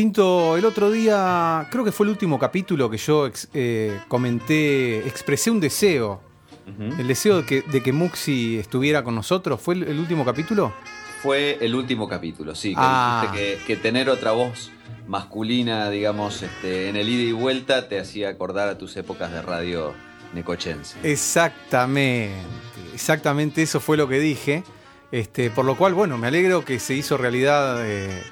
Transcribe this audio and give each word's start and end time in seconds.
El 0.00 0.64
otro 0.64 0.90
día, 0.90 1.66
creo 1.70 1.84
que 1.84 1.92
fue 1.92 2.06
el 2.06 2.10
último 2.10 2.38
capítulo 2.38 2.88
que 2.90 2.96
yo 2.96 3.26
ex- 3.26 3.48
eh, 3.52 4.00
comenté, 4.08 5.06
expresé 5.06 5.50
un 5.50 5.60
deseo. 5.60 6.20
El 6.98 7.08
deseo 7.08 7.38
de 7.38 7.44
que, 7.46 7.62
de 7.62 7.82
que 7.82 7.92
Muxi 7.92 8.56
estuviera 8.58 9.02
con 9.02 9.14
nosotros. 9.16 9.60
¿Fue 9.60 9.74
el, 9.74 9.82
el 9.82 9.98
último 9.98 10.24
capítulo? 10.24 10.72
Fue 11.20 11.58
el 11.60 11.74
último 11.74 12.08
capítulo, 12.08 12.54
sí. 12.54 12.70
Que 12.70 12.74
Ah. 12.78 13.32
que 13.66 13.76
tener 13.76 14.08
otra 14.08 14.30
voz 14.32 14.70
masculina, 15.08 15.90
digamos, 15.90 16.42
este, 16.42 16.88
en 16.88 16.94
el 16.96 17.08
ida 17.08 17.28
y 17.28 17.32
vuelta 17.32 17.88
te 17.88 17.98
hacía 17.98 18.28
acordar 18.28 18.68
a 18.68 18.78
tus 18.78 18.96
épocas 18.96 19.32
de 19.32 19.42
radio 19.42 19.92
necochense. 20.32 20.96
Exactamente. 21.02 22.32
Exactamente 22.94 23.62
eso 23.62 23.80
fue 23.80 23.96
lo 23.96 24.06
que 24.08 24.20
dije. 24.20 24.62
Este, 25.10 25.50
por 25.50 25.64
lo 25.64 25.76
cual, 25.76 25.94
bueno, 25.94 26.18
me 26.18 26.28
alegro 26.28 26.64
que 26.64 26.78
se 26.78 26.94
hizo 26.94 27.16
realidad 27.16 27.78
eh, 27.84 28.22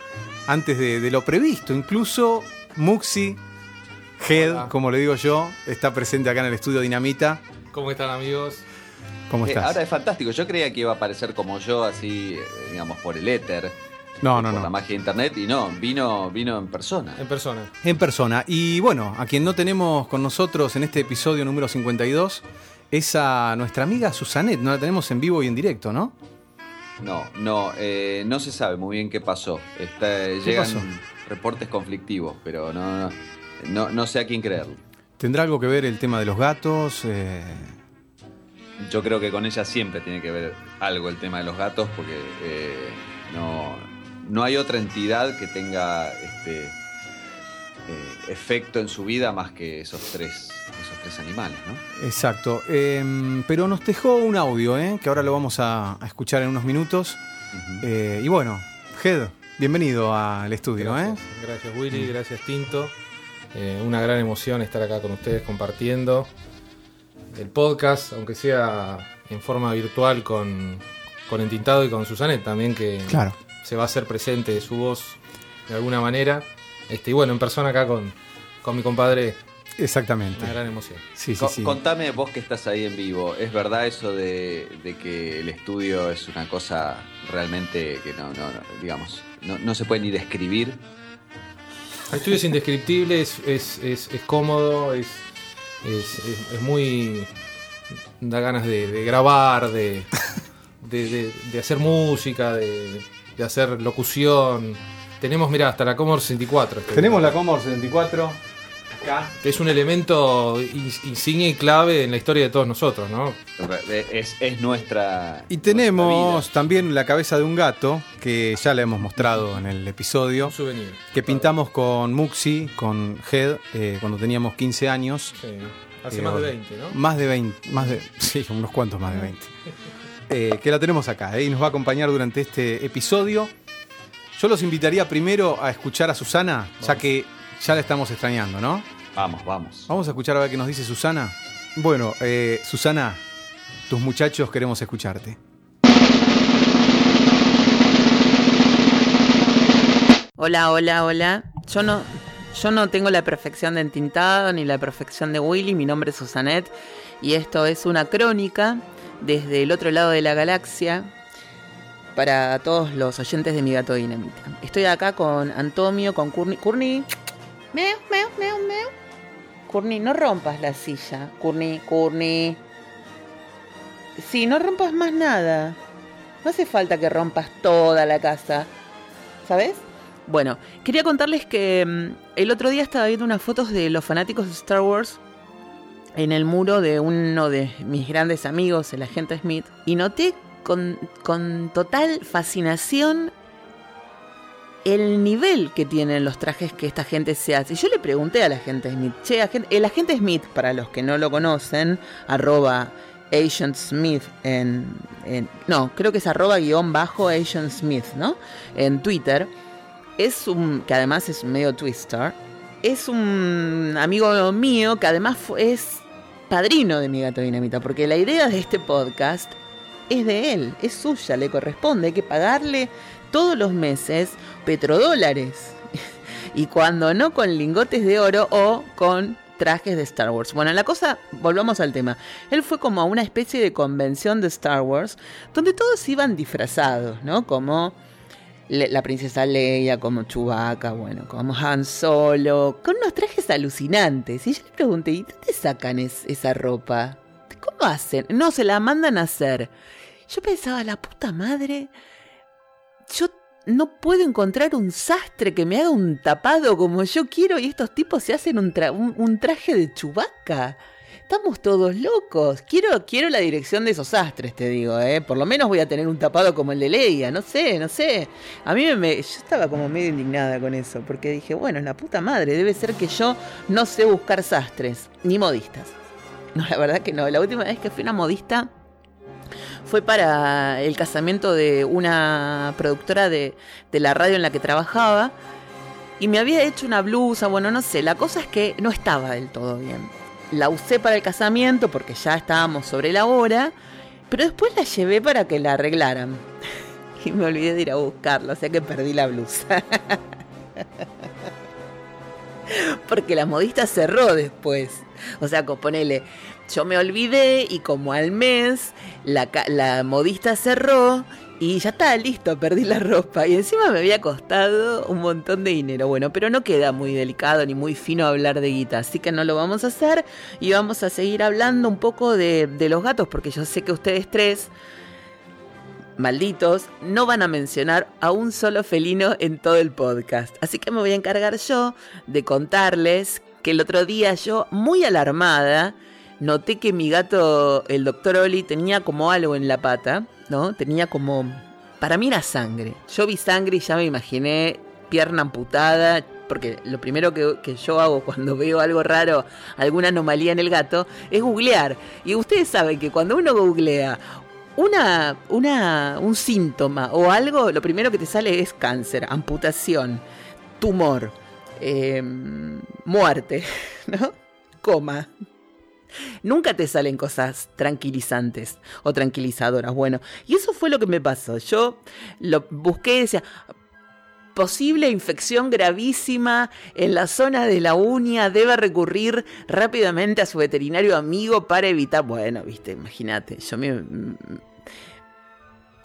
antes 0.49 0.77
de, 0.77 0.99
de 1.01 1.11
lo 1.13 1.25
previsto. 1.25 1.73
Incluso 1.73 2.43
Muxi, 2.77 3.37
Head, 4.29 4.51
Hola. 4.51 4.69
como 4.69 4.91
le 4.91 4.99
digo 4.99 5.15
yo, 5.15 5.49
está 5.67 5.95
presente 5.95 6.29
acá 6.31 6.41
en 6.41 6.47
el 6.47 6.55
estudio 6.55 6.81
Dinamita. 6.81 7.41
¿Cómo 7.71 7.91
están 7.93 8.11
amigos? 8.11 8.59
¿Cómo 9.31 9.47
Eh, 9.47 9.51
estás? 9.51 9.65
ahora 9.67 9.83
es 9.83 9.89
fantástico. 9.89 10.31
Yo 10.33 10.47
creía 10.47 10.73
que 10.73 10.81
iba 10.81 10.91
a 10.93 10.95
aparecer 10.97 11.35
como 11.35 11.59
yo, 11.61 11.85
así, 11.85 12.35
eh, 12.35 12.41
digamos, 12.73 12.99
por 12.99 13.17
el 13.17 13.29
éter. 13.29 13.71
No, 14.23 14.43
no, 14.43 14.49
por 14.51 14.59
no. 14.59 14.63
la 14.65 14.71
magia 14.71 14.89
de 14.89 14.95
internet. 14.95 15.37
Y 15.37 15.47
no, 15.47 15.69
vino, 15.81 16.29
vino 16.31 16.59
en 16.59 16.67
persona. 16.67 17.15
En 17.21 17.29
persona. 17.29 17.71
En 17.85 17.97
persona. 17.97 18.43
Y 18.49 18.81
bueno, 18.81 19.15
a 19.17 19.27
quien 19.27 19.45
no 19.45 19.55
tenemos 19.55 20.09
con 20.09 20.23
nosotros 20.25 20.75
en 20.75 20.83
este 20.83 21.01
episodio 21.01 21.45
número 21.45 21.69
52 21.69 22.43
es 22.91 23.15
a 23.15 23.55
nuestra 23.57 23.85
amiga 23.85 24.13
Susanet. 24.13 24.59
No 24.59 24.71
la 24.73 24.79
tenemos 24.79 25.09
en 25.13 25.21
vivo 25.21 25.43
y 25.43 25.47
en 25.47 25.55
directo, 25.55 25.93
¿no? 25.93 26.13
No, 27.03 27.25
no, 27.37 27.73
eh, 27.77 28.25
no 28.27 28.41
se 28.41 28.51
sabe 28.53 28.77
muy 28.77 28.97
bien 28.97 29.11
qué 29.11 29.21
pasó. 29.21 29.61
Está, 29.79 30.29
llegan 30.29 30.65
pasó? 30.65 30.81
reportes 31.29 31.69
conflictivos, 31.69 32.37
pero 32.43 32.73
no, 32.73 32.99
no, 33.09 33.11
no, 33.67 33.89
no 33.91 34.07
sé 34.07 34.19
a 34.21 34.27
quién 34.27 34.41
creerle. 34.43 34.75
¿Tendrá 35.17 35.43
algo 35.45 35.59
que 35.61 35.67
ver 35.67 35.85
el 35.85 35.99
tema 35.99 36.19
de 36.21 36.27
los 36.27 36.37
gatos? 36.39 37.03
Eh, 37.05 37.43
Yo 38.91 39.03
creo 39.03 39.21
que 39.21 39.31
con 39.31 39.47
ella 39.47 39.65
siempre 39.65 40.01
tiene 40.01 40.21
que 40.23 40.31
ver 40.31 40.55
algo 40.81 41.09
el 41.09 41.17
tema 41.19 41.39
de 41.39 41.45
los 41.45 41.57
gatos, 41.57 41.89
porque 41.97 42.17
eh, 42.45 42.89
no, 43.35 43.77
no 44.29 44.43
hay 44.45 44.57
otra 44.57 44.79
entidad 44.79 45.37
que 45.39 45.47
tenga 45.49 46.09
este 46.13 46.65
eh, 46.67 46.71
efecto 48.29 48.79
en 48.81 48.89
su 48.89 49.05
vida 49.05 49.33
más 49.33 49.51
que 49.53 49.81
esos 49.81 50.01
tres, 50.13 50.51
esos 50.81 50.97
tres 51.03 51.19
animales, 51.19 51.59
¿no? 51.67 52.07
exacto. 52.07 52.63
Eh, 52.69 53.43
pero 53.47 53.67
nos 53.69 53.85
dejó 53.85 54.17
un 54.17 54.37
audio, 54.37 54.79
¿eh? 54.79 54.99
que 55.03 55.09
ahora 55.09 55.23
lo 55.23 55.33
vamos 55.33 55.59
a, 55.61 55.97
a 56.03 56.07
escuchar 56.07 56.43
en 56.43 56.49
unos 56.49 56.65
minutos. 56.65 57.17
Eh, 57.83 58.21
y 58.23 58.29
bueno, 58.29 58.61
Head, 59.03 59.29
bienvenido 59.59 60.15
al 60.15 60.53
estudio. 60.53 60.97
¿eh? 60.99 61.05
Gracias, 61.15 61.27
gracias 61.47 61.77
Willy, 61.77 62.07
gracias 62.09 62.41
Tinto. 62.45 62.89
Eh, 63.55 63.83
una 63.85 64.01
gran 64.03 64.19
emoción 64.19 64.61
estar 64.63 64.83
acá 64.83 65.01
con 65.01 65.13
ustedes 65.13 65.43
compartiendo 65.43 66.27
el 67.39 67.49
podcast, 67.49 68.13
aunque 68.13 68.35
sea 68.35 68.99
en 69.31 69.41
forma 69.41 69.73
virtual 69.73 70.23
con, 70.23 70.79
con 71.31 71.41
Entintado 71.41 71.85
y 71.85 71.89
con 71.91 72.05
Susanet 72.05 72.43
también, 72.45 72.75
que 72.75 73.01
Claro. 73.09 73.35
se 73.65 73.77
va 73.77 73.83
a 73.83 73.87
hacer 73.87 74.05
presente 74.07 74.61
su 74.61 74.77
voz 74.77 75.17
de 75.69 75.75
alguna 75.77 76.01
manera. 76.01 76.43
Este, 76.91 77.11
y 77.11 77.15
bueno, 77.15 77.33
en 77.33 77.39
persona 77.39 77.69
acá 77.71 77.87
con, 77.87 78.13
con 78.63 78.77
mi 78.77 78.83
compadre, 78.83 79.35
Exactamente. 79.79 80.43
una 80.45 80.53
gran 80.53 80.67
emoción. 80.67 80.99
Sí, 81.15 81.35
sí, 81.35 81.41
Co- 81.41 81.49
sí. 81.49 81.63
Contame 81.63 82.11
vos 82.11 82.31
que 82.31 82.41
estás 82.41 82.67
ahí 82.67 82.85
en 82.85 82.97
vivo, 82.97 83.35
¿es 83.37 83.53
verdad 83.53 83.87
eso 83.87 84.13
de, 84.13 84.69
de 84.83 84.97
que 84.97 85.41
el 85.41 85.49
estudio 85.49 86.11
es 86.11 86.27
una 86.29 86.49
cosa 86.49 86.97
realmente 87.31 88.01
que 88.03 88.13
no, 88.13 88.29
no, 88.35 88.49
no, 88.49 88.61
digamos, 88.83 89.23
no, 89.43 89.59
no 89.59 89.75
se 89.75 89.85
puede 89.85 90.01
ni 90.03 90.11
describir? 90.11 90.75
El 92.11 92.19
estudio 92.19 92.37
es 92.37 92.45
indescriptible, 92.45 93.21
es, 93.21 93.39
es, 93.47 93.79
es- 93.83 94.09
es 94.13 94.21
cómodo, 94.23 94.95
es, 94.95 95.07
es, 95.87 96.19
es- 96.19 96.53
es 96.55 96.61
muy. 96.63 97.27
da 98.21 98.41
ganas 98.41 98.65
de, 98.67 98.91
de 98.91 99.05
grabar, 99.05 99.71
de, 99.71 100.03
de, 100.83 101.09
de- 101.09 101.33
de 101.53 101.59
hacer 101.59 101.79
música, 101.79 102.55
de, 102.55 103.01
de 103.37 103.45
hacer 103.45 103.81
locución. 103.83 104.75
Tenemos, 105.21 105.51
mira, 105.51 105.69
hasta 105.69 105.85
la 105.85 105.95
Commodore 105.97 106.23
64. 106.23 106.81
estoy 106.81 106.95
Tenemos 106.95 107.21
la 107.21 107.31
74 107.31 108.27
acá. 108.27 108.37
Que 109.43 109.49
es 109.51 109.61
un 109.61 109.69
elemento 109.69 110.61
ins- 110.61 111.01
insignia 111.05 111.49
y 111.49 111.55
clave 111.55 112.05
en 112.05 112.11
la 112.11 112.17
historia 112.17 112.45
de 112.45 112.51
todos 112.51 112.67
nosotros, 112.67 113.09
¿no? 113.11 113.33
Es, 114.13 114.37
es 114.41 114.61
nuestra. 114.61 115.45
Y 115.49 115.55
nuestra 115.57 115.73
tenemos 115.73 116.45
vida. 116.45 116.53
también 116.53 116.95
la 116.95 117.05
cabeza 117.05 117.37
de 117.39 117.43
un 117.45 117.55
gato, 117.55 118.03
que 118.21 118.57
ya 118.63 118.75
la 118.75 118.83
hemos 118.83 119.01
mostrado 119.01 119.57
en 119.59 119.67
el 119.67 119.87
episodio. 119.89 120.47
Un 120.47 120.53
souvenir. 120.53 120.95
que 121.15 121.23
pintamos 121.23 121.71
con 121.71 122.13
Muxi, 122.15 122.69
con 122.77 123.19
Head, 123.31 123.57
eh, 123.75 123.99
cuando 124.01 124.19
teníamos 124.19 124.55
15 124.55 124.89
años. 124.89 125.35
Sí, 125.41 125.49
hace 126.05 126.19
Eh, 126.19 126.23
más 126.23 126.35
de 126.37 126.41
20, 126.43 126.77
¿no? 126.77 126.91
Más 126.95 127.17
de 127.17 127.27
20, 127.27 127.71
más 127.71 127.89
de, 127.89 128.01
sí, 128.19 128.45
unos 128.51 128.71
cuantos 128.71 129.01
más 129.01 129.15
de 129.15 129.21
20. 129.21 129.47
Eh, 130.31 130.59
que 130.63 130.71
la 130.71 130.79
tenemos 130.79 131.09
acá 131.09 131.39
eh, 131.39 131.45
y 131.45 131.49
nos 131.51 131.61
va 131.63 131.67
a 131.67 131.69
acompañar 131.71 132.11
durante 132.11 132.43
este 132.43 132.85
episodio. 132.85 133.49
Yo 134.41 134.47
los 134.49 134.63
invitaría 134.63 135.09
primero 135.09 135.59
a 135.61 135.71
escuchar 135.71 136.11
a 136.11 136.15
Susana, 136.15 136.69
ya 136.87 136.97
que 136.97 137.25
ya 137.65 137.75
la 137.75 137.81
estamos 137.81 138.11
extrañando, 138.11 138.61
¿no? 138.61 138.83
Vamos, 139.19 139.45
vamos. 139.45 139.85
Vamos 139.89 140.07
a 140.07 140.13
escuchar 140.13 140.37
a 140.37 140.41
ver 140.41 140.49
qué 140.49 140.57
nos 140.57 140.69
dice 140.69 140.85
Susana. 140.85 141.29
Bueno, 141.75 142.15
eh, 142.21 142.61
Susana, 142.63 143.17
tus 143.91 143.99
muchachos 143.99 144.49
queremos 144.49 144.81
escucharte. 144.81 145.37
Hola, 150.37 150.71
hola, 150.71 151.05
hola. 151.05 151.45
Yo 151.67 151.83
no, 151.83 152.01
yo 152.63 152.71
no 152.71 152.91
tengo 152.91 153.11
la 153.11 153.23
perfección 153.23 153.75
de 153.75 153.81
entintado 153.81 154.53
ni 154.53 154.65
la 154.65 154.79
perfección 154.79 155.33
de 155.33 155.41
Willy. 155.41 155.75
Mi 155.75 155.85
nombre 155.85 156.11
es 156.11 156.17
Susanet 156.17 156.71
y 157.21 157.33
esto 157.33 157.67
es 157.67 157.87
una 157.87 158.05
crónica 158.05 158.77
desde 159.23 159.65
el 159.65 159.73
otro 159.73 159.91
lado 159.91 160.11
de 160.11 160.23
la 160.23 160.35
galaxia 160.35 161.03
para 162.15 162.57
todos 162.61 162.95
los 162.95 163.19
oyentes 163.19 163.53
de 163.53 163.63
Mi 163.63 163.73
Gato 163.73 163.95
Dinamita. 163.95 164.61
Estoy 164.63 164.85
acá 164.85 165.15
con 165.15 165.51
Antonio, 165.51 166.15
con 166.15 166.31
Curni. 166.31 166.57
Curni. 166.57 167.03
Meo. 167.73 168.08
Curni, 169.71 170.01
no 170.01 170.15
rompas 170.15 170.61
la 170.61 170.73
silla. 170.73 171.31
Curni, 171.39 171.81
Curni. 171.81 172.57
Sí, 174.31 174.47
no 174.47 174.59
rompas 174.59 174.93
más 174.93 175.13
nada. 175.13 175.77
No 176.45 176.51
hace 176.51 176.67
falta 176.67 176.99
que 176.99 177.09
rompas 177.09 177.51
toda 177.63 178.07
la 178.07 178.19
casa. 178.19 178.67
¿Sabes? 179.47 179.75
Bueno, 180.27 180.59
quería 180.85 181.05
contarles 181.05 181.47
que 181.47 181.85
mm, 181.87 182.17
el 182.37 182.51
otro 182.51 182.71
día 182.71 182.83
estaba 182.83 183.07
viendo 183.07 183.25
unas 183.25 183.41
fotos 183.43 183.71
de 183.71 183.91
los 183.91 184.05
fanáticos 184.05 184.47
de 184.47 184.53
Star 184.53 184.81
Wars 184.81 185.21
en 186.17 186.33
el 186.33 186.45
muro 186.45 186.81
de 186.81 187.01
uno 187.01 187.49
de 187.49 187.71
mis 187.81 188.09
grandes 188.09 188.45
amigos, 188.45 188.93
el 188.93 189.03
agente 189.03 189.39
Smith, 189.39 189.65
y 189.87 189.95
noté 189.95 190.35
con, 190.65 190.99
con 191.23 191.71
total 191.73 192.21
fascinación 192.25 193.31
el 194.95 195.23
nivel 195.25 195.73
que 195.75 195.85
tienen 195.85 196.25
los 196.25 196.39
trajes 196.39 196.73
que 196.73 196.87
esta 196.87 197.05
gente 197.05 197.35
se 197.35 197.55
hace. 197.57 197.75
Yo 197.75 197.89
le 197.89 197.99
pregunté 197.99 198.43
al 198.43 198.53
agente 198.53 198.91
Smith, 198.91 199.13
che, 199.23 199.43
agente- 199.43 199.69
el 199.71 199.85
agente 199.85 200.17
Smith, 200.17 200.45
para 200.55 200.73
los 200.73 200.89
que 200.89 201.03
no 201.03 201.19
lo 201.19 201.31
conocen, 201.31 201.99
arroba 202.27 202.91
Agent 203.33 203.77
Smith 203.77 204.23
en, 204.45 204.87
No, 205.67 205.91
creo 205.95 206.13
que 206.13 206.19
es 206.19 206.27
arroba 206.27 206.59
guion 206.59 206.93
bajo 206.93 207.29
Agent 207.29 207.71
Smith, 207.71 208.05
¿no? 208.17 208.37
En 208.77 209.03
Twitter. 209.03 209.47
Es 210.17 210.49
un... 210.49 210.83
que 210.87 210.95
además 210.95 211.29
es 211.29 211.45
medio 211.45 211.75
twister. 211.75 212.33
Es 212.83 213.09
un 213.09 213.95
amigo 213.99 214.51
mío 214.53 214.97
que 214.97 215.07
además 215.07 215.37
es 215.59 215.99
padrino 216.49 217.01
de 217.01 217.09
mi 217.09 217.21
gato 217.21 217.41
dinamita. 217.41 217.81
Porque 217.81 218.07
la 218.07 218.17
idea 218.17 218.49
de 218.49 218.59
este 218.59 218.79
podcast 218.81 219.53
es 220.09 220.25
de 220.25 220.55
él, 220.55 220.75
es 220.81 220.95
suya, 220.95 221.37
le 221.37 221.51
corresponde. 221.51 222.07
Hay 222.07 222.13
que 222.15 222.23
pagarle 222.23 222.89
todos 223.31 223.57
los 223.57 223.73
meses 223.73 224.31
petrodólares. 224.65 225.73
y 226.55 226.67
cuando 226.67 227.15
no 227.15 227.33
con 227.33 227.57
lingotes 227.57 228.05
de 228.05 228.19
oro 228.21 228.49
o 228.51 228.85
con 228.97 229.37
trajes 229.59 229.97
de 229.97 230.03
Star 230.05 230.31
Wars. 230.31 230.55
Bueno, 230.55 230.73
la 230.73 230.85
cosa, 230.85 231.19
volvamos 231.33 231.81
al 231.81 231.93
tema. 231.93 232.17
Él 232.51 232.63
fue 232.63 232.79
como 232.79 233.01
a 233.01 233.05
una 233.05 233.23
especie 233.23 233.61
de 233.61 233.73
convención 233.73 234.41
de 234.41 234.47
Star 234.49 234.83
Wars 234.83 235.19
donde 235.53 235.73
todos 235.73 236.09
iban 236.09 236.37
disfrazados, 236.37 237.23
¿no? 237.25 237.45
Como 237.47 237.93
la 238.69 239.03
princesa 239.03 239.47
Leia, 239.47 239.99
como 239.99 240.25
Chewbacca, 240.25 240.93
bueno, 240.93 241.27
como 241.27 241.57
Han 241.57 241.85
Solo, 241.87 242.81
con 242.85 242.97
unos 243.03 243.15
trajes 243.15 243.49
alucinantes. 243.51 244.47
Y 244.47 244.53
yo 244.53 244.63
le 244.65 244.71
pregunté, 244.73 245.11
¿y 245.13 245.23
dónde 245.23 245.53
sacan 245.53 245.99
es- 245.99 246.25
esa 246.27 246.53
ropa? 246.55 247.17
¿Cómo 247.61 247.91
hacen? 247.91 248.27
No, 248.29 248.51
se 248.53 248.65
la 248.65 248.79
mandan 248.79 249.19
a 249.19 249.23
hacer. 249.23 249.71
Yo 250.29 250.43
pensaba, 250.43 250.85
la 250.85 250.97
puta 251.01 251.33
madre, 251.33 251.89
yo 253.15 253.27
no 253.67 254.01
puedo 254.01 254.23
encontrar 254.23 254.75
un 254.75 254.91
sastre 254.91 255.53
que 255.55 255.67
me 255.67 255.79
haga 255.81 255.91
un 255.91 256.19
tapado 256.23 256.77
como 256.77 257.03
yo 257.05 257.27
quiero 257.29 257.59
y 257.59 257.67
estos 257.67 257.95
tipos 257.95 258.23
se 258.23 258.33
hacen 258.35 258.59
un, 258.59 258.73
tra- 258.73 258.91
un- 258.93 259.39
traje 259.39 259.75
de 259.75 259.93
Chewbacca. 259.93 260.79
estamos 261.23 261.61
todos 261.61 261.95
locos. 261.95 262.63
Quiero, 262.63 263.05
quiero 263.05 263.29
la 263.29 263.39
dirección 263.41 263.85
de 263.85 263.91
esos 263.91 264.15
astres, 264.15 264.57
te 264.57 264.69
digo, 264.71 264.99
¿eh? 264.99 265.21
Por 265.21 265.37
lo 265.37 265.45
menos 265.45 265.69
voy 265.69 265.81
a 265.81 265.87
tener 265.89 266.09
un 266.09 266.19
tapado 266.19 266.55
como 266.55 266.73
el 266.73 266.81
de 266.81 266.89
Leia, 266.89 267.31
no 267.31 267.43
sé, 267.43 267.79
no 267.79 267.89
sé. 267.89 268.27
A 268.65 268.73
mí 268.75 268.87
me, 268.97 269.17
yo 269.17 269.21
estaba 269.21 269.69
como 269.69 269.87
medio 269.91 270.09
indignada 270.09 270.59
con 270.59 270.73
eso, 270.73 271.03
porque 271.07 271.31
dije, 271.31 271.53
bueno, 271.55 271.79
la 271.81 271.95
puta 271.95 272.23
madre, 272.23 272.57
debe 272.57 272.73
ser 272.73 272.95
que 272.95 273.07
yo 273.09 273.37
no 273.69 273.85
sé 273.85 274.07
buscar 274.07 274.43
sastres, 274.43 275.11
ni 275.25 275.39
modistas. 275.39 275.89
No, 276.55 276.65
la 276.71 276.79
verdad 276.79 277.01
que 277.03 277.13
no. 277.13 277.29
La 277.29 277.41
última 277.41 277.65
vez 277.65 277.79
que 277.79 277.91
fui 277.91 278.03
una 278.03 278.15
modista 278.15 278.71
fue 279.87 280.03
para 280.03 280.81
el 280.83 280.97
casamiento 280.97 281.53
de 281.53 281.85
una 281.85 282.75
productora 282.77 283.29
de, 283.29 283.55
de 283.93 284.01
la 284.01 284.15
radio 284.15 284.37
en 284.37 284.43
la 284.43 284.51
que 284.51 284.61
trabajaba 284.61 285.33
y 286.21 286.29
me 286.29 286.39
había 286.39 286.65
hecho 286.65 286.87
una 286.87 287.03
blusa, 287.03 287.47
bueno, 287.47 287.71
no 287.71 287.81
sé, 287.81 288.03
la 288.03 288.17
cosa 288.17 288.41
es 288.41 288.47
que 288.47 288.75
no 288.81 288.91
estaba 288.91 289.31
del 289.31 289.49
todo 289.49 289.79
bien. 289.79 290.09
La 290.51 290.69
usé 290.69 290.99
para 290.99 291.15
el 291.15 291.23
casamiento 291.23 291.89
porque 291.89 292.15
ya 292.15 292.35
estábamos 292.35 292.87
sobre 292.87 293.13
la 293.13 293.27
hora, 293.27 293.73
pero 294.29 294.45
después 294.45 294.75
la 294.75 294.83
llevé 294.83 295.21
para 295.21 295.47
que 295.47 295.59
la 295.59 295.75
arreglaran. 295.75 296.37
Y 297.25 297.33
me 297.33 297.47
olvidé 297.47 297.75
de 297.75 297.83
ir 297.83 297.91
a 297.91 297.97
buscarla, 297.97 298.53
o 298.53 298.57
sea 298.57 298.69
que 298.69 298.81
perdí 298.81 299.13
la 299.13 299.27
blusa. 299.27 299.83
Porque 303.09 303.35
la 303.35 303.47
modista 303.47 303.87
cerró 303.87 304.35
después. 304.35 304.91
O 305.41 305.49
sea, 305.49 305.65
ponele, 305.65 306.23
yo 306.73 306.85
me 306.85 306.99
olvidé 306.99 307.67
y 307.69 307.81
como 307.81 308.13
al 308.13 308.31
mes 308.31 308.93
la, 309.25 309.49
la 309.69 310.05
modista 310.05 310.55
cerró 310.57 311.25
y 311.61 311.81
ya 311.81 311.91
está, 311.91 312.17
listo, 312.17 312.59
perdí 312.59 312.85
la 312.85 313.01
ropa. 313.01 313.47
Y 313.47 313.55
encima 313.55 313.91
me 313.91 313.99
había 313.99 314.21
costado 314.21 315.05
un 315.07 315.19
montón 315.19 315.65
de 315.65 315.73
dinero. 315.73 316.07
Bueno, 316.07 316.33
pero 316.33 316.51
no 316.51 316.63
queda 316.63 316.93
muy 316.93 317.15
delicado 317.15 317.67
ni 317.67 317.75
muy 317.75 317.95
fino 317.95 318.27
hablar 318.27 318.61
de 318.61 318.69
guita. 318.69 318.99
Así 318.99 319.19
que 319.19 319.33
no 319.33 319.43
lo 319.43 319.57
vamos 319.57 319.83
a 319.83 319.89
hacer. 319.89 320.25
Y 320.61 320.73
vamos 320.73 321.03
a 321.03 321.11
seguir 321.11 321.43
hablando 321.43 321.89
un 321.89 321.99
poco 321.99 322.37
de, 322.37 322.69
de 322.69 322.89
los 322.89 323.03
gatos. 323.03 323.27
Porque 323.27 323.51
yo 323.51 323.65
sé 323.65 323.83
que 323.83 323.91
ustedes 323.91 324.31
tres, 324.31 324.69
malditos, 326.19 326.87
no 327.01 327.27
van 327.27 327.43
a 327.43 327.49
mencionar 327.49 328.09
a 328.21 328.31
un 328.31 328.53
solo 328.53 328.85
felino 328.85 329.37
en 329.39 329.59
todo 329.59 329.77
el 329.77 329.91
podcast. 329.91 330.57
Así 330.61 330.79
que 330.79 330.91
me 330.91 331.01
voy 331.01 331.13
a 331.13 331.17
encargar 331.17 331.57
yo 331.57 331.95
de 332.27 332.45
contarles 332.45 333.43
que 333.63 333.71
el 333.71 333.81
otro 333.81 334.05
día 334.05 334.35
yo, 334.35 334.67
muy 334.71 335.05
alarmada, 335.05 335.95
noté 336.41 336.79
que 336.79 336.93
mi 336.93 337.09
gato, 337.09 337.85
el 337.89 338.05
doctor 338.05 338.37
Oli, 338.37 338.63
tenía 338.63 339.01
como 339.01 339.31
algo 339.31 339.57
en 339.57 339.69
la 339.69 339.79
pata 339.79 340.27
¿no? 340.49 340.75
Tenía 340.75 341.07
como... 341.07 341.45
Para 342.01 342.17
mí 342.17 342.29
era 342.29 342.43
sangre. 342.43 342.95
Yo 343.15 343.27
vi 343.27 343.37
sangre 343.37 343.77
y 343.77 343.81
ya 343.81 343.97
me 343.97 344.05
imaginé 344.05 344.79
pierna 345.09 345.43
amputada, 345.43 346.25
porque 346.49 346.79
lo 346.85 347.01
primero 347.01 347.35
que, 347.35 347.75
yo 347.75 348.01
hago 348.01 348.21
cuando 348.25 348.57
veo 348.57 348.81
algo 348.81 349.03
raro, 349.03 349.45
alguna 349.77 350.09
anomalía 350.09 350.53
en 350.53 350.61
el 350.61 350.71
gato, 350.71 351.07
es 351.31 351.43
googlear. 351.43 351.97
Y 352.25 352.35
ustedes 352.35 352.69
saben 352.69 352.99
que 352.99 353.11
cuando 353.11 353.37
uno 353.37 353.55
googlea 353.55 354.19
una, 354.79 355.37
una, 355.49 356.19
un 356.21 356.37
síntoma 356.37 357.11
o 357.13 357.33
algo, 357.33 357.73
lo 357.73 357.83
primero 357.83 358.13
que 358.13 358.19
te 358.19 358.27
sale 358.27 358.61
es 358.61 358.73
cáncer, 358.73 359.27
amputación, 359.29 360.21
tumor, 360.79 361.33
em, 361.81 362.81
muerte, 363.05 363.65
¿no? 364.07 364.33
Coma. 364.81 365.29
Nunca 366.45 366.75
te 366.75 366.87
salen 366.87 367.17
cosas 367.17 367.71
tranquilizantes 367.75 368.79
o 369.03 369.13
tranquilizadoras. 369.13 369.93
Bueno, 369.93 370.21
y 370.47 370.55
eso 370.55 370.73
fue 370.73 370.91
lo 370.91 371.01
que 371.01 371.07
me 371.07 371.21
pasó. 371.21 371.59
Yo 371.59 371.99
lo 372.39 372.65
busqué 372.71 373.17
y 373.17 373.21
decía, 373.23 373.43
posible 374.55 375.11
infección 375.11 375.71
gravísima 375.71 376.71
en 376.95 377.15
la 377.15 377.27
zona 377.27 377.67
de 377.67 377.81
la 377.81 377.95
uña, 377.95 378.49
debe 378.49 378.77
recurrir 378.77 379.45
rápidamente 379.67 380.41
a 380.41 380.47
su 380.47 380.59
veterinario 380.59 381.17
amigo 381.17 381.67
para 381.67 381.89
evitar, 381.89 382.25
bueno, 382.25 382.63
viste, 382.63 382.93
imagínate, 382.93 383.59
yo 383.59 383.79
me, 383.79 384.03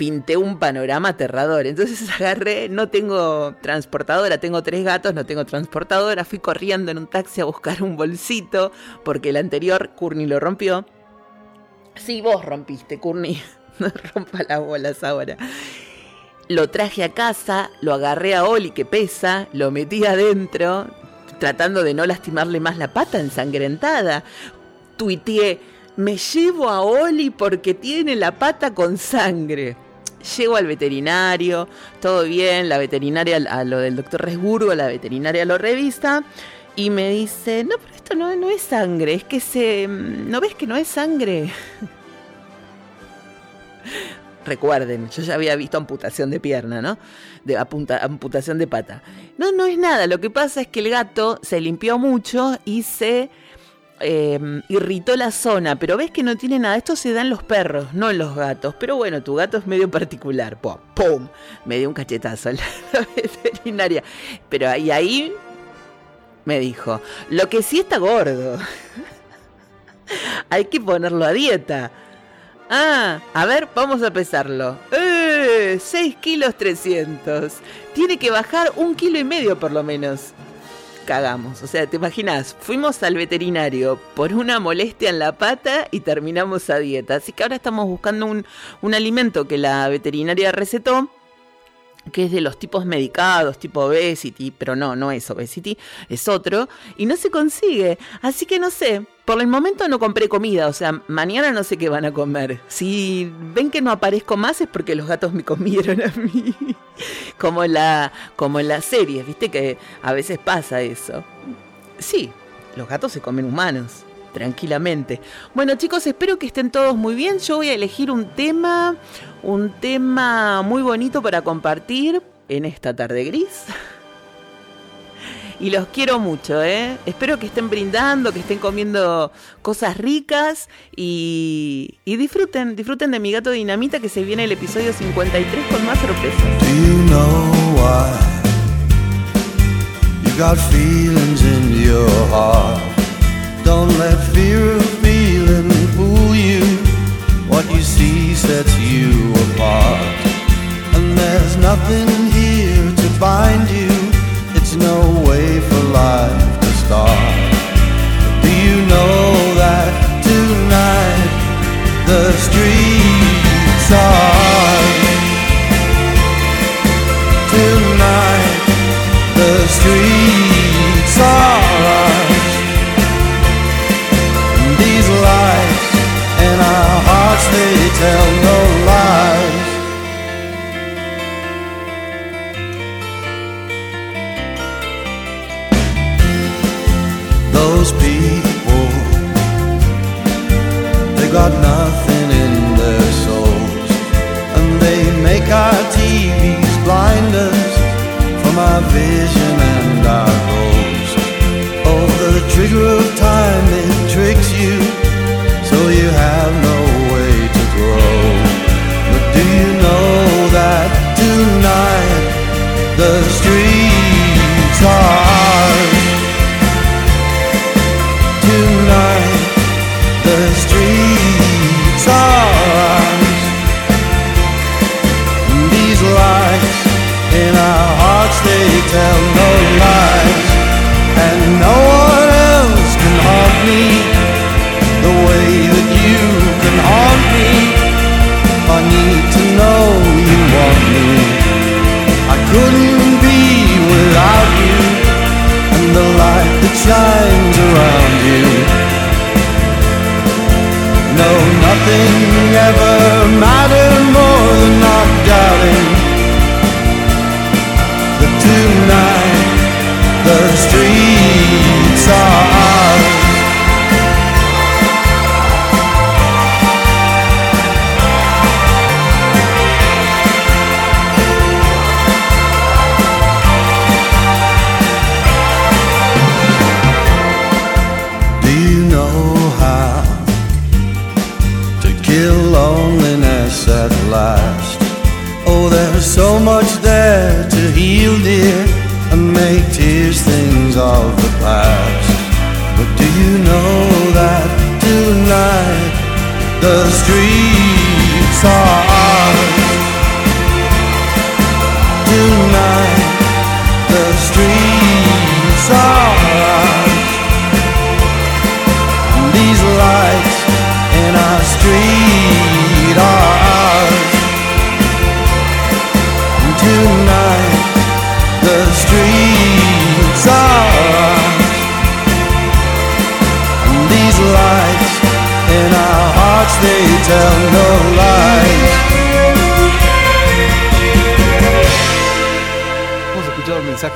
pinté 0.03 0.35
un 0.35 0.59
panorama 0.59 1.09
aterrador. 1.09 1.65
Entonces 1.65 2.09
agarré, 2.19 2.67
no 2.67 2.89
tengo 2.89 3.55
transportadora, 3.61 4.37
tengo 4.37 4.61
tres 4.61 4.83
gatos, 4.83 5.13
no 5.13 5.25
tengo 5.25 5.45
transportadora, 5.45 6.25
fui 6.25 6.39
corriendo 6.39 6.91
en 6.91 6.97
un 6.97 7.07
taxi 7.07 7.39
a 7.39 7.45
buscar 7.45 7.81
un 7.81 7.95
bolsito, 7.95 8.73
porque 9.05 9.29
el 9.29 9.37
anterior 9.37 9.91
Courtney 9.95 10.25
lo 10.25 10.41
rompió. 10.41 10.85
Sí, 11.95 12.19
vos 12.19 12.43
rompiste, 12.43 12.99
Courtney. 12.99 13.41
No 13.79 13.87
rompa 14.13 14.43
las 14.47 14.59
bolas 14.59 15.03
ahora. 15.03 15.35
Lo 16.47 16.69
traje 16.69 17.03
a 17.03 17.09
casa, 17.09 17.71
lo 17.81 17.91
agarré 17.91 18.35
a 18.35 18.43
Oli 18.43 18.69
que 18.69 18.85
pesa, 18.85 19.47
lo 19.51 19.71
metí 19.71 20.05
adentro, 20.05 20.85
tratando 21.39 21.81
de 21.81 21.95
no 21.95 22.05
lastimarle 22.05 22.59
más 22.59 22.77
la 22.77 22.93
pata 22.93 23.19
ensangrentada. 23.19 24.23
Tuiteé, 24.95 25.59
me 25.95 26.17
llevo 26.17 26.69
a 26.69 26.81
Oli 26.81 27.31
porque 27.31 27.73
tiene 27.73 28.15
la 28.15 28.37
pata 28.37 28.75
con 28.75 28.99
sangre. 28.99 29.75
Llego 30.37 30.55
al 30.55 30.67
veterinario, 30.67 31.67
todo 32.01 32.23
bien, 32.23 32.69
la 32.69 32.77
veterinaria 32.77 33.37
a 33.49 33.63
lo 33.63 33.79
del 33.79 33.97
doctor 33.97 34.21
Resburgo, 34.21 34.73
la 34.73 34.87
veterinaria 34.87 35.43
lo 35.43 35.57
revista 35.57 36.23
y 36.75 36.89
me 36.89 37.09
dice, 37.09 37.63
no, 37.63 37.75
pero 37.77 37.95
esto 37.95 38.15
no, 38.15 38.35
no 38.35 38.49
es 38.49 38.61
sangre, 38.61 39.13
es 39.13 39.23
que 39.23 39.39
se... 39.39 39.87
¿No 39.87 40.41
ves 40.41 40.55
que 40.55 40.65
no 40.65 40.75
es 40.75 40.87
sangre? 40.87 41.51
Recuerden, 44.45 45.09
yo 45.09 45.23
ya 45.23 45.35
había 45.35 45.55
visto 45.55 45.77
amputación 45.77 46.29
de 46.29 46.39
pierna, 46.39 46.81
¿no? 46.81 46.97
De 47.45 47.57
amputación 47.57 48.57
de 48.57 48.67
pata. 48.67 49.01
No, 49.37 49.51
no 49.51 49.65
es 49.65 49.77
nada. 49.77 50.07
Lo 50.07 50.19
que 50.19 50.29
pasa 50.29 50.61
es 50.61 50.67
que 50.67 50.81
el 50.81 50.89
gato 50.89 51.39
se 51.41 51.61
limpió 51.61 51.97
mucho 51.97 52.57
y 52.65 52.83
se 52.83 53.29
Em, 54.05 54.61
irritó 54.67 55.15
la 55.15 55.31
zona, 55.31 55.77
pero 55.77 55.95
ves 55.95 56.11
que 56.11 56.23
no 56.23 56.35
tiene 56.35 56.59
nada. 56.59 56.75
Esto 56.75 56.95
se 56.97 57.13
da 57.13 57.21
en 57.21 57.29
los 57.29 57.41
perros, 57.41 57.93
no 57.93 58.09
en 58.09 58.17
los 58.17 58.35
gatos. 58.35 58.75
Pero 58.77 58.97
bueno, 58.97 59.23
tu 59.23 59.35
gato 59.35 59.57
es 59.57 59.65
medio 59.65 59.89
particular. 59.89 60.59
¡Pum! 60.59 61.29
Me 61.65 61.77
dio 61.77 61.87
un 61.87 61.93
cachetazo 61.93 62.51
la, 62.51 62.61
la 62.93 63.07
veterinaria. 63.15 64.03
Pero 64.49 64.69
ahí, 64.69 64.91
ahí 64.91 65.33
me 66.43 66.59
dijo, 66.59 67.01
lo 67.29 67.47
que 67.47 67.63
sí 67.63 67.79
está 67.79 67.97
gordo. 67.97 68.59
Hay 70.49 70.65
que 70.65 70.81
ponerlo 70.81 71.23
a 71.23 71.31
dieta. 71.31 71.91
Ah, 72.69 73.21
a 73.33 73.45
ver, 73.45 73.69
vamos 73.73 74.03
a 74.03 74.11
pesarlo. 74.11 74.77
¡Eh! 74.91 75.79
6 75.79 76.15
kilos 76.17 76.55
300. 76.55 77.53
Tiene 77.93 78.17
que 78.17 78.31
bajar 78.31 78.73
un 78.75 78.95
kilo 78.95 79.17
y 79.17 79.23
medio 79.23 79.59
por 79.59 79.71
lo 79.71 79.83
menos 79.83 80.33
cagamos. 81.03 81.61
O 81.63 81.67
sea, 81.67 81.87
te 81.87 81.97
imaginas, 81.97 82.55
fuimos 82.59 83.03
al 83.03 83.15
veterinario 83.15 83.99
por 84.15 84.33
una 84.33 84.59
molestia 84.59 85.09
en 85.09 85.19
la 85.19 85.37
pata 85.37 85.87
y 85.91 86.01
terminamos 86.01 86.69
a 86.69 86.79
dieta. 86.79 87.15
Así 87.15 87.31
que 87.31 87.43
ahora 87.43 87.55
estamos 87.55 87.85
buscando 87.85 88.25
un, 88.25 88.45
un 88.81 88.93
alimento 88.93 89.47
que 89.47 89.57
la 89.57 89.87
veterinaria 89.89 90.51
recetó 90.51 91.09
que 92.11 92.25
es 92.25 92.31
de 92.31 92.41
los 92.41 92.57
tipos 92.57 92.85
medicados, 92.85 93.57
tipo 93.57 93.81
obesity, 93.81 94.51
pero 94.51 94.75
no, 94.75 94.95
no 94.95 95.11
es 95.11 95.29
obesity, 95.29 95.77
es 96.09 96.27
otro, 96.27 96.67
y 96.97 97.05
no 97.05 97.15
se 97.15 97.29
consigue. 97.29 97.97
Así 98.21 98.45
que 98.45 98.59
no 98.59 98.69
sé, 98.69 99.05
por 99.25 99.39
el 99.39 99.47
momento 99.47 99.87
no 99.87 99.99
compré 99.99 100.27
comida, 100.27 100.67
o 100.67 100.73
sea, 100.73 101.01
mañana 101.07 101.51
no 101.51 101.63
sé 101.63 101.77
qué 101.77 101.89
van 101.89 102.05
a 102.05 102.13
comer. 102.13 102.59
Si 102.67 103.31
ven 103.53 103.71
que 103.71 103.81
no 103.81 103.91
aparezco 103.91 104.37
más 104.37 104.61
es 104.61 104.67
porque 104.67 104.95
los 104.95 105.07
gatos 105.07 105.33
me 105.33 105.43
comieron 105.43 106.01
a 106.01 106.13
mí. 106.17 106.55
como, 107.37 107.65
la, 107.65 108.11
como 108.35 108.59
en 108.59 108.67
las 108.67 108.85
series, 108.85 109.25
viste 109.25 109.49
que 109.49 109.77
a 110.01 110.13
veces 110.13 110.39
pasa 110.39 110.81
eso. 110.81 111.23
Sí, 111.99 112.31
los 112.75 112.87
gatos 112.87 113.11
se 113.11 113.21
comen 113.21 113.45
humanos 113.45 114.03
tranquilamente. 114.33 115.21
Bueno 115.53 115.75
chicos, 115.75 116.05
espero 116.07 116.37
que 116.37 116.47
estén 116.47 116.71
todos 116.71 116.95
muy 116.95 117.15
bien. 117.15 117.39
Yo 117.39 117.57
voy 117.57 117.69
a 117.69 117.73
elegir 117.73 118.11
un 118.11 118.25
tema, 118.25 118.95
un 119.41 119.71
tema 119.71 120.61
muy 120.61 120.81
bonito 120.81 121.21
para 121.21 121.41
compartir 121.41 122.21
en 122.49 122.65
esta 122.65 122.93
tarde 122.95 123.23
gris. 123.23 123.63
Y 125.59 125.69
los 125.69 125.87
quiero 125.87 126.19
mucho, 126.19 126.61
¿eh? 126.61 126.97
Espero 127.05 127.39
que 127.39 127.45
estén 127.45 127.69
brindando, 127.69 128.33
que 128.33 128.39
estén 128.39 128.57
comiendo 128.57 129.31
cosas 129.61 129.95
ricas 129.97 130.67
y, 130.93 131.99
y 132.03 132.17
disfruten, 132.17 132.75
disfruten 132.75 133.11
de 133.11 133.19
mi 133.19 133.31
gato 133.31 133.51
dinamita 133.51 133.99
que 133.99 134.09
se 134.09 134.23
viene 134.23 134.43
el 134.43 134.51
episodio 134.51 134.91
53 134.91 135.65
con 135.67 135.85
más 135.85 135.97
sorpresas. 135.99 136.43
you 136.67 137.05
know 137.07 137.51
why? 137.77 138.33
Got 140.35 140.57
feelings 140.57 141.43
in 141.43 141.83
your 141.83 142.09
heart. 142.31 142.92
Don't 143.63 143.97
let 143.97 144.17
fear 144.33 144.73
of 144.73 144.85
feeling 144.99 145.69
fool 145.95 146.35
you. 146.35 146.63
What 147.47 147.65
you 147.71 147.81
see 147.81 148.35
sets 148.35 148.77
you 148.79 149.33
apart. 149.45 150.01
And 150.95 151.17
there's 151.17 151.55
nothing 151.57 152.09
here 152.31 152.91
to 153.01 153.19
bind 153.19 153.69
you. 153.69 153.93
It's 154.55 154.75
no 154.75 154.99
way 155.27 155.59
for 155.61 155.83
life 156.03 156.59
to 156.59 156.71
start. 156.83 157.53
Do 158.43 158.51
you 158.65 158.77
know 158.93 159.55
that 159.63 159.91
tonight 160.23 161.31
the 162.05 162.31
streets 162.45 163.91
are 163.91 164.32
tell 178.03 178.29
no 178.47 178.59
lies. 178.89 179.69
Those 187.57 187.89
people, 188.05 188.87
they 191.17 191.29
got 191.39 191.51
nothing 191.71 192.27
in 192.43 192.53
their 192.81 193.07
souls, 193.25 193.89
and 194.57 194.67
they 194.85 195.01
make 195.29 195.47
our 195.65 195.81
TVs 195.95 196.73
blind 196.87 197.33
us 197.49 197.71
from 198.41 198.55
our 198.69 198.81
vision 198.99 199.53
and 199.75 200.01
our 200.19 200.35
goals. 200.49 201.09
Oh, 201.91 202.05
the 202.35 202.43
trigger 202.53 202.85
of 202.97 203.05
time 203.29 203.67
it 203.81 203.95
tricks 204.15 204.49
you, 204.61 205.02
tonight 211.43 212.95
the 212.95 213.21
streets 213.37 214.79
are 214.85 215.22
couldn't 242.53 243.15
be 243.25 243.41
without 243.91 244.49
you, 244.61 244.77
and 245.75 245.89
the 245.97 246.07
light 246.21 246.53
that 246.61 246.75
shines 246.85 247.57
around 247.67 248.15
you. 248.29 248.43
No, 251.19 251.31
nothing 251.67 252.13
ever 252.67 252.95
mattered 253.41 253.92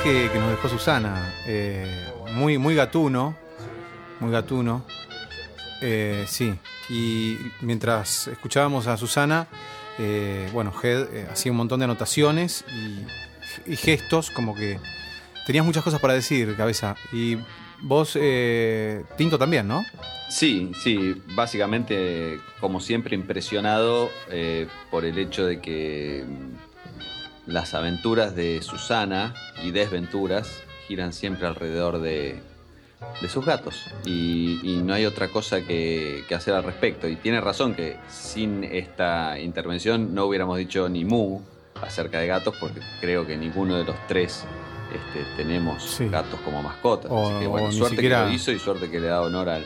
que 0.02 0.38
nos 0.38 0.50
dejó 0.50 0.68
Susana. 0.68 1.34
eh, 1.46 1.86
muy, 2.32 2.58
muy 2.58 2.74
gatuno. 2.74 3.36
Muy 4.20 4.30
gatuno. 4.30 4.84
Eh, 5.80 6.24
sí. 6.26 6.54
Y 6.88 7.36
mientras 7.60 8.28
escuchábamos 8.28 8.86
a 8.86 8.96
Susana, 8.96 9.46
eh, 9.98 10.48
bueno, 10.52 10.72
Head 10.82 11.30
hacía 11.30 11.52
un 11.52 11.58
montón 11.58 11.80
de 11.80 11.84
anotaciones 11.84 12.64
y, 13.66 13.72
y 13.72 13.76
gestos, 13.76 14.30
como 14.30 14.54
que 14.54 14.78
tenías 15.46 15.64
muchas 15.64 15.84
cosas 15.84 16.00
para 16.00 16.14
decir, 16.14 16.56
cabeza. 16.56 16.96
Y 17.12 17.36
vos, 17.82 18.18
Tinto 19.16 19.38
también, 19.38 19.68
¿no? 19.68 19.84
Sí, 20.30 20.72
sí, 20.82 21.22
básicamente, 21.34 22.38
como 22.60 22.80
siempre, 22.80 23.14
impresionado 23.14 24.10
por 24.90 25.04
el 25.04 25.18
hecho 25.18 25.44
de 25.46 25.60
que 25.60 26.24
las 27.48 27.74
aventuras 27.74 28.36
de 28.36 28.62
Susana 28.62 29.34
y 29.64 29.72
desventuras 29.72 30.62
giran 30.86 31.12
siempre 31.12 31.46
alrededor 31.46 31.98
de, 32.00 32.40
de 33.20 33.28
sus 33.28 33.44
gatos. 33.44 33.74
Y, 34.04 34.60
y 34.62 34.76
no 34.82 34.94
hay 34.94 35.04
otra 35.06 35.28
cosa 35.28 35.62
que, 35.66 36.24
que 36.28 36.34
hacer 36.34 36.54
al 36.54 36.62
respecto. 36.64 37.08
Y 37.08 37.16
tiene 37.16 37.40
razón 37.40 37.74
que 37.74 37.96
sin 38.08 38.62
esta 38.64 39.38
intervención 39.40 40.14
no 40.14 40.26
hubiéramos 40.26 40.58
dicho 40.58 40.88
ni 40.88 41.04
mu 41.04 41.40
acerca 41.82 42.20
de 42.20 42.26
gatos, 42.26 42.54
porque 42.60 42.80
creo 43.00 43.26
que 43.26 43.36
ninguno 43.36 43.76
de 43.76 43.84
los 43.84 43.96
tres 44.08 44.44
este, 44.94 45.24
tenemos 45.36 45.82
Sí. 45.82 46.08
gatos 46.08 46.40
como 46.40 46.62
mascotas. 46.62 47.10
O- 47.10 47.28
Así 47.30 47.40
que 47.40 47.46
bueno, 47.46 47.72
suerte 47.72 47.96
siquiera- 47.96 48.24
que 48.24 48.28
lo 48.30 48.34
hizo 48.34 48.52
y 48.52 48.58
suerte 48.58 48.90
que 48.90 49.00
le 49.00 49.08
da 49.08 49.20
honor 49.22 49.48
al, 49.48 49.64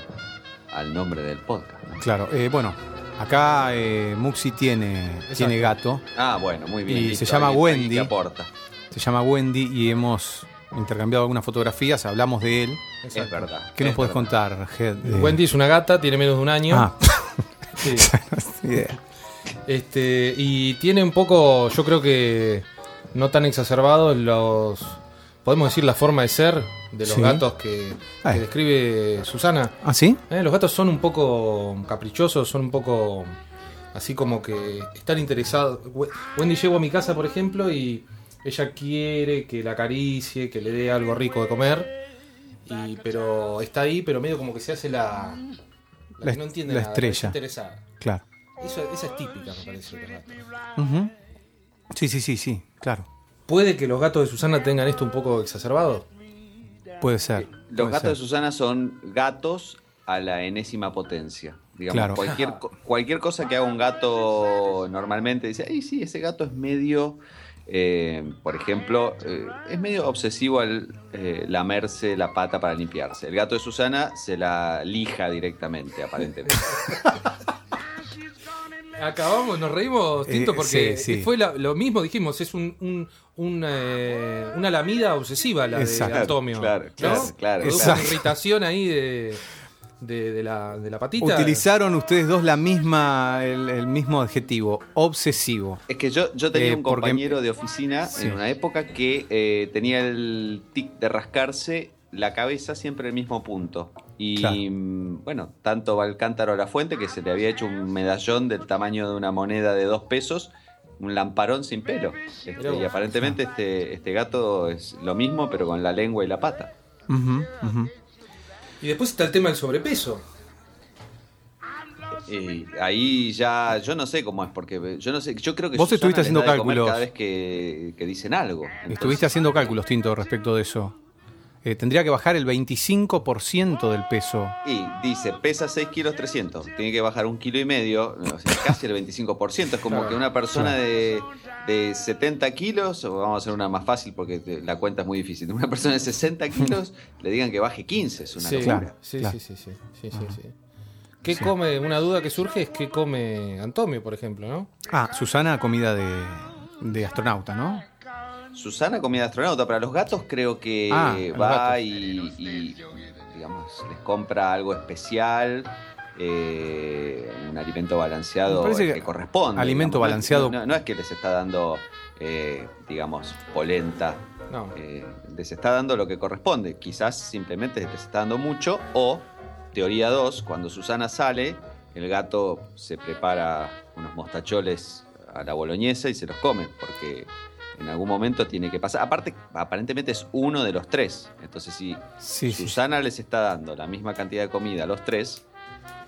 al 0.72 0.92
nombre 0.94 1.22
del 1.22 1.38
podcast. 1.38 1.82
¿no? 1.88 2.00
Claro. 2.00 2.28
eh, 2.32 2.48
bueno, 2.50 2.74
acá 3.18 3.74
eh, 3.74 4.14
Muxi 4.16 4.50
tiene, 4.52 5.18
tiene 5.36 5.58
gato. 5.58 6.00
Ah, 6.16 6.38
bueno, 6.40 6.66
muy 6.66 6.84
bien. 6.84 6.98
Y 6.98 7.00
listo, 7.08 7.24
se 7.24 7.32
llama 7.32 7.50
Wendy. 7.50 7.98
aporta. 7.98 8.44
Se 8.90 9.00
llama 9.00 9.22
Wendy 9.22 9.70
y 9.72 9.90
hemos 9.90 10.46
intercambiado 10.76 11.24
algunas 11.24 11.44
fotografías, 11.44 12.04
hablamos 12.06 12.42
de 12.42 12.64
él. 12.64 12.74
Es 13.04 13.14
verdad. 13.30 13.72
¿Qué 13.74 13.84
es 13.84 13.86
nos 13.88 13.96
podés 13.96 14.12
contar, 14.12 14.66
Head? 14.78 14.96
Wendy 15.20 15.44
es 15.44 15.54
una 15.54 15.66
gata, 15.66 16.00
tiene 16.00 16.16
menos 16.16 16.36
de 16.36 16.42
un 16.42 16.48
año. 16.48 16.76
Ah, 16.78 16.94
Sí. 17.76 17.94
Este, 19.66 20.34
y 20.36 20.74
tiene 20.74 21.02
un 21.02 21.12
poco, 21.12 21.68
yo 21.68 21.84
creo 21.84 22.00
que 22.02 22.62
no 23.14 23.30
tan 23.30 23.44
exacerbados 23.44 24.16
los. 24.16 24.80
Podemos 25.44 25.68
decir 25.70 25.82
la 25.84 25.94
forma 25.94 26.22
de 26.22 26.28
ser 26.28 26.62
de 26.92 27.06
los 27.06 27.14
Sí. 27.14 27.20
gatos 27.20 27.54
que, 27.54 27.92
describe 28.24 29.24
Susana. 29.24 29.70
¿Ah, 29.84 29.92
sí? 29.92 30.16
Eh, 30.30 30.42
los 30.42 30.52
gatos 30.52 30.72
son 30.72 30.88
un 30.88 30.98
poco 30.98 31.76
caprichosos, 31.88 32.48
son 32.48 32.60
un 32.62 32.70
poco 32.70 33.24
así 33.94 34.14
como 34.14 34.40
que 34.40 34.80
están 34.94 35.18
interesados. 35.18 35.80
We- 35.92 36.08
Wendy 36.38 36.54
llegó 36.54 36.76
a 36.76 36.80
mi 36.80 36.90
casa, 36.90 37.14
por 37.14 37.26
ejemplo, 37.26 37.70
y 37.72 38.04
ella 38.44 38.70
quiere 38.72 39.46
que 39.46 39.62
la 39.64 39.72
acaricie, 39.72 40.48
que 40.48 40.60
le 40.60 40.70
dé 40.70 40.92
algo 40.92 41.14
rico 41.14 41.42
de 41.42 41.48
comer. 41.48 42.02
Y, 42.66 42.96
pero 43.02 43.60
está 43.60 43.80
ahí, 43.82 44.02
pero 44.02 44.20
medio 44.20 44.38
como 44.38 44.54
que 44.54 44.60
se 44.60 44.72
hace 44.72 44.88
la. 44.88 45.34
La, 46.20 46.26
La 46.26 46.32
que 46.32 46.38
no 46.38 46.44
entiende 46.44 46.72
la 46.74 46.82
nada, 46.82 46.92
estrella. 46.92 47.28
interesada. 47.30 47.84
Claro. 47.98 48.24
Eso, 48.64 48.88
esa 48.94 49.06
es 49.06 49.16
típica, 49.16 49.52
me 49.58 49.64
parece, 49.64 49.98
gatos. 50.06 50.34
Ujú. 50.78 51.10
Sí, 51.96 52.06
sí, 52.08 52.20
sí, 52.20 52.36
sí, 52.36 52.62
claro. 52.80 53.04
¿Puede 53.46 53.76
que 53.76 53.86
los 53.86 54.00
gatos 54.00 54.22
de 54.24 54.30
Susana 54.30 54.62
tengan 54.62 54.88
esto 54.88 55.04
un 55.04 55.10
poco 55.10 55.40
exacerbado? 55.40 56.06
Puede 57.00 57.18
ser. 57.18 57.48
Los 57.70 57.76
puede 57.76 57.90
gatos 57.90 58.10
de. 58.10 58.16
Susana 58.16 58.52
son 58.52 59.00
gatos 59.02 59.78
a 60.06 60.20
la 60.20 60.42
enésima 60.44 60.92
potencia. 60.92 61.56
Digamos, 61.74 61.96
Claro. 61.98 62.14
cualquier, 62.14 62.58
co- 62.58 62.70
cualquier 62.84 63.18
cosa 63.18 63.48
que 63.48 63.56
haga 63.56 63.64
un 63.66 63.78
gato 63.78 64.86
normalmente 64.90 65.46
dice, 65.48 65.66
ay, 65.68 65.82
sí, 65.82 66.02
ese 66.02 66.20
gato 66.20 66.44
es 66.44 66.52
medio, 66.52 67.18
eh, 67.66 68.30
por 68.42 68.54
ejemplo, 68.54 69.16
eh, 69.24 69.46
es 69.70 69.80
medio 69.80 70.06
obsesivo 70.06 70.60
al 70.60 70.88
eh, 71.12 71.44
lamerse 71.48 72.16
la 72.16 72.32
pata 72.34 72.60
para 72.60 72.74
limpiarse. 72.74 73.28
El 73.28 73.34
gato 73.34 73.54
de 73.54 73.60
Susana 73.60 74.14
se 74.16 74.36
la 74.36 74.84
lija 74.84 75.30
directamente, 75.30 76.02
aparentemente. 76.02 76.54
Acabamos, 79.00 79.58
nos 79.58 79.70
reímos, 79.72 80.28
Eh, 80.28 80.44
porque 80.54 80.96
sí, 80.96 81.14
sí. 81.16 81.22
fue 81.22 81.36
la- 81.36 81.54
lo 81.54 81.74
mismo, 81.74 82.02
dijimos, 82.02 82.40
es 82.40 82.54
un, 82.54 82.76
un- 82.80 83.08
un, 83.36 83.64
eh, 83.66 84.46
una 84.56 84.70
lamida 84.70 85.14
obsesiva 85.14 85.66
la 85.66 85.80
Exacto. 85.80 86.14
de 86.14 86.20
Antonio. 86.20 86.60
Claro, 86.60 86.84
claro, 86.96 87.22
¿no? 87.24 87.36
claro, 87.36 87.64
una 87.64 88.02
irritación 88.02 88.62
ahí 88.62 88.86
de, 88.86 89.34
de, 90.00 90.32
de 90.32 90.42
la, 90.42 90.76
de 90.78 90.90
la 90.90 90.98
patita. 90.98 91.34
Utilizaron 91.34 91.94
ustedes 91.94 92.28
dos 92.28 92.44
la 92.44 92.56
misma, 92.56 93.40
el, 93.44 93.68
el 93.70 93.86
mismo 93.86 94.20
adjetivo, 94.20 94.80
obsesivo. 94.94 95.78
Es 95.88 95.96
que 95.96 96.10
yo, 96.10 96.34
yo 96.34 96.52
tenía 96.52 96.72
Eh, 96.72 96.74
un 96.76 96.82
porque- 96.82 97.00
compañero 97.02 97.40
de 97.40 97.50
oficina 97.50 98.06
Sí. 98.06 98.26
en 98.26 98.34
una 98.34 98.50
época 98.50 98.88
que 98.88 99.26
eh, 99.30 99.70
tenía 99.72 100.06
el 100.06 100.62
tic 100.72 100.98
de 100.98 101.08
rascarse 101.08 101.90
la 102.10 102.34
cabeza 102.34 102.74
siempre 102.74 103.08
en 103.08 103.14
el 103.16 103.22
mismo 103.22 103.42
punto. 103.42 103.90
Y 104.24 104.36
Claro. 104.38 104.56
bueno, 105.24 105.52
tanto 105.62 105.96
va 105.96 106.06
el 106.06 106.16
cántaro 106.16 106.52
a 106.52 106.56
la 106.56 106.68
fuente 106.68 106.96
que 106.96 107.08
se 107.08 107.22
le 107.22 107.32
había 107.32 107.48
hecho 107.48 107.66
un 107.66 107.92
medallón 107.92 108.46
del 108.48 108.66
tamaño 108.66 109.10
de 109.10 109.16
una 109.16 109.32
moneda 109.32 109.74
de 109.74 109.84
dos 109.84 110.04
pesos, 110.04 110.52
un 111.00 111.14
lamparón 111.16 111.64
sin 111.64 111.82
pelo. 111.82 112.12
Este, 112.46 112.72
y 112.76 112.84
aparentemente 112.84 113.42
este, 113.42 113.92
este 113.94 114.12
gato 114.12 114.68
es 114.68 114.96
lo 115.02 115.16
mismo, 115.16 115.50
pero 115.50 115.66
con 115.66 115.82
la 115.82 115.92
lengua 115.92 116.24
y 116.24 116.28
la 116.28 116.38
pata. 116.38 116.72
Y 118.80 118.86
después 118.86 119.10
está 119.10 119.24
el 119.24 119.32
tema 119.32 119.48
del 119.48 119.56
sobrepeso. 119.56 120.20
Y 122.28 122.64
ahí 122.80 123.32
ya, 123.32 123.78
yo 123.78 123.96
no 123.96 124.06
sé 124.06 124.22
cómo 124.22 124.44
es, 124.44 124.50
porque 124.50 124.96
yo 124.98 125.10
no 125.12 125.20
sé, 125.20 125.34
yo 125.34 125.56
creo 125.56 125.70
que 125.70 125.76
Vos 125.76 125.88
Susana 125.88 125.96
estuviste 125.96 126.20
haciendo 126.20 126.44
cálculos. 126.44 126.86
cada 126.86 127.00
vez 127.00 127.10
que, 127.10 127.94
que 127.96 128.06
dicen 128.06 128.32
algo. 128.34 128.64
Entonces- 128.64 128.92
Estuviste 128.92 129.26
haciendo 129.26 129.52
cálculos, 129.52 129.84
Tinto, 129.84 130.14
respecto 130.14 130.54
de 130.54 130.62
eso. 130.62 130.94
Eh, 131.64 131.76
tendría 131.76 132.02
que 132.02 132.10
bajar 132.10 132.34
el 132.34 132.44
25% 132.44 133.90
del 133.90 134.04
peso. 134.08 134.50
Y 134.66 134.84
dice, 135.02 135.32
pesa 135.40 135.68
6 135.68 135.88
kilos 135.88 136.16
300, 136.16 136.66
tiene 136.76 136.90
que 136.90 137.00
bajar 137.00 137.26
un 137.26 137.38
kilo 137.38 137.58
y 137.58 137.64
medio, 137.64 138.16
o 138.20 138.38
sea, 138.38 138.52
casi 138.66 138.86
el 138.86 139.06
25%. 139.06 139.74
Es 139.74 139.80
como 139.80 139.96
Claro, 139.96 140.08
que 140.08 140.14
una 140.16 140.32
persona 140.32 140.70
claro. 140.70 140.82
de, 140.82 141.22
de 141.68 141.94
70 141.94 142.50
kilos, 142.52 143.04
o 143.04 143.16
vamos 143.18 143.34
a 143.34 143.38
hacer 143.38 143.52
una 143.52 143.68
más 143.68 143.84
fácil 143.84 144.12
porque 144.12 144.40
te- 144.40 144.60
la 144.60 144.76
cuenta 144.78 145.02
es 145.02 145.06
muy 145.08 145.18
difícil, 145.18 145.52
una 145.52 145.68
persona 145.68 145.94
de 145.94 146.00
60 146.00 146.48
kilos 146.50 146.94
le 147.20 147.30
digan 147.30 147.50
que 147.52 147.60
baje 147.60 147.84
15, 147.86 148.24
es 148.24 148.36
una 148.36 148.48
sí, 148.48 148.54
locura. 148.56 148.78
Claro, 148.80 148.94
sí, 149.00 149.18
claro. 149.20 149.38
sí, 149.38 149.54
sí, 149.54 149.56
sí, 149.56 149.70
sí, 150.00 150.10
sí, 150.10 150.26
sí. 150.42 150.48
¿Qué 151.22 151.36
come? 151.36 151.78
Una 151.78 151.98
duda 152.00 152.20
que 152.20 152.30
surge 152.30 152.62
es 152.62 152.70
qué 152.70 152.88
come 152.88 153.60
Antonio, 153.60 154.02
por 154.02 154.12
ejemplo, 154.14 154.48
¿no? 154.48 154.66
Ah, 154.90 155.08
Susana, 155.16 155.60
comida 155.60 155.94
de, 155.94 156.04
de 156.80 157.06
astronauta, 157.06 157.54
¿no? 157.54 157.80
Susana, 158.54 159.00
comida 159.00 159.24
astronauta, 159.26 159.66
para 159.66 159.80
los 159.80 159.92
gatos 159.92 160.22
creo 160.28 160.58
que 160.60 160.90
Ah, 160.92 161.16
va 161.40 161.80
y, 161.80 162.18
y, 162.38 162.76
digamos, 163.34 163.72
les 163.88 163.98
compra 163.98 164.52
algo 164.52 164.72
especial. 164.74 165.64
eh, 166.18 167.32
un 167.50 167.56
alimento 167.56 167.96
balanceado 167.96 168.64
que 168.76 168.92
que, 168.94 169.00
corresponde. 169.02 169.60
alimento 169.60 169.96
digamos. 169.98 170.10
Balanceado- 170.10 170.50
No, 170.50 170.66
no 170.66 170.74
es 170.74 170.82
que 170.82 170.94
les 170.94 171.10
está 171.10 171.30
dando, 171.30 171.76
eh, 172.20 172.68
digamos, 172.88 173.34
polenta. 173.54 174.14
No. 174.50 174.68
eh, 174.76 175.06
les 175.34 175.50
está 175.50 175.70
dando 175.70 175.96
lo 175.96 176.06
que 176.06 176.18
corresponde. 176.18 176.76
Quizás 176.76 177.18
simplemente 177.18 177.80
les 177.80 177.94
está 177.94 178.18
dando 178.20 178.36
mucho. 178.36 178.78
O, 178.92 179.20
teoría 179.72 180.10
2, 180.10 180.42
cuando 180.42 180.68
Susana 180.68 181.08
sale, 181.08 181.56
el 181.94 182.06
gato 182.10 182.60
se 182.74 182.98
prepara 182.98 183.70
unos 183.96 184.14
mostacholes 184.14 185.06
a 185.34 185.42
la 185.44 185.54
boloñesa 185.54 186.10
y 186.10 186.14
se 186.14 186.26
los 186.26 186.36
come. 186.36 186.68
Porque 186.78 187.26
en 187.80 187.88
algún 187.88 188.08
momento 188.08 188.46
tiene 188.46 188.70
que 188.70 188.78
pasar. 188.80 189.02
Aparte, 189.02 189.34
aparentemente 189.54 190.12
es 190.12 190.26
uno 190.32 190.62
de 190.64 190.72
los 190.72 190.88
tres. 190.88 191.30
Entonces, 191.42 191.74
si 191.74 191.96
Sí, 192.18 192.52
sí. 192.52 192.64
Susana 192.64 193.00
les 193.00 193.18
está 193.18 193.40
dando 193.40 193.74
la 193.76 193.86
misma 193.86 194.14
cantidad 194.14 194.42
de 194.42 194.48
comida 194.48 194.84
a 194.84 194.86
los 194.86 195.04
tres, 195.04 195.44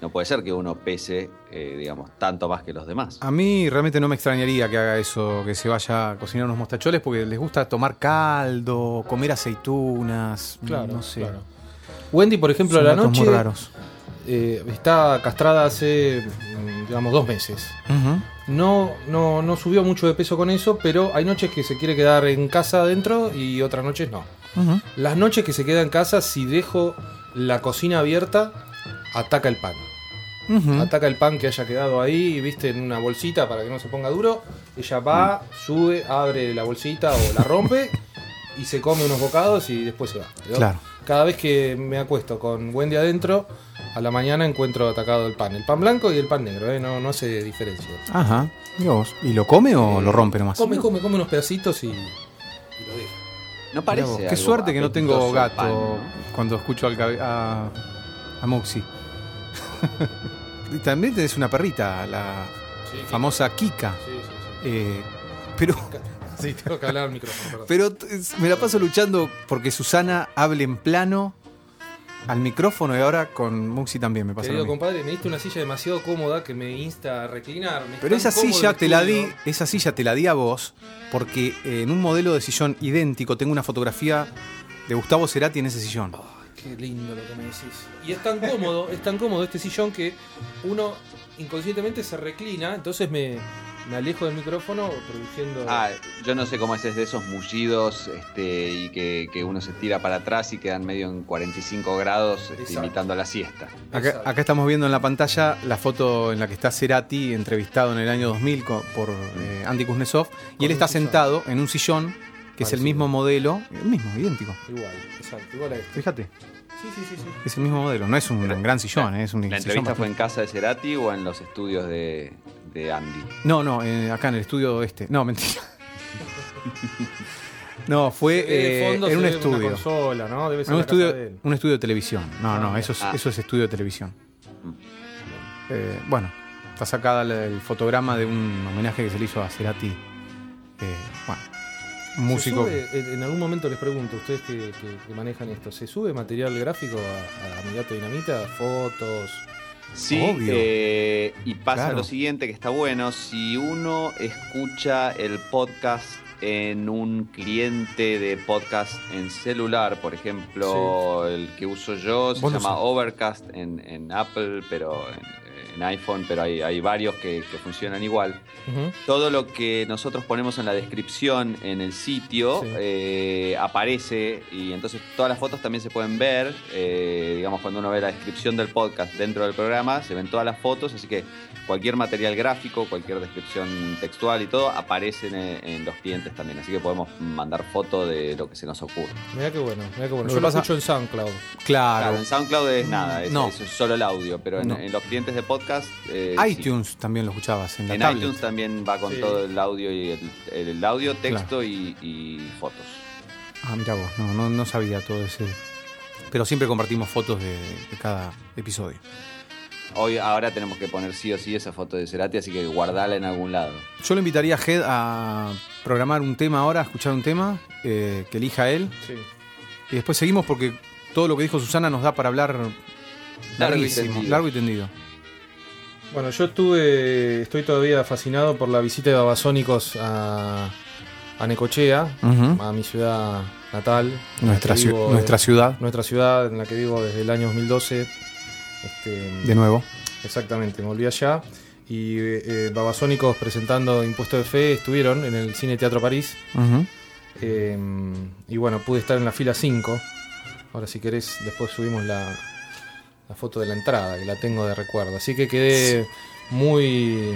no 0.01 0.11
puede 0.11 0.25
ser 0.27 0.43
que 0.45 0.53
uno 0.53 0.75
pese, 0.77 1.31
eh, 1.51 1.75
digamos, 1.79 2.11
tanto 2.19 2.49
más 2.49 2.63
que 2.63 2.73
los 2.73 2.87
demás. 2.87 3.19
A 3.23 3.31
mí 3.31 3.69
realmente 3.71 3.99
no 4.01 4.07
me 4.09 4.15
extrañaría 4.15 4.69
que 4.69 4.79
haga 4.79 4.99
eso, 4.99 5.43
que 5.45 5.55
se 5.55 5.69
vaya 5.69 6.11
a 6.13 6.17
cocinar 6.17 6.45
unos 6.47 6.59
mostacholes, 6.59 7.01
porque 7.01 7.25
les 7.27 7.39
gusta 7.39 7.69
tomar 7.69 7.97
caldo, 7.99 9.05
comer 9.09 9.33
aceitunas, 9.33 10.59
Claro, 10.65 10.93
no 10.95 11.03
sé. 11.03 11.21
claro. 11.21 11.39
Wendy, 12.13 12.37
por 12.37 12.51
ejemplo, 12.51 12.79
Son 12.79 12.87
a 12.87 12.91
la 12.91 12.97
noche 12.97 13.21
muy 13.21 13.29
raros. 13.29 13.71
eh, 14.27 14.63
está 14.69 15.21
castrada 15.23 15.65
hace, 15.65 16.23
mm, 16.25 16.74
digamos, 16.87 17.13
dos 17.13 17.27
meses. 17.27 17.71
No, 18.47 18.93
no, 19.09 19.43
no 19.43 19.57
subió 19.57 19.83
mucho 19.83 20.07
de 20.07 20.15
peso 20.15 20.37
con 20.37 20.51
eso, 20.51 20.79
pero 20.83 21.13
hay 21.15 21.25
noches 21.25 21.51
que 21.51 21.63
se 21.63 21.79
quiere 21.79 21.97
quedar 21.97 22.27
en 22.27 22.49
casa 22.49 22.83
adentro 22.83 23.33
y 23.35 23.63
otras 23.63 23.85
noches 23.85 24.11
no. 24.11 24.25
Las 24.97 25.17
noches 25.17 25.45
que 25.45 25.53
se 25.53 25.65
queda 25.65 25.83
en 25.83 25.89
casa, 25.89 26.21
si 26.21 26.45
dejo 26.45 26.95
la 27.35 27.61
cocina 27.61 28.01
abierta, 28.01 28.53
ataca 29.15 29.49
el 29.49 29.57
pan. 29.57 29.75
Ataca 30.81 31.07
el 31.07 31.17
pan 31.17 31.39
que 31.39 31.47
haya 31.47 31.67
quedado 31.67 32.01
ahí, 32.01 32.41
viste, 32.41 32.69
en 32.69 32.83
una 32.83 32.99
bolsita 32.99 33.49
para 33.49 33.63
que 33.65 33.71
no 33.71 33.79
se 33.79 33.89
ponga 33.89 34.11
duro. 34.11 34.43
Ella 34.77 34.99
va, 35.01 35.43
sube, 35.65 36.05
abre 36.05 36.55
la 36.55 36.65
bolsita 36.65 37.13
o 37.15 37.33
la 37.35 37.45
rompe 37.45 37.91
y 38.59 38.65
se 38.65 38.81
come 38.81 39.05
unos 39.05 39.21
bocados 39.21 39.71
y 39.71 39.85
después 39.85 40.11
se 40.11 40.19
va. 40.19 40.27
Claro. 40.55 40.79
Cada 41.07 41.25
vez 41.25 41.37
que 41.37 41.77
me 41.77 41.99
acuesto 41.99 42.39
con 42.39 42.75
Wendy 42.75 42.97
adentro, 42.97 43.47
a 43.95 44.01
la 44.01 44.11
mañana 44.11 44.45
encuentro 44.45 44.89
atacado 44.89 45.27
el 45.27 45.35
pan. 45.35 45.55
El 45.55 45.65
pan 45.65 45.81
blanco 45.81 46.13
y 46.13 46.19
el 46.19 46.27
pan 46.27 46.45
negro, 46.45 46.71
¿eh? 46.73 46.81
no, 46.81 47.01
no 47.01 47.11
hace 47.11 47.43
diferencia. 47.43 47.89
Ajá. 48.13 48.49
Vos. 48.79 49.15
¿Y 49.23 49.33
lo 49.33 49.47
come 49.47 49.77
o 49.77 50.01
lo 50.01 50.11
rompe 50.13 50.39
nomás? 50.39 50.59
Come, 50.59 50.77
come, 50.79 51.01
come 51.01 51.15
unos 51.17 51.29
pedacitos 51.29 51.83
y, 51.85 51.89
y 51.89 51.93
lo 51.93 52.97
deja. 52.97 53.15
No 53.75 53.83
parece. 53.83 54.09
vos. 54.09 54.21
Qué 54.29 54.37
suerte 54.37 54.73
que 54.73 54.81
no 54.81 54.91
tengo 54.91 55.31
gato 55.33 55.57
pan, 55.57 55.69
¿no? 55.69 55.97
cuando 56.35 56.57
escucho 56.57 56.87
al 56.89 57.21
a, 57.21 57.69
a 58.43 58.47
Moxie. 58.47 58.83
también 60.85 61.15
tenés 61.15 61.37
una 61.37 61.49
perrita, 61.49 62.07
la 62.07 62.47
famosa 63.09 63.49
Kika. 63.55 63.95
Sí, 64.05 64.11
sí, 64.13 64.19
sí. 64.63 64.69
Eh, 64.71 65.03
pero 65.57 65.75
Sí, 66.39 66.53
tengo 66.53 66.81
que 66.81 66.87
hablar 66.87 67.05
al 67.05 67.11
micrófono, 67.13 67.49
perdón. 67.51 67.67
Pero 67.69 67.93
es- 68.11 68.37
me 68.41 68.49
la 68.49 68.57
paso 68.57 68.79
luchando 68.81 69.31
porque 69.47 69.71
Susana 69.71 70.29
hable 70.35 70.65
en 70.65 70.77
plano 70.77 71.33
al 72.27 72.41
micrófono 72.41 72.97
y 72.97 73.01
ahora 73.01 73.27
con 73.27 73.69
Muxi 73.69 73.99
también 73.99 74.27
me 74.27 74.35
pasa 74.35 74.49
lo 74.49 74.53
Querido 74.53 74.65
mismo. 74.65 74.79
compadre, 74.79 75.05
me 75.05 75.11
diste 75.11 75.29
una 75.29 75.39
silla 75.39 75.61
demasiado 75.61 76.03
cómoda 76.03 76.43
que 76.43 76.55
me 76.55 76.71
insta 76.73 77.25
a 77.25 77.27
reclinarme. 77.27 77.97
Pero 78.01 78.17
esa 78.17 78.31
silla 78.31 78.75
te 78.75 78.89
la 78.89 79.03
di, 79.03 79.25
di 79.25 79.33
esa 79.47 79.67
silla 79.67 79.95
te 79.95 80.05
la 80.05 80.15
di 80.15 80.27
a 80.27 80.35
vos 80.35 80.75
porque 81.13 81.55
eh, 81.65 81.83
en 81.83 81.91
un 81.91 82.01
modelo 82.01 82.35
de 82.35 82.41
sillón 82.41 82.77
idéntico 82.81 83.37
tengo 83.37 83.53
una 83.53 83.63
fotografía 83.63 84.27
de 84.89 84.95
Gustavo 84.95 85.27
Cerati 85.29 85.59
en 85.59 85.67
ese 85.67 85.81
sillón. 85.81 86.13
Qué 86.63 86.77
lindo 86.77 87.15
lo 87.15 87.27
que 87.27 87.35
me 87.35 87.45
decís. 87.45 87.87
Y 88.07 88.13
es 88.13 88.23
tan 88.23 88.39
cómodo, 88.39 88.89
es 88.91 89.03
tan 89.03 89.19
cómodo 89.19 89.45
este 89.45 89.59
sillón 89.59 89.93
que 89.93 90.15
uno 90.65 90.95
inconscientemente 91.39 92.03
se 92.03 92.17
reclina, 92.17 92.75
entonces 92.75 93.11
me, 93.11 93.39
me 93.91 93.97
alejo 93.97 94.27
del 94.27 94.35
micrófono 94.35 94.91
produciendo. 95.11 95.67
Ah, 95.69 95.91
yo 96.25 96.35
no 96.35 96.47
sé 96.47 96.59
cómo 96.59 96.75
es 96.75 96.83
de 96.83 97.03
esos 97.03 97.25
mullidos 97.27 98.09
este, 98.09 98.71
y 98.71 98.89
que, 98.91 99.29
que 99.33 99.45
uno 99.45 99.61
se 99.61 99.73
tira 99.73 99.99
para 100.01 100.17
atrás 100.17 100.53
y 100.53 100.59
quedan 100.59 100.85
medio 100.87 101.09
en 101.11 101.23
45 101.23 101.97
grados 101.97 102.51
este, 102.59 102.73
imitando 102.75 103.15
la 103.15 103.25
siesta. 103.27 103.69
Acá, 103.93 104.41
estamos 104.41 104.67
viendo 104.67 104.87
en 104.87 104.93
la 104.93 105.01
pantalla 105.01 105.57
la 105.65 105.77
foto 105.77 106.33
en 106.33 106.41
la 106.41 106.47
que 106.49 106.55
está 106.55 106.71
Cerati 106.71 107.35
entrevistado 107.35 107.93
en 107.93 107.99
el 107.99 108.09
año 108.09 108.29
2000 108.29 108.65
co- 108.65 108.85
por 108.95 109.11
eh, 109.11 109.65
Andy 109.67 109.85
Kuznetsov 109.85 110.29
y 110.59 110.65
él 110.65 110.71
está 110.71 110.89
sentado 110.89 111.43
en 111.47 111.61
un 111.61 111.69
sillón 111.69 112.15
que 112.57 112.63
es 112.65 112.73
el 112.73 112.81
mismo 112.81 113.09
modelo, 113.09 113.61
el 113.73 113.85
mismo, 113.87 114.11
idéntico. 114.19 114.55
Igual, 114.69 114.93
exacto, 115.19 115.57
igual 115.57 115.73
a 115.73 115.77
este. 115.77 115.91
Fíjate, 115.93 116.29
Sí, 116.83 116.89
sí, 116.95 117.01
sí, 117.09 117.17
sí. 117.17 117.25
es 117.47 117.57
el 117.57 117.63
mismo 117.63 117.83
modelo, 117.83 118.07
no 118.07 118.17
es 118.17 118.31
un 118.31 118.47
gran 118.63 118.79
sillón, 118.79 119.15
eh, 119.15 119.25
es 119.25 119.33
un 119.35 119.41
¿La 119.43 119.47
sillón 119.59 119.59
entrevista 119.79 119.95
fue 119.95 120.07
en 120.07 120.15
casa 120.15 120.43
de 120.43 120.47
Cerati 120.49 120.97
o 120.97 121.13
en 121.15 121.25
los 121.25 121.41
estudios 121.41 121.89
de, 121.89 122.33
de 122.75 122.93
Andy? 122.93 123.25
No, 123.45 123.63
no, 123.63 123.83
eh, 123.83 124.11
acá 124.11 124.29
en 124.29 124.35
el 124.35 124.41
estudio 124.43 124.83
este. 124.83 125.07
No, 125.09 125.25
mentira. 125.25 125.63
no, 127.87 128.11
fue 128.11 128.43
de 128.43 128.89
eh, 128.89 128.93
fondo, 128.93 129.07
en 129.09 129.13
un 129.15 129.19
una 129.21 129.29
estudio. 129.29 129.69
consola, 129.71 130.29
¿no? 130.29 130.51
Debe 130.51 130.65
ser 130.65 130.75
Un 130.75 130.79
de 130.79 130.83
estudio, 130.83 131.09
él. 131.11 131.39
un 131.43 131.55
estudio 131.55 131.73
de 131.75 131.79
televisión. 131.79 132.25
No, 132.43 132.59
no, 132.59 132.77
eso 132.77 132.93
es, 132.93 133.03
Ah. 133.03 133.13
eso 133.15 133.29
es 133.29 133.39
estudio 133.39 133.63
de 133.63 133.69
televisión. 133.69 134.13
Mm. 134.63 134.71
Eh, 135.71 136.01
bueno, 136.09 136.31
está 136.73 136.87
sacada 136.87 137.23
el 137.23 137.61
fotograma 137.61 138.17
de 138.17 138.27
un 138.27 138.67
homenaje 138.73 139.05
que 139.05 139.11
se 139.11 139.19
le 139.19 139.25
hizo 139.27 139.43
a 139.43 139.49
Cerati. 139.49 139.89
Eh, 139.89 140.97
bueno, 141.27 141.43
un 142.19 142.29
¿Se 142.29 142.33
músico. 142.53 142.65
sube, 142.65 143.13
en 143.15 143.23
algún 143.23 143.39
momento 143.39 143.69
les 143.69 143.79
pregunto, 143.79 144.17
ustedes 144.17 144.41
que, 144.43 144.57
que- 144.57 144.97
que 145.07 145.15
manejan 145.15 145.49
esto, 145.51 145.71
¿se 145.73 145.87
sube 145.87 146.13
material 146.13 146.59
gráfico 146.59 146.97
a, 146.99 147.61
a 147.61 147.71
mi 147.71 147.77
gato 147.77 147.95
dinamita? 147.95 148.41
¿Fotos? 148.59 149.31
Sí, 149.95 150.19
eh, 150.41 151.33
y 151.45 151.55
pasa 151.55 151.85
Claro. 151.85 151.99
lo 151.99 152.05
siguiente 152.05 152.47
que 152.47 152.53
está 152.53 152.69
bueno, 152.69 153.13
si 153.13 153.57
uno 153.57 154.13
escucha 154.19 155.13
el 155.13 155.39
podcast 155.51 156.05
en 156.41 156.89
un 156.89 157.25
cliente 157.33 158.19
de 158.19 158.37
podcast 158.37 158.95
en 159.13 159.31
celular, 159.31 160.01
por 160.01 160.15
ejemplo, 160.15 161.27
el 161.29 161.49
que 161.57 161.67
uso 161.67 161.95
yo 161.95 162.35
se 162.35 162.41
llama. 162.59 162.79
Overcast 162.79 163.45
en, 163.55 163.81
en 163.87 164.13
Apple, 164.13 164.63
pero 164.69 165.05
en, 165.09 165.75
en 165.77 165.83
iPhone, 165.83 166.25
pero 166.29 166.43
hay, 166.43 166.61
hay 166.63 166.81
varios 166.81 167.15
que, 167.17 167.43
que 167.51 167.59
funcionan 167.59 168.03
igual. 168.03 168.41
Todo 169.07 169.29
lo 169.31 169.47
que 169.47 169.85
nosotros 169.89 170.25
ponemos 170.25 170.57
en 170.59 170.65
la 170.67 170.73
descripción 170.73 171.57
en 171.63 171.81
el 171.83 171.93
sitio 171.93 172.61
Sí. 172.63 172.69
eh, 172.79 173.57
aparece 173.61 174.43
y 174.53 174.73
entonces 174.73 175.03
todas 175.17 175.29
las 175.29 175.39
fotos 175.39 175.61
también 175.61 175.83
se 175.83 175.91
pueden 175.91 176.17
ver. 176.19 176.55
eh, 176.73 177.35
digamos, 177.37 177.61
cuando 177.61 177.81
uno 177.81 177.91
ve 177.91 178.01
la 178.01 178.07
descripción 178.09 178.57
del 178.57 178.69
podcast 178.69 179.13
dentro 179.15 179.45
del 179.45 179.55
programa, 179.55 180.03
se 180.03 180.15
ven 180.15 180.29
todas 180.29 180.47
las 180.47 180.59
fotos, 180.59 180.95
así 180.95 181.07
que 181.09 181.25
cualquier 181.67 181.97
material 181.97 182.37
gráfico, 182.37 182.87
cualquier 182.89 183.21
descripción 183.21 183.97
textual 184.01 184.41
y 184.43 184.47
todo 184.47 184.71
aparecen 184.71 185.35
en, 185.35 185.67
en 185.69 185.85
los 185.85 185.95
clientes 185.97 186.34
también, 186.35 186.59
así 186.59 186.71
que 186.73 186.81
podemos 186.81 187.09
mandar 187.21 187.65
fotos 187.73 188.09
de 188.09 188.37
lo 188.37 188.49
que 188.51 188.57
se 188.57 188.67
nos 188.67 188.81
ocurre. 188.83 189.09
Mirá 189.37 189.51
qué 189.53 189.59
bueno, 189.59 189.83
mirá 189.97 190.09
qué 190.09 190.13
bueno. 190.15 190.29
Yo 190.29 190.37
lo 190.37 190.43
pasa- 190.43 190.59
escucho 190.59 190.75
en 190.75 190.81
SoundCloud. 190.81 191.31
Claro. 191.65 192.01
Claro, 192.05 192.17
en 192.19 192.27
SoundCloud 192.27 192.69
es 192.71 192.89
nada, 192.89 193.25
es, 193.25 193.33
No. 193.33 193.49
es 193.49 193.55
solo 193.71 193.95
el 193.95 194.03
audio, 194.03 194.39
pero 194.39 194.61
en, 194.61 194.69
No. 194.69 194.79
en 194.79 194.93
los 194.93 195.03
clientes 195.05 195.35
de 195.35 195.43
podcast. 195.43 195.89
eh, 196.11 196.37
sí. 196.39 196.51
iTunes 196.53 196.97
también 196.97 197.27
lo 197.27 197.33
escuchabas 197.33 197.79
en 197.81 197.89
la 197.89 197.95
En 197.95 198.01
tablet. 198.01 198.23
iTunes 198.23 198.41
también 198.41 198.85
va 198.89 198.99
con 198.99 199.13
Sí. 199.13 199.21
todo 199.21 199.45
el 199.45 199.59
audio 199.59 199.91
y 199.93 200.11
el, 200.11 200.31
el 200.69 200.85
audio, 200.85 201.15
texto 201.15 201.63
y, 201.63 201.97
y 202.03 202.39
fotos. 202.61 202.85
Ah, 203.65 203.77
mira 203.77 203.95
vos, 203.95 204.11
no, 204.19 204.35
no, 204.35 204.51
no 204.51 204.65
sabía 204.67 205.01
todo 205.01 205.25
ese. 205.25 205.47
Pero 206.31 206.45
siempre 206.45 206.67
compartimos 206.69 207.09
fotos 207.09 207.41
de, 207.41 207.53
de 207.57 207.97
cada 208.01 208.33
episodio. 208.57 208.99
Hoy, 209.97 210.19
ahora 210.19 210.51
tenemos 210.51 210.77
que 210.79 210.89
poner 210.89 211.15
sí 211.15 211.33
o 211.33 211.39
sí 211.39 211.55
esa 211.55 211.73
foto 211.73 211.97
de 211.97 212.07
Cerati, 212.09 212.37
así 212.39 212.51
que 212.51 212.67
guardala 212.67 213.15
en 213.15 213.25
algún 213.25 213.53
lado. 213.53 213.73
Yo 214.05 214.15
le 214.15 214.21
invitaría 214.21 214.57
a 214.57 214.59
Head 214.59 214.83
a 214.85 215.53
programar 215.85 216.21
un 216.23 216.35
tema 216.35 216.61
ahora, 216.61 216.83
escuchar 216.83 217.13
un 217.13 217.23
tema, 217.23 217.61
eh, 217.85 218.27
que 218.31 218.39
elija 218.39 218.71
él. 218.71 218.89
Sí. 219.07 219.15
Y 219.93 219.97
después 219.97 220.19
seguimos 220.19 220.45
porque 220.47 220.79
todo 221.13 221.29
lo 221.29 221.37
que 221.37 221.45
dijo 221.45 221.61
Susana 221.61 221.91
nos 221.91 222.03
da 222.03 222.15
para 222.15 222.29
hablar 222.29 222.55
Largo 222.55 222.73
y 223.57 223.59
larguísimo, 223.59 224.15
tendido. 224.15 224.31
largo 224.31 224.49
y 224.49 224.51
tendido. 224.51 224.89
Bueno, 226.13 226.31
yo 226.31 226.45
estuve, 226.45 227.43
estoy 227.43 227.63
todavía 227.63 228.03
fascinado 228.05 228.57
por 228.57 228.69
la 228.69 228.81
visita 228.81 229.11
de 229.11 229.17
Babasónicos 229.17 229.97
a, 230.01 230.71
a 231.39 231.47
Necochea, 231.47 232.09
a 232.23 232.73
mi 232.73 232.83
ciudad 232.83 233.43
natal. 233.73 234.13
nuestra, 234.41 234.75
vivo 234.77 235.11
ciudad, 235.39 235.77
nuestra 235.81 236.03
ciudad 236.03 236.47
en 236.47 236.59
la 236.59 236.67
que 236.67 236.77
vivo 236.77 237.03
desde 237.03 237.23
el 237.23 237.31
año 237.31 237.49
2012. 237.49 238.07
Este, 238.85 239.11
de 239.45 239.55
nuevo. 239.55 239.83
Exactamente, 240.23 240.83
me 240.83 240.89
volví 240.89 241.07
allá. 241.07 241.43
Y 241.89 242.17
eh, 242.19 242.71
Babasónicos 242.75 243.37
presentando 243.37 244.03
Impuesto 244.05 244.37
de 244.37 244.45
Fe 244.45 244.73
estuvieron 244.73 245.25
en 245.25 245.35
el 245.35 245.55
Cine 245.55 245.77
Teatro 245.77 246.01
París. 246.01 246.35
Eh, 247.41 247.77
y 248.49 248.57
bueno, 248.57 248.79
pude 248.79 249.01
estar 249.01 249.19
en 249.19 249.25
la 249.25 249.33
fila 249.33 249.55
5. 249.55 250.01
Ahora 250.73 250.87
si 250.87 250.99
querés, 250.99 251.37
después 251.45 251.71
subimos 251.71 252.05
la, 252.05 252.37
la 253.29 253.35
foto 253.35 253.61
de 253.61 253.67
la 253.67 253.75
entrada, 253.75 254.19
que 254.19 254.25
la 254.25 254.37
tengo 254.37 254.67
de 254.67 254.75
recuerdo. 254.75 255.17
Así 255.17 255.37
que 255.37 255.47
quedé 255.47 256.07
muy, 256.51 257.35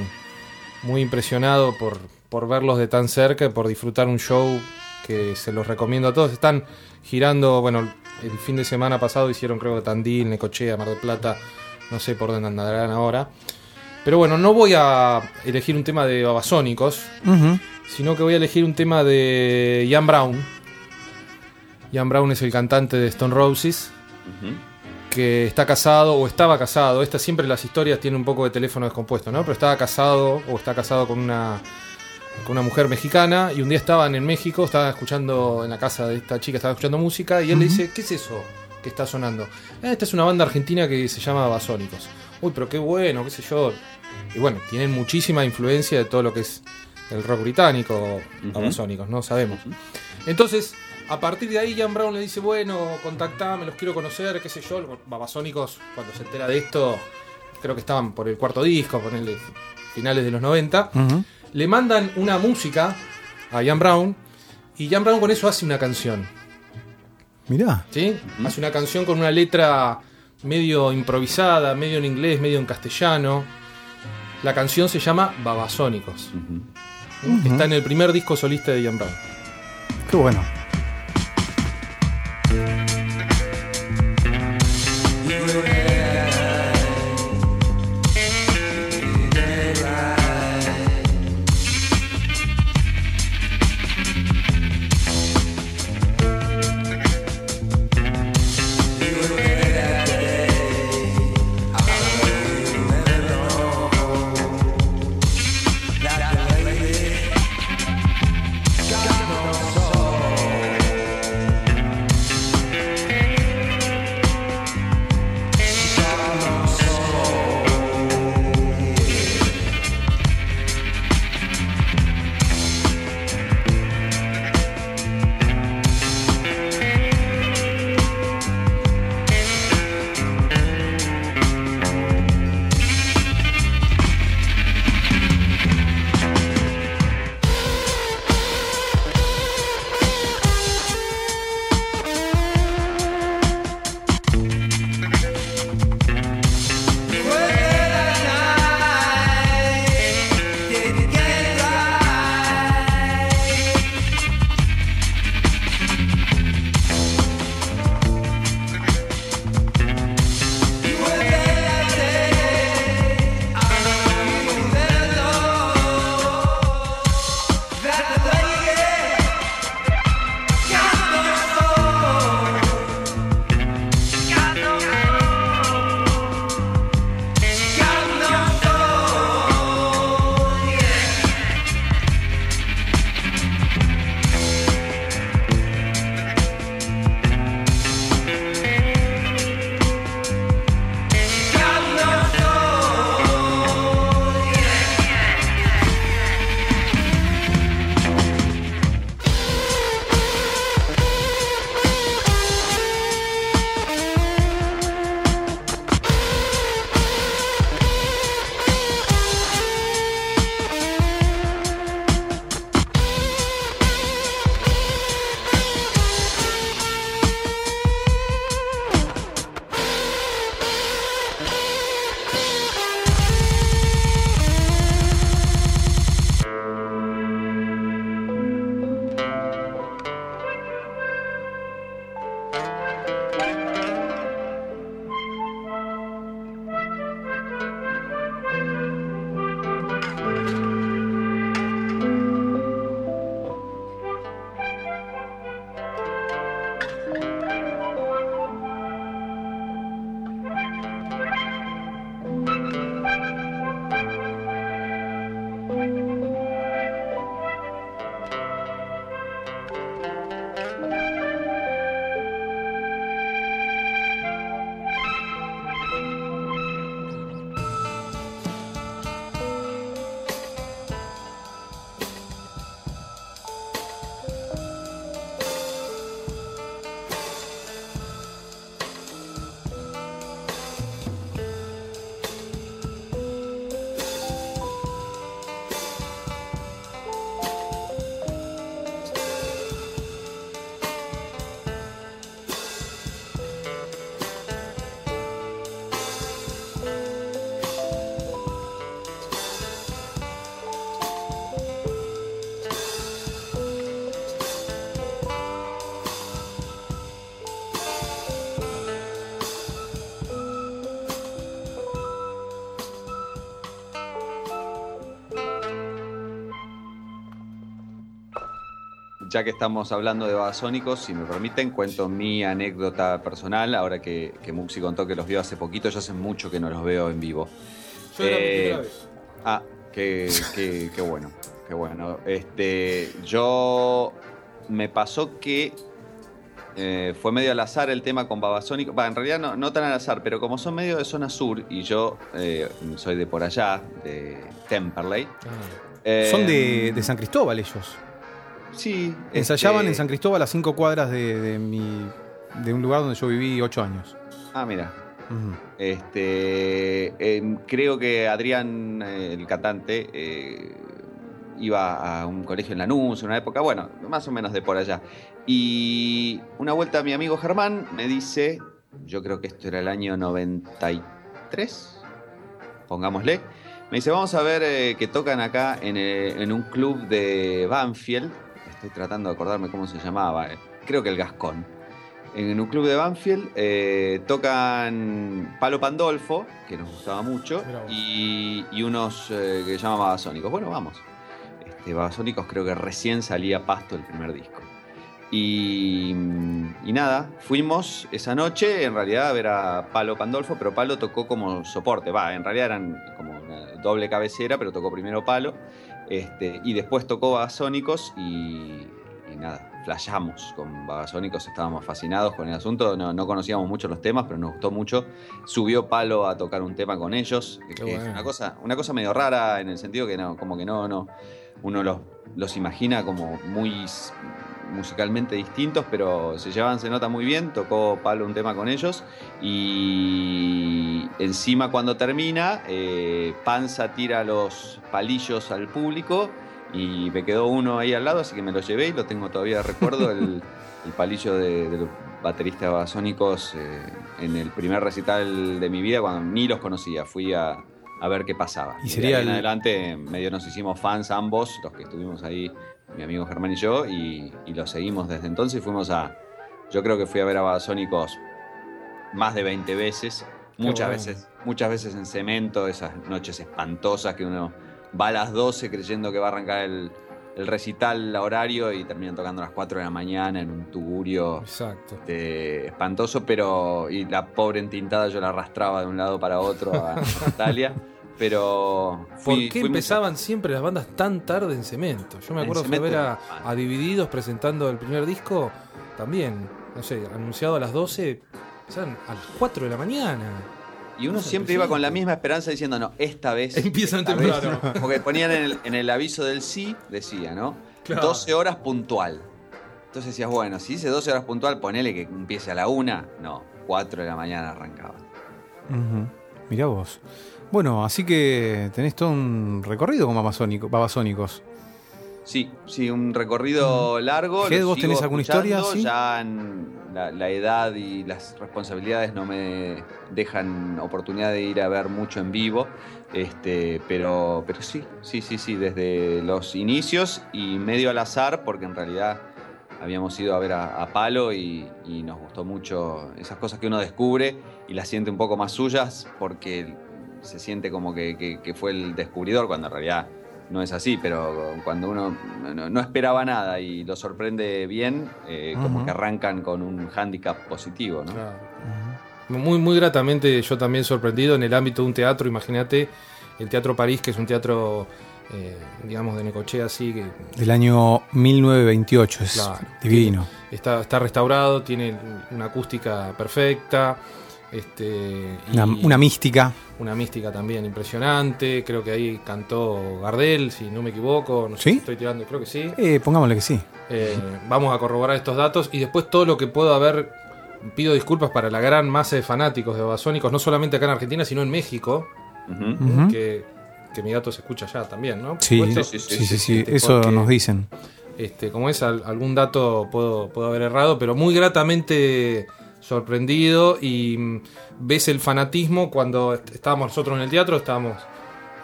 muy 0.83 1.03
impresionado 1.03 1.77
por, 1.77 1.99
por 2.29 2.49
verlos 2.49 2.79
de 2.79 2.89
tan 2.89 3.09
cerca 3.09 3.47
y 3.47 3.49
por 3.51 3.69
disfrutar 3.69 4.09
un 4.09 4.19
show 4.19 4.61
que 5.07 5.37
se 5.37 5.53
los 5.53 5.67
recomiendo 5.67 6.09
a 6.09 6.15
todos. 6.15 6.33
Están 6.33 6.65
girando, 7.03 7.61
bueno, 7.61 7.93
el 8.23 8.39
fin 8.39 8.57
de 8.57 8.65
semana 8.65 8.99
pasado 8.99 9.31
hicieron 9.31 9.59
creo 9.59 9.77
que 9.77 9.83
Tandil, 9.83 10.29
Necochea, 10.29 10.77
Mar 10.77 10.89
del 10.89 10.99
Plata, 10.99 11.37
no 11.91 11.99
sé 12.01 12.15
por 12.15 12.31
dónde 12.31 12.49
andarán 12.49 12.91
ahora. 12.91 13.31
Pero 14.09 14.17
bueno, 14.17 14.39
no 14.39 14.55
voy 14.55 14.73
a 14.75 15.21
elegir 15.45 15.77
un 15.77 15.85
tema 15.85 16.07
de 16.07 16.25
Babasónicos, 16.25 17.03
sino 17.87 18.17
que 18.17 18.23
voy 18.23 18.33
a 18.33 18.37
elegir 18.39 18.65
un 18.65 18.73
tema 18.73 19.05
de 19.05 19.85
Ian 19.87 20.07
Brown. 20.07 20.43
Ian 21.93 22.09
Brown 22.09 22.33
es 22.33 22.41
el 22.41 22.51
cantante 22.51 22.97
de 22.97 23.07
Stone 23.09 23.35
Roses, 23.35 23.91
que 25.11 25.45
está 25.47 25.67
casado 25.67 26.15
o 26.15 26.27
estaba 26.27 26.59
casado. 26.59 27.03
Esta 27.03 27.19
siempre 27.19 27.47
las 27.47 27.63
historias 27.67 28.01
tienen 28.01 28.21
un 28.21 28.25
poco 28.25 28.45
de 28.45 28.51
teléfono 28.51 28.87
descompuesto, 28.87 29.31
¿no? 29.31 29.43
Pero 29.43 29.53
estaba 29.53 29.77
casado 29.77 30.41
o 30.49 30.57
está 30.57 30.75
casado 30.75 31.07
con 31.07 31.19
una 31.19 31.61
con 32.47 32.53
una 32.53 32.63
mujer 32.63 32.89
mexicana 32.89 33.51
y 33.55 33.61
un 33.61 33.69
día 33.69 33.77
estaban 33.77 34.15
en 34.15 34.25
México, 34.25 34.65
estaba 34.65 34.89
escuchando 34.89 35.65
en 35.65 35.69
la 35.71 35.79
casa 35.79 36.09
de 36.09 36.17
esta 36.17 36.41
chica, 36.41 36.57
estaba 36.57 36.73
escuchando 36.73 36.97
música 36.97 37.43
y 37.43 37.51
él 37.51 37.59
le 37.59 37.67
dice, 37.67 37.91
¿qué 37.95 38.01
es 38.01 38.13
eso 38.13 38.43
que 38.83 38.89
está 38.89 39.05
sonando? 39.05 39.47
"Ah, 39.83 39.93
esta 39.93 40.07
es 40.07 40.15
una 40.15 40.25
banda 40.25 40.47
argentina 40.47 40.89
que 40.89 41.07
se 41.09 41.21
llama 41.21 41.47
Basónicos. 41.47 42.09
Uy, 42.41 42.53
pero 42.55 42.69
qué 42.69 42.79
bueno, 42.79 43.25
qué 43.25 43.31
sé 43.31 43.43
yo. 43.43 43.73
Y 44.35 44.39
bueno, 44.39 44.59
tienen 44.71 44.91
muchísima 44.93 45.45
influencia 45.45 45.99
de 45.99 46.05
todo 46.05 46.23
lo 46.23 46.33
que 46.35 46.41
es 46.41 46.63
el 47.11 47.23
rock 47.25 47.43
británico, 47.43 48.21
Ujú. 48.43 48.53
Babasónicos, 48.53 49.09
¿no? 49.09 49.23
Sabemos. 49.23 49.59
Entonces, 50.27 50.75
a 51.09 51.19
partir 51.19 51.49
de 51.49 51.59
ahí, 51.59 51.75
Jan 51.75 51.95
Brown 51.95 52.13
le 52.13 52.21
dice, 52.21 52.41
bueno, 52.41 52.99
contactame, 53.03 53.65
los 53.65 53.75
quiero 53.77 53.95
conocer, 53.95 54.41
qué 54.43 54.49
sé 54.49 54.61
yo. 54.61 54.99
Babasónicos, 55.07 55.79
cuando 55.95 56.13
se 56.13 56.23
entera 56.25 56.47
de 56.47 56.59
esto, 56.59 56.99
creo 57.63 57.75
que 57.75 57.81
estaban 57.81 58.13
por 58.13 58.29
el 58.29 58.37
cuarto 58.37 58.63
disco, 58.63 59.01
ponerle 59.01 59.39
finales 59.95 60.25
de 60.25 60.31
los 60.31 60.43
90. 60.43 60.91
Ujú. 60.95 61.25
Le 61.55 61.67
mandan 61.67 62.13
una 62.17 62.37
música 62.37 62.95
a 63.51 63.65
Jan 63.65 63.79
Brown 63.79 64.15
y 64.77 64.89
Jan 64.91 65.03
Brown 65.03 65.19
con 65.21 65.31
eso 65.31 65.49
hace 65.49 65.65
una 65.65 65.79
canción. 65.79 66.29
Mirá. 67.49 67.87
¿sí? 67.91 68.15
Hace 68.45 68.61
una 68.61 68.71
canción 68.71 69.07
con 69.07 69.19
una 69.19 69.31
letra 69.31 69.99
medio 70.43 70.93
improvisada, 70.93 71.75
medio 71.75 71.97
en 71.99 72.05
inglés, 72.05 72.39
medio 72.41 72.59
en 72.59 72.67
castellano. 72.67 73.45
La 74.43 74.55
canción 74.55 74.89
se 74.89 75.01
llama 75.01 75.35
Babasónicos. 75.43 76.31
Está 77.45 77.65
en 77.65 77.73
el 77.73 77.83
primer 77.83 78.13
disco 78.13 78.37
solista 78.37 78.73
de 78.73 78.85
Jan 78.85 78.99
Brown. 78.99 79.13
Qué 80.11 80.17
bueno. 80.17 80.58
Ya 319.39 319.45
que 319.45 319.51
estamos 319.51 319.93
hablando 319.93 320.27
de 320.27 320.35
Babasónicos, 320.35 320.99
si 320.99 321.15
me 321.15 321.25
permiten, 321.25 321.71
cuento 321.71 322.09
mi 322.09 322.43
anécdota 322.43 323.23
personal, 323.23 323.73
ahora 323.77 324.01
que, 324.03 324.35
que 324.43 324.53
Muxi 324.53 324.81
contó 324.81 325.07
que 325.07 325.15
los 325.15 325.27
vio 325.29 325.39
hace 325.39 325.57
poquito, 325.57 325.89
yo 325.91 326.01
hace 326.01 326.13
mucho 326.13 326.51
que 326.51 326.59
no 326.59 326.69
los 326.71 326.83
veo 326.83 327.09
en 327.09 327.21
vivo. 327.21 327.49
Yo 328.19 328.25
era 328.25 328.37
Eh, 328.37 328.77
vez. 328.81 329.09
Ah, 329.45 329.63
qué, 329.93 330.29
qué- 330.57 330.91
qué 330.93 331.01
bueno, 331.03 331.31
qué 331.69 331.75
bueno. 331.75 332.19
Este, 332.27 333.13
yo 333.25 334.13
me 334.69 334.89
pasó 334.89 335.39
que 335.39 335.73
eh, 336.75 337.15
fue 337.23 337.31
medio 337.31 337.53
al 337.53 337.61
azar 337.61 337.91
el 337.91 338.03
tema 338.03 338.27
con 338.27 338.41
Babasónicos. 338.41 338.97
Va, 338.99 339.07
en 339.07 339.15
realidad 339.15 339.39
no, 339.39 339.55
no 339.55 339.73
tan 339.73 339.85
al 339.85 339.93
azar, 339.93 340.21
pero 340.25 340.41
como 340.41 340.59
son 340.59 340.75
medio 340.75 340.97
de 340.97 341.05
zona 341.05 341.29
sur 341.29 341.63
y 341.71 341.83
yo 341.83 342.19
eh, 342.35 342.69
soy 342.97 343.15
de 343.15 343.27
por 343.27 343.45
allá, 343.45 343.81
de 344.03 344.37
Temperley. 344.69 345.25
Ah, 345.25 345.47
eh, 346.05 346.29
Son 346.29 346.45
de, 346.45 346.91
de 346.93 347.03
San 347.05 347.17
Cristóbal 347.17 347.57
ellos. 347.61 347.97
Sí. 348.73 349.15
Ensayaban 349.33 349.81
este- 349.81 349.89
en 349.89 349.95
San 349.95 350.07
Cristóbal 350.09 350.43
a 350.43 350.47
cinco 350.47 350.75
cuadras 350.77 351.11
de, 351.11 351.41
de 351.41 351.59
mi, 351.59 352.07
de 352.65 352.73
un 352.75 352.83
lugar 352.83 353.01
donde 353.01 353.15
yo 353.15 353.27
viví 353.29 353.61
ocho 353.61 353.83
años. 353.83 354.17
Ah, 354.55 354.65
mira. 354.67 354.93
Este, 355.79 357.15
creo 357.67 357.99
que 357.99 358.29
Adrián, 358.29 359.03
eh, 359.05 359.35
el 359.35 359.47
cantante, 359.47 360.09
eh, 360.13 360.75
iba 361.59 362.21
a 362.23 362.27
un 362.27 362.45
colegio 362.45 362.73
en 362.73 362.79
Lanús 362.79 363.21
en 363.23 363.27
una 363.29 363.37
época, 363.37 363.61
bueno, 363.61 363.91
más 364.09 364.27
o 364.29 364.33
menos 364.33 364.53
de 364.53 364.63
por 364.63 364.77
allá. 364.79 365.03
Y 365.47 366.41
una 366.59 366.73
vuelta 366.73 367.03
mi 367.03 367.13
amigo 367.13 367.37
Germán 367.37 367.87
me 367.95 368.07
dice, 368.09 368.59
yo 369.05 369.23
creo 369.23 369.41
que 369.41 369.49
esto 369.49 369.69
era 369.69 369.81
el 369.81 369.89
año 369.89 370.17
93, 370.17 372.01
pongámosle, 372.87 373.41
me 373.91 373.97
dice, 373.99 374.11
vamos 374.11 374.35
a 374.35 374.43
ver 374.43 374.63
eh, 374.65 374.97
que 374.99 375.09
tocan 375.09 375.41
acá 375.41 375.79
en, 375.81 375.97
en 375.97 376.53
un 376.53 376.63
club 376.63 377.07
de 377.09 377.67
Banfield, 377.69 378.31
estoy 378.79 378.91
tratando 378.91 379.29
de 379.29 379.35
acordarme 379.35 379.71
cómo 379.71 379.89
se 379.89 379.99
llamaba, 379.99 380.53
eh, 380.53 380.59
creo 380.87 381.03
que 381.03 381.09
el 381.09 381.17
Gascón. 381.17 381.67
En 382.35 382.61
un 382.61 382.67
club 382.69 382.87
de 382.87 382.95
Banfield 382.95 383.51
eh, 383.57 384.21
tocan 384.27 385.57
Palo 385.59 385.81
Pandolfo, 385.81 386.47
que 386.69 386.77
nos 386.77 386.89
gustaba 386.89 387.23
mucho, 387.23 387.65
y, 387.89 388.65
y 388.71 388.83
unos 388.83 389.31
eh, 389.31 389.63
que 389.67 389.73
se 389.73 389.79
llaman 389.79 389.99
Babasónicos. 389.99 390.51
Bueno, 390.51 390.71
vamos. 390.71 390.95
Este, 391.67 391.93
Babasónicos 391.93 392.47
creo 392.47 392.65
que 392.65 392.75
recién 392.75 393.23
salía 393.23 393.67
Pasto 393.67 393.97
el 393.97 394.03
primer 394.05 394.33
disco. 394.33 394.61
Y, 395.31 396.11
y 396.85 396.93
nada, 396.93 397.31
fuimos 397.41 398.07
esa 398.13 398.35
noche 398.35 398.85
en 398.85 398.95
realidad 398.95 399.29
a 399.29 399.33
ver 399.33 399.47
a 399.49 399.89
Palo 399.93 400.17
Pandolfo, 400.17 400.57
pero 400.57 400.75
Palo 400.75 400.99
tocó 400.99 401.27
como 401.27 401.65
soporte. 401.65 402.13
Va, 402.13 402.35
en 402.35 402.45
realidad 402.45 402.67
eran 402.67 403.03
como 403.17 403.33
una 403.33 403.73
doble 403.83 404.09
cabecera, 404.09 404.57
pero 404.59 404.71
tocó 404.71 404.93
primero 404.93 405.25
Palo. 405.25 405.55
Este, 406.11 406.61
y 406.65 406.73
después 406.73 407.07
tocó 407.07 407.33
Babasónicos 407.33 408.13
y, 408.17 408.87
y 409.33 409.37
nada, 409.37 409.71
flashamos 409.85 410.53
con 410.55 410.87
Babasónicos, 410.87 411.47
estábamos 411.49 411.85
fascinados 411.85 412.35
con 412.35 412.49
el 412.49 412.55
asunto, 412.55 412.97
no, 412.97 413.13
no 413.13 413.27
conocíamos 413.27 413.69
mucho 413.69 413.89
los 413.89 414.01
temas, 414.01 414.25
pero 414.27 414.39
nos 414.39 414.53
gustó 414.53 414.71
mucho. 414.71 415.07
Subió 415.47 415.89
Palo 415.89 416.27
a 416.27 416.37
tocar 416.37 416.63
un 416.63 416.75
tema 416.75 416.99
con 416.99 417.15
ellos, 417.15 417.61
que 417.69 417.75
Qué 417.75 417.95
es 417.95 418.03
una 418.03 418.23
cosa, 418.23 418.59
una 418.63 418.77
cosa 418.77 418.93
medio 418.93 419.13
rara 419.13 419.61
en 419.61 419.69
el 419.69 419.79
sentido 419.79 420.07
que 420.07 420.17
no, 420.17 420.37
como 420.37 420.57
que 420.57 420.65
no, 420.65 420.89
no, 420.89 421.09
uno 421.63 421.83
los, 421.83 421.99
los 422.37 422.57
imagina 422.57 423.05
como 423.05 423.39
muy 423.47 423.87
musicalmente 424.73 425.35
distintos, 425.37 425.85
pero 425.91 426.39
se 426.39 426.51
llevaban, 426.53 426.79
se 426.81 426.91
nota 426.91 427.09
muy 427.09 427.25
bien, 427.25 427.53
tocó 427.53 427.99
Palo 428.03 428.25
un 428.27 428.35
tema 428.35 428.55
con 428.55 428.69
ellos. 428.69 429.03
Y 429.41 431.09
encima 431.19 431.71
cuando 431.71 431.97
termina, 431.97 432.63
eh, 432.69 433.35
Panza 433.45 433.93
tira 433.95 434.25
los 434.25 434.81
palillos 434.91 435.51
al 435.51 435.69
público 435.69 436.31
y 436.73 437.11
me 437.11 437.25
quedó 437.25 437.47
uno 437.47 437.79
ahí 437.79 437.95
al 437.95 438.05
lado, 438.05 438.21
así 438.21 438.35
que 438.35 438.43
me 438.43 438.53
lo 438.53 438.61
llevé 438.61 438.89
y 438.89 438.93
lo 438.93 439.07
tengo 439.07 439.31
todavía 439.31 439.59
de 439.59 439.63
recuerdo, 439.63 440.11
el, 440.11 440.43
el 440.85 440.93
palillo 440.97 441.35
de, 441.35 441.69
de 441.71 441.79
los 441.79 441.89
bateristas 442.23 442.71
basónicos 442.73 443.55
eh, 443.55 443.83
en 444.21 444.37
el 444.37 444.51
primer 444.51 444.83
recital 444.83 445.61
de 445.61 445.71
mi 445.71 445.81
vida, 445.83 446.01
cuando 446.01 446.21
ni 446.33 446.47
los 446.49 446.59
conocía, 446.59 447.05
fui 447.05 447.33
a, 447.33 447.57
a 448.01 448.09
ver 448.09 448.25
qué 448.25 448.35
pasaba. 448.35 448.77
Y 448.81 448.85
de 448.85 448.89
sería 448.91 449.17
ahí 449.19 449.23
en 449.23 449.29
el- 449.29 449.35
adelante 449.35 449.97
medio 449.97 450.31
nos 450.31 450.47
hicimos 450.47 450.79
fans 450.79 451.11
ambos, 451.11 451.59
los 451.63 451.73
que 451.73 451.85
estuvimos 451.85 452.23
ahí, 452.23 452.51
mi 452.97 453.03
amigo 453.03 453.27
Germán 453.27 453.53
y 453.53 453.57
yo, 453.57 453.87
y, 453.87 454.33
y 454.47 454.55
los 454.55 454.71
seguimos 454.71 455.09
desde 455.09 455.27
entonces 455.27 455.63
fuimos 455.63 455.91
a, 455.91 456.17
yo 456.71 456.83
creo 456.83 456.97
que 456.99 457.07
fui 457.07 457.21
a 457.21 457.25
ver 457.25 457.37
a 457.37 457.43
Babasónicos 457.43 458.19
más 459.13 459.35
de 459.35 459.43
20 459.43 459.75
veces, 459.75 460.27
muchas 460.57 460.89
bueno. 460.89 461.03
veces, 461.05 461.29
muchas 461.45 461.71
veces 461.71 461.95
en 461.95 462.07
cemento, 462.07 462.69
esas 462.69 462.97
noches 463.09 463.41
espantosas 463.41 464.15
que 464.15 464.25
uno 464.25 464.53
va 464.99 465.09
a 465.09 465.13
las 465.13 465.33
12 465.33 465.71
creyendo 465.71 466.13
que 466.13 466.19
va 466.19 466.27
a 466.29 466.33
arrancar 466.33 466.65
el, 466.65 466.91
el 467.37 467.47
recital 467.47 468.15
a 468.17 468.23
horario 468.23 468.73
y 468.73 468.85
terminan 468.85 469.15
tocando 469.15 469.43
a 469.43 469.47
las 469.47 469.55
4 469.55 469.79
de 469.79 469.85
la 469.85 469.91
mañana 469.91 470.41
en 470.41 470.51
un 470.51 470.71
tugurio 470.71 471.39
Exacto. 471.39 471.95
este, 471.95 472.67
espantoso, 472.67 473.25
pero 473.25 473.89
y 473.89 474.05
la 474.07 474.27
pobre 474.27 474.59
entintada 474.61 475.09
yo 475.09 475.21
la 475.21 475.29
arrastraba 475.29 475.83
de 475.83 475.87
un 475.87 475.97
lado 475.97 476.19
para 476.19 476.41
otro 476.41 476.75
a 476.75 476.97
Natalia, 477.25 477.75
pero 478.19 479.07
¿Por 479.25 479.37
qué 479.49 479.61
muy 479.61 479.69
empezaban 479.69 480.17
siempre 480.17 480.53
las 480.53 480.63
bandas 480.63 480.87
tan 480.97 481.25
tarde 481.25 481.55
en 481.55 481.65
cemento? 481.65 482.19
Yo 482.21 482.35
me 482.35 482.43
acuerdo 482.43 482.65
a 482.65 482.79
ver 482.81 482.97
a, 482.97 483.19
a 483.45 483.55
Divididos 483.55 484.09
presentando 484.09 484.69
el 484.69 484.79
primer 484.79 485.07
disco, 485.07 485.51
también, 485.97 486.49
no 486.75 486.83
sé, 486.83 487.07
anunciado 487.15 487.57
a 487.57 487.61
las 487.61 487.73
12, 487.73 488.21
empezaban 488.61 488.97
a 489.07 489.15
las 489.15 489.25
4 489.39 489.65
de 489.65 489.71
la 489.71 489.77
mañana. 489.77 490.25
Y 490.99 491.07
uno 491.07 491.21
siempre 491.21 491.55
iba 491.55 491.69
con 491.69 491.81
la 491.81 491.91
misma 491.91 492.13
esperanza 492.15 492.51
diciendo, 492.51 492.77
no, 492.79 492.93
esta 492.99 493.33
vez. 493.33 493.57
Empiezan 493.57 494.01
esta 494.01 494.17
temprano. 494.17 494.61
vez", 494.61 494.81
Porque 494.81 494.99
ponían 494.99 495.31
en 495.31 495.45
el, 495.45 495.59
en 495.63 495.75
el 495.77 495.89
aviso 495.91 496.25
del 496.25 496.43
sí, 496.43 496.75
decía, 496.89 497.35
¿no? 497.37 497.57
Claro. 497.85 498.03
12 498.03 498.35
horas 498.35 498.57
puntual. 498.57 499.23
Entonces 499.87 500.07
decías, 500.13 500.29
bueno, 500.29 500.59
si 500.59 500.73
dice 500.75 500.89
12 500.89 501.13
horas 501.13 501.25
puntual, 501.25 501.61
ponele 501.61 501.95
que 501.95 502.03
empiece 502.03 502.51
a 502.51 502.55
la 502.55 502.67
una. 502.67 503.07
No, 503.23 503.45
4 503.69 504.03
de 504.03 504.09
la 504.09 504.17
mañana 504.17 504.51
arrancaba. 504.51 504.97
Ujú. 505.71 506.09
Mirá 506.51 506.67
vos. 506.67 507.01
Bueno, 507.51 507.85
así 507.85 508.05
que 508.05 508.71
tenés 508.75 508.95
todo 508.95 509.11
un 509.11 509.63
recorrido 509.65 510.07
con 510.07 510.17
Babasónico- 510.17 510.69
Babasónicos. 510.69 511.43
Sí, 512.25 512.51
sí, 512.67 512.91
un 512.91 513.15
recorrido 513.15 514.01
largo. 514.01 514.45
Ged, 514.49 514.61
lo 514.61 514.67
¿vos 514.69 514.79
tenés 514.79 515.01
alguna 515.01 515.23
historia 515.23 515.61
así? 515.61 515.83
Ya 515.83 516.21
en 516.21 516.69
la, 516.93 517.11
la 517.11 517.31
edad 517.31 517.75
y 517.75 518.05
las 518.05 518.39
responsabilidades 518.39 519.15
no 519.15 519.25
me 519.25 519.83
dejan 520.11 520.79
oportunidad 520.79 521.33
de 521.33 521.41
ir 521.41 521.63
a 521.63 521.69
ver 521.69 521.89
mucho 521.89 522.21
en 522.21 522.31
vivo. 522.31 522.69
Este, 523.15 523.81
pero, 523.89 524.45
pero 524.47 524.61
sí, 524.61 524.85
sí, 525.01 525.23
sí, 525.23 525.39
sí, 525.39 525.55
desde 525.55 526.21
los 526.23 526.55
inicios 526.55 527.23
y 527.33 527.59
medio 527.59 527.89
al 527.89 527.97
azar, 527.97 528.45
porque 528.45 528.67
en 528.67 528.75
realidad 528.75 529.23
habíamos 529.81 530.21
ido 530.21 530.35
a 530.35 530.39
ver 530.39 530.53
a, 530.53 530.83
a 530.83 530.93
Palo 530.93 531.33
y, 531.33 531.67
y 531.87 532.03
nos 532.03 532.19
gustó 532.19 532.45
mucho 532.45 533.11
esas 533.17 533.39
cosas 533.39 533.59
que 533.59 533.69
uno 533.69 533.79
descubre 533.79 534.37
y 534.69 534.75
las 534.75 534.87
siente 534.89 535.11
un 535.11 535.17
poco 535.17 535.39
más 535.39 535.53
suyas 535.53 536.07
porque 536.19 536.75
se 537.23 537.39
siente 537.39 537.71
como 537.71 537.95
que, 537.95 538.17
que- 538.17 538.39
que 538.43 538.55
fue 538.55 538.71
el 538.71 538.95
descubridor 538.95 539.47
cuando 539.47 539.67
en 539.69 539.73
realidad 539.73 540.09
no 540.51 540.63
es 540.63 540.73
así, 540.73 540.99
pero 541.03 541.57
cuando 541.65 541.91
uno 541.91 542.17
no, 542.55 542.71
no 542.71 542.81
esperaba 542.81 543.25
nada 543.25 543.61
y 543.61 543.85
lo 543.85 543.97
sorprende 543.97 544.67
bien, 544.67 545.09
eh, 545.29 545.55
como 545.63 545.85
que 545.85 545.91
arrancan 545.91 546.41
con 546.43 546.63
un 546.63 546.89
hándicap 546.89 547.37
positivo, 547.49 548.03
¿no? 548.05 548.13
Claro. 548.13 548.39
Muy, 549.29 549.59
muy 549.59 549.77
gratamente 549.77 550.41
yo 550.41 550.57
también 550.57 550.85
sorprendido 550.85 551.35
en 551.35 551.43
el 551.43 551.53
ámbito 551.53 551.83
de 551.83 551.89
un 551.89 551.95
teatro, 551.95 552.27
imagínate, 552.27 552.89
el 553.39 553.49
Teatro 553.51 553.77
París, 553.77 554.01
que 554.01 554.11
es 554.11 554.17
un 554.19 554.25
teatro, 554.25 554.87
eh, 555.35 555.55
digamos, 555.85 556.17
de 556.17 556.25
Necochea, 556.25 556.65
así, 556.65 556.95
que 556.95 557.05
Del 557.37 557.51
año 557.51 558.01
1928, 558.13 559.25
es 559.25 559.33
Claro. 559.35 559.59
divino. 559.83 560.27
está, 560.51 560.81
está 560.81 560.99
restaurado, 560.99 561.63
tiene 561.63 561.95
una 562.31 562.47
acústica 562.47 563.13
perfecta, 563.19 563.99
este, 564.53 565.39
y 565.51 565.55
Una, 565.55 565.65
una 565.65 565.99
mística. 565.99 566.53
una 566.79 566.95
mística 566.95 567.31
también 567.33 567.65
impresionante, 567.65 568.65
creo 568.65 568.83
que 568.83 568.91
ahí 568.93 569.21
cantó 569.25 570.01
Gardel, 570.01 570.51
si 570.51 570.71
no 570.71 570.83
me 570.83 570.91
equivoco, 570.91 571.49
no 571.51 571.57
sé 571.57 571.63
¿Sí? 571.65 571.71
si 571.73 571.79
estoy 571.79 571.97
tirando, 571.97 572.25
creo 572.25 572.41
que 572.41 572.47
sí. 572.47 572.71
Eh, 572.79 573.01
pongámosle 573.03 573.35
que 573.35 573.41
sí. 573.41 573.61
Eh, 573.91 574.17
vamos 574.49 574.75
a 574.75 574.79
corroborar 574.79 575.17
estos 575.17 575.37
datos 575.37 575.69
y 575.73 575.79
después 575.81 576.09
todo 576.11 576.25
lo 576.25 576.37
que 576.37 576.47
puedo 576.47 576.75
haber. 576.75 577.11
Pido 577.75 577.93
disculpas 577.93 578.31
para 578.31 578.51
la 578.51 578.61
gran 578.61 578.89
masa 578.89 579.17
de 579.17 579.23
fanáticos 579.23 579.75
de 579.75 579.83
Babasónicos, 579.83 580.31
no 580.31 580.39
solamente 580.39 580.77
acá 580.77 580.85
en 580.87 580.93
Argentina, 580.93 581.25
sino 581.25 581.43
en 581.43 581.51
México, 581.51 582.07
que, 583.11 583.45
que 583.93 584.03
mi 584.03 584.13
gato 584.13 584.31
se 584.31 584.43
escucha 584.43 584.67
allá 584.67 584.85
también, 584.89 585.21
¿no? 585.21 585.37
Sí, 585.41 585.59
supuesto. 585.59 585.83
sí, 585.85 585.99
sí, 585.99 586.17
sí, 586.19 586.27
sí, 586.27 586.39
sí, 586.39 586.59
este, 586.61 586.77
eso 586.77 587.01
porque- 587.01 587.11
nos 587.17 587.27
dicen. 587.29 587.67
Este, 588.17 588.51
como 588.51 588.69
es, 588.69 588.83
al- 588.85 589.03
algún 589.05 589.35
dato 589.35 589.89
puedo, 589.91 590.29
puedo 590.29 590.49
haber 590.49 590.63
errado, 590.63 590.99
pero 591.01 591.15
muy 591.17 591.35
gratamente 591.35 592.47
sorprendido 592.89 593.79
y 593.81 594.17
mm, 594.19 594.43
ves 594.81 595.09
el 595.09 595.21
fanatismo 595.21 595.91
cuando 595.91 596.35
est- 596.35 596.55
estábamos 596.55 596.89
nosotros 596.89 597.17
en 597.17 597.23
el 597.25 597.31
teatro, 597.31 597.57
estábamos 597.59 597.97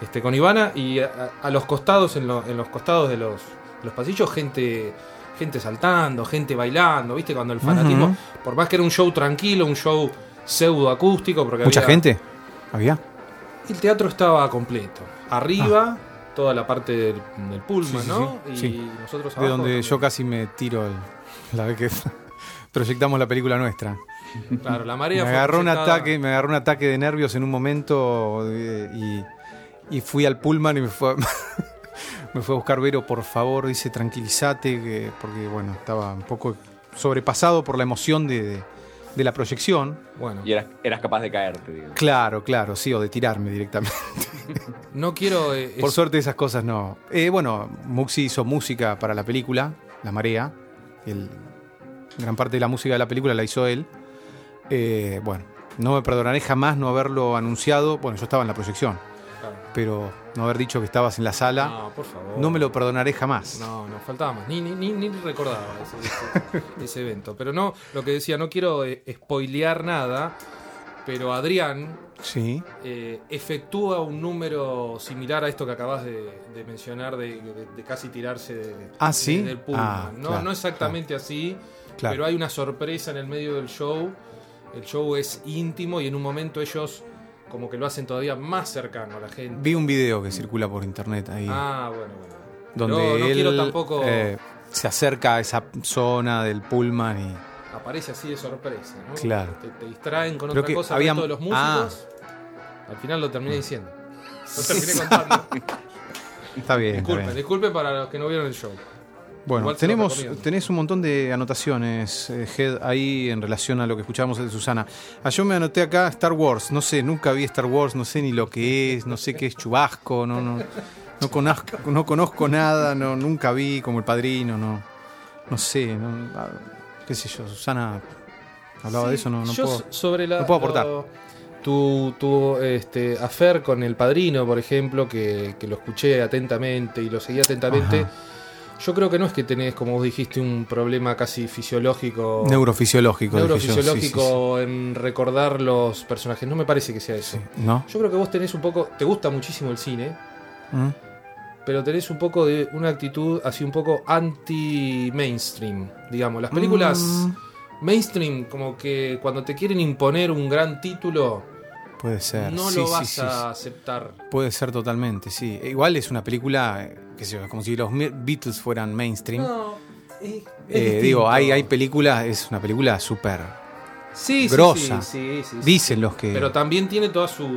este, 0.01 0.21
con 0.23 0.35
Ivana 0.35 0.73
y 0.75 0.99
a, 1.01 1.31
a 1.43 1.51
los 1.51 1.65
costados, 1.67 2.17
en, 2.17 2.27
lo- 2.27 2.45
en 2.47 2.57
los 2.57 2.69
costados 2.69 3.09
de 3.11 3.17
los, 3.17 3.41
los 3.83 3.93
pasillos, 3.93 4.31
gente, 4.33 4.93
gente 5.39 5.61
saltando, 5.61 6.25
gente 6.25 6.55
bailando, 6.55 7.15
¿viste? 7.15 7.35
Cuando 7.35 7.53
el 7.53 7.61
fanatismo, 7.61 8.17
por 8.43 8.55
más 8.57 8.69
que 8.69 8.77
era 8.77 8.83
un 8.83 8.91
show 8.91 9.11
tranquilo, 9.13 9.67
un 9.67 9.77
show 9.77 10.11
pseudo 10.45 10.91
acústico, 10.91 11.45
porque 11.49 11.65
¿Mucha 11.65 11.81
había- 11.81 11.91
gente? 11.91 12.19
¿Había? 12.73 12.99
el 13.69 13.77
teatro 13.81 14.09
estaba 14.09 14.49
completo. 14.51 15.01
Arriba, 15.31 15.97
toda 16.37 16.53
la 16.53 16.67
parte 16.67 16.93
del, 16.93 17.15
del 17.51 17.61
Pullman, 17.63 18.03
Sí, 18.03 18.09
sí, 18.09 18.09
¿no? 18.09 18.39
sí, 18.55 18.67
Y 18.67 19.01
nosotros 19.01 19.35
De 19.35 19.41
abajo 19.41 19.57
donde 19.59 19.81
yo 19.83 19.99
casi 20.01 20.23
me 20.25 20.47
tiro 20.49 20.87
el- 20.87 20.93
la 21.57 21.65
vez 21.67 21.77
que 21.79 21.89
proyectamos 22.73 23.19
la 23.19 23.27
película 23.27 23.57
nuestra. 23.57 23.97
Claro, 24.62 24.85
la 24.85 24.94
Me 24.94 24.99
marea 24.99 25.23
fue 25.25 25.31
agarró 25.31 25.61
un 25.61 25.68
ataque, 25.68 26.18
me 26.18 26.29
agarró 26.29 26.49
un 26.49 26.55
ataque 26.55 26.87
de 26.88 26.99
nervios 26.99 27.35
en 27.35 27.44
un 27.44 27.51
momento 27.51 28.40
eh, 28.51 28.90
y, 29.90 29.97
y 29.97 30.01
fui 30.01 30.27
al 30.27 30.38
Pullman 30.40 30.77
y 30.79 30.81
me 30.83 30.88
fue, 30.88 31.11
a- 31.12 31.16
me 32.35 32.42
fue 32.42 32.55
a 32.55 32.57
buscar 32.57 32.81
Vero, 32.81 33.07
por 33.07 33.23
favor, 33.23 33.66
dice 33.66 33.90
tranquilízate, 33.90 34.83
que- 34.83 35.11
porque 35.20 35.47
bueno, 35.49 35.73
estaba 35.73 36.12
un 36.14 36.23
poco 36.23 36.57
sobrepasado 36.94 37.64
por 37.64 37.77
la 37.77 37.83
emoción 37.85 38.27
de, 38.27 38.42
de- 38.42 38.62
de 39.14 39.23
la 39.25 39.33
proyección. 39.33 39.97
Bueno, 40.18 40.40
Y 40.44 40.51
eras, 40.53 40.66
eras 40.83 41.01
capaz 41.01 41.20
de 41.20 41.31
caerte, 41.31 41.73
digo. 41.73 41.87
Claro, 41.94 42.42
claro, 42.42 42.75
sí, 42.75 42.92
o 42.92 42.99
de 43.01 43.09
tirarme 43.09 43.51
directamente. 43.51 43.94
no 44.94 45.14
quiero. 45.14 45.55
eh, 45.55 45.77
Por 45.79 45.88
es- 45.90 45.94
suerte 45.94 46.18
esas 46.18 46.35
cosas 46.35 46.64
no. 46.64 46.99
Eh, 47.12 47.29
bueno, 47.31 47.68
Muxi 47.85 48.25
hizo 48.25 48.44
música 48.44 48.99
para 48.99 49.14
la 49.14 49.23
película, 49.23 49.73
La 50.03 50.11
Marea. 50.11 50.53
El, 51.07 51.31
gran 52.18 52.35
parte 52.35 52.57
de 52.57 52.61
la 52.61 52.66
música 52.68 52.94
de 52.97 52.99
la 52.99 53.07
película 53.07 53.35
la 53.35 53.44
hizo 53.44 53.66
él. 53.68 53.87
Eh, 54.70 55.20
bueno, 55.22 55.44
no 55.79 55.94
me 55.94 56.03
perdonaré 56.03 56.40
jamás 56.40 56.77
no 56.77 56.88
haberlo 56.88 57.37
anunciado. 57.37 57.98
Bueno, 57.98 58.16
yo 58.16 58.24
estaba 58.24 58.42
en 58.42 58.48
la 58.48 58.55
proyección, 58.55 58.98
Claro. 59.40 59.57
pero 59.74 60.12
no 60.37 60.44
haber 60.44 60.59
dicho 60.59 60.81
que 60.81 60.87
estabas 60.87 61.18
en 61.18 61.24
la 61.24 61.33
sala, 61.33 61.66
No, 61.68 61.90
por 61.90 62.05
favor. 62.05 62.38
no 62.38 62.50
me 62.50 62.59
lo 62.59 62.72
perdonaré 62.72 63.12
jamás. 63.12 63.59
No, 63.61 63.87
no, 63.88 63.98
faltaba 64.00 64.33
más. 64.33 64.48
Ni, 64.48 64.61
ni, 64.61 64.92
ni, 64.92 65.09
recordaba 65.09 65.61
ese, 65.83 65.96
ese- 65.98 66.62
ese 66.85 67.00
evento. 67.03 67.37
Pero 67.37 67.53
no, 67.53 67.74
lo 67.92 68.03
que 68.03 68.12
decía, 68.12 68.38
no 68.38 68.48
quiero 68.48 68.85
eh, 68.85 69.03
spoilear 69.12 69.85
nada, 69.85 70.37
pero 71.07 71.33
Adrián 71.33 71.98
Sí, 72.22 72.62
eh, 72.83 73.20
efectúa 73.29 74.00
un 74.00 74.18
número 74.20 74.96
similar 74.98 75.44
a 75.44 75.48
esto 75.48 75.66
que 75.66 75.72
acabas 75.72 76.05
de, 76.05 76.40
de 76.55 76.64
mencionar, 76.64 77.16
de, 77.18 77.42
de- 77.42 77.66
de 77.77 77.83
casi 77.83 78.09
tirarse 78.09 78.74
Ah, 78.98 79.12
¿sí? 79.12 79.38
de- 79.38 79.44
del 79.48 79.59
Pullman. 79.59 79.85
Ah, 79.87 80.11
no, 80.16 80.29
claro, 80.29 80.44
no 80.44 80.50
exactamente 80.53 81.14
así, 81.14 81.55
claro. 81.98 82.14
pero 82.14 82.24
hay 82.24 82.35
una 82.35 82.48
sorpresa 82.48 83.11
en 83.11 83.18
el 83.18 83.27
medio 83.27 83.55
del 83.57 83.66
show. 83.68 84.11
El 84.75 84.83
show 84.85 85.17
es 85.17 85.41
íntimo 85.47 86.01
y 86.01 86.07
en 86.09 86.15
un 86.15 86.23
momento 86.23 86.61
ellos 86.61 87.03
como 87.51 87.71
que 87.71 87.77
lo 87.79 87.87
hacen 87.87 88.07
todavía 88.07 88.35
más 88.35 88.69
cercano 88.71 89.17
a 89.17 89.21
la 89.21 89.29
gente. 89.29 89.57
Vi 89.61 89.75
un 89.75 89.87
video 89.87 90.23
que 90.23 90.31
circula 90.33 90.69
por 90.69 90.83
internet 90.85 91.29
ahí, 91.29 91.47
Ah, 91.49 91.91
bueno, 91.95 92.13
bueno. 92.19 92.35
donde 92.75 92.97
no, 92.97 93.19
no 93.19 93.27
él 93.27 93.33
quiero 93.35 93.57
tampoco- 93.57 94.03
eh, 94.05 94.37
se 94.71 94.89
acerca 94.89 95.37
a 95.37 95.41
esa 95.41 95.63
zona 95.83 96.43
del 96.43 96.63
Pullman 96.63 97.19
y... 97.31 97.37
aparece 97.77 98.11
así 98.13 98.31
de 98.31 98.37
sorpresa, 98.37 98.97
¿no? 99.09 99.15
Claro. 99.15 99.53
Te, 99.63 99.69
te 99.69 99.87
distraen 99.87 100.37
con 100.37 100.51
Creo 100.51 100.63
otra 100.63 100.67
que 100.69 100.75
cosa 100.75 100.97
había- 100.97 101.15
de 101.15 101.29
los 101.29 101.39
músicos. 101.41 102.09
Al 102.89 102.97
final 102.97 103.21
lo 103.21 103.31
terminé 103.31 103.57
diciendo. 103.57 103.89
Lo 104.57 104.63
terminé 104.63 104.93
contando. 104.99 105.35
Está 106.57 106.77
bien. 106.77 106.97
está 106.97 106.99
disculpen, 106.99 107.25
bien. 107.27 107.37
disculpen 107.37 107.73
para 107.73 107.93
los 108.01 108.09
que 108.09 108.19
no 108.19 108.29
vieron 108.29 108.47
el 108.47 108.55
show. 108.55 108.73
Bueno, 109.47 109.75
tenemos, 109.75 110.25
tenés 110.43 110.71
un 110.71 110.77
montón 110.77 111.03
de 111.03 111.33
anotaciones, 111.33 112.31
eh, 112.31 112.47
Head, 112.57 112.79
ahí 112.83 113.29
en 113.31 113.43
relación 113.43 113.81
a 113.81 113.87
lo 113.87 113.95
que 113.95 114.01
escuchamos 114.03 114.39
de 114.39 114.49
Susana. 114.49 114.87
Ah, 115.23 115.29
yo 115.31 115.45
me 115.45 115.55
anoté 115.55 115.83
acá 115.83 116.09
Star 116.09 116.33
Wars, 116.33 116.71
no 116.73 116.81
sé, 116.81 117.03
nunca 117.03 117.33
vi 117.33 117.45
Star 117.45 117.67
Wars, 117.67 117.95
no 117.95 118.05
sé 118.07 118.23
ni 118.23 118.33
lo 118.33 118.49
que 118.49 118.95
es, 118.95 119.07
no 119.07 119.17
sé 119.19 119.35
qué 119.35 119.47
es 119.47 119.57
chubasco, 119.57 120.27
no, 120.27 120.41
no, 120.41 120.59
no, 121.21 121.31
conozco, 121.31 121.77
no 121.91 122.07
conozco 122.07 122.49
nada, 122.49 122.95
no, 122.95 123.17
nunca 123.17 123.53
vi 123.53 123.83
como 123.83 123.99
el 123.99 124.05
padrino, 124.05 124.57
no, 124.57 124.83
no 125.51 125.59
sé, 125.59 125.95
no, 125.95 126.09
ah, 126.37 126.49
qué 127.07 127.15
sé 127.15 127.29
yo, 127.29 127.47
Susana 127.47 128.01
hablaba 128.83 129.11
de 129.11 129.17
eso, 129.17 129.29
no, 129.29 129.45
no 129.45 129.53
Yo 129.53 129.65
puedo. 129.65 129.79
so- 129.79 129.85
sobre 129.91 130.27
la, 130.27 130.41
no 130.41 130.47
puedo 130.47 130.59
aportar. 130.59 130.87
lo- 130.87 131.07
tu 131.63 132.15
tu 132.19 132.57
este, 132.59 133.17
affair 133.19 133.63
con 133.63 133.83
el 133.83 133.95
padrino, 133.97 134.45
por 134.47 134.59
ejemplo, 134.59 135.09
que, 135.09 135.55
que 135.59 135.67
lo 135.67 135.77
escuché 135.77 136.21
atentamente 136.23 137.01
y 137.03 137.09
lo 137.09 137.21
seguí 137.21 137.41
atentamente. 137.41 138.01
Ajá. 138.01 138.11
Yo 138.81 138.93
creo 138.93 139.09
que 139.09 139.19
no 139.19 139.27
es 139.27 139.33
que 139.33 139.45
tenés, 139.45 139.75
como 139.75 139.93
vos 139.93 140.03
dijiste, 140.03 140.41
un 140.41 140.67
problema 140.69 141.17
casi 141.17 141.47
fisiológico. 141.49 142.45
Neurofisiológico. 142.49 143.37
dije 143.37 143.49
yo, 143.49 143.59
sí, 143.59 143.67
sí, 143.69 143.75
neurofisiológico 143.75 144.61
en 144.61 144.95
recordar 144.95 145.61
los 145.61 146.05
personajes. 146.05 146.49
No 146.49 146.57
me 146.57 146.65
parece 146.65 146.93
que 146.93 147.01
sea 147.01 147.17
eso. 147.17 147.37
sí. 147.39 147.63
¿No? 147.63 147.85
Yo 147.89 147.99
creo 147.99 148.11
que 148.11 148.17
vos 148.17 148.31
tenés 148.31 148.53
un 148.55 148.61
poco. 148.61 148.89
Te 148.99 149.05
gusta 149.05 149.31
muchísimo 149.31 149.71
el 149.71 149.79
cine, 149.79 150.17
¿Mm? 150.73 150.89
pero 151.65 151.83
tenés 151.85 152.11
un 152.11 152.19
poco 152.19 152.45
de 152.45 152.69
una 152.73 152.89
actitud 152.91 153.41
así 153.45 153.65
un 153.65 153.71
poco 153.71 154.03
anti-mainstream. 154.07 155.89
Digamos, 156.11 156.43
las 156.43 156.51
películas 156.51 156.99
Mm, 157.01 157.85
mainstream, 157.85 158.45
como 158.45 158.77
que 158.77 159.19
cuando 159.23 159.45
te 159.45 159.55
quieren 159.55 159.81
imponer 159.81 160.31
un 160.31 160.49
gran 160.49 160.81
título, 160.81 161.43
puede 162.05 162.21
ser. 162.21 162.53
no 162.53 162.69
sí, 162.71 162.77
lo 162.77 162.90
vas 162.90 163.09
sí, 163.09 163.21
a 163.23 163.49
aceptar. 163.49 164.12
Puede 164.31 164.53
ser 164.53 164.71
totalmente, 164.71 165.31
sí. 165.31 165.59
E 165.62 165.71
Igual 165.71 165.97
es 165.97 166.11
una 166.11 166.23
película, 166.23 166.85
eh, 166.85 166.95
qué 167.17 167.25
sé 167.25 167.37
yo, 167.40 167.49
como 167.49 167.62
si 167.62 167.75
los 167.77 167.88
Beatles 167.90 168.61
fueran 168.61 168.95
mainstream. 168.95 169.43
No, 169.43 169.77
es- 170.21 170.35
es 170.35 170.43
Eh, 170.69 171.01
digo, 171.01 171.31
hay, 171.31 171.51
hay 171.51 171.62
películas, 171.62 172.27
es 172.27 172.47
una 172.51 172.61
película 172.61 173.01
súper. 173.01 173.40
Sí, 174.12 174.49
grosa. 174.49 175.01
sí, 175.01 175.43
sí. 175.49 175.57
Dicen 175.64 176.03
los 176.03 176.14
que. 176.14 176.31
Pero 176.35 176.53
también 176.53 176.88
tiene 176.90 177.09
toda 177.09 177.27
su, 177.27 177.49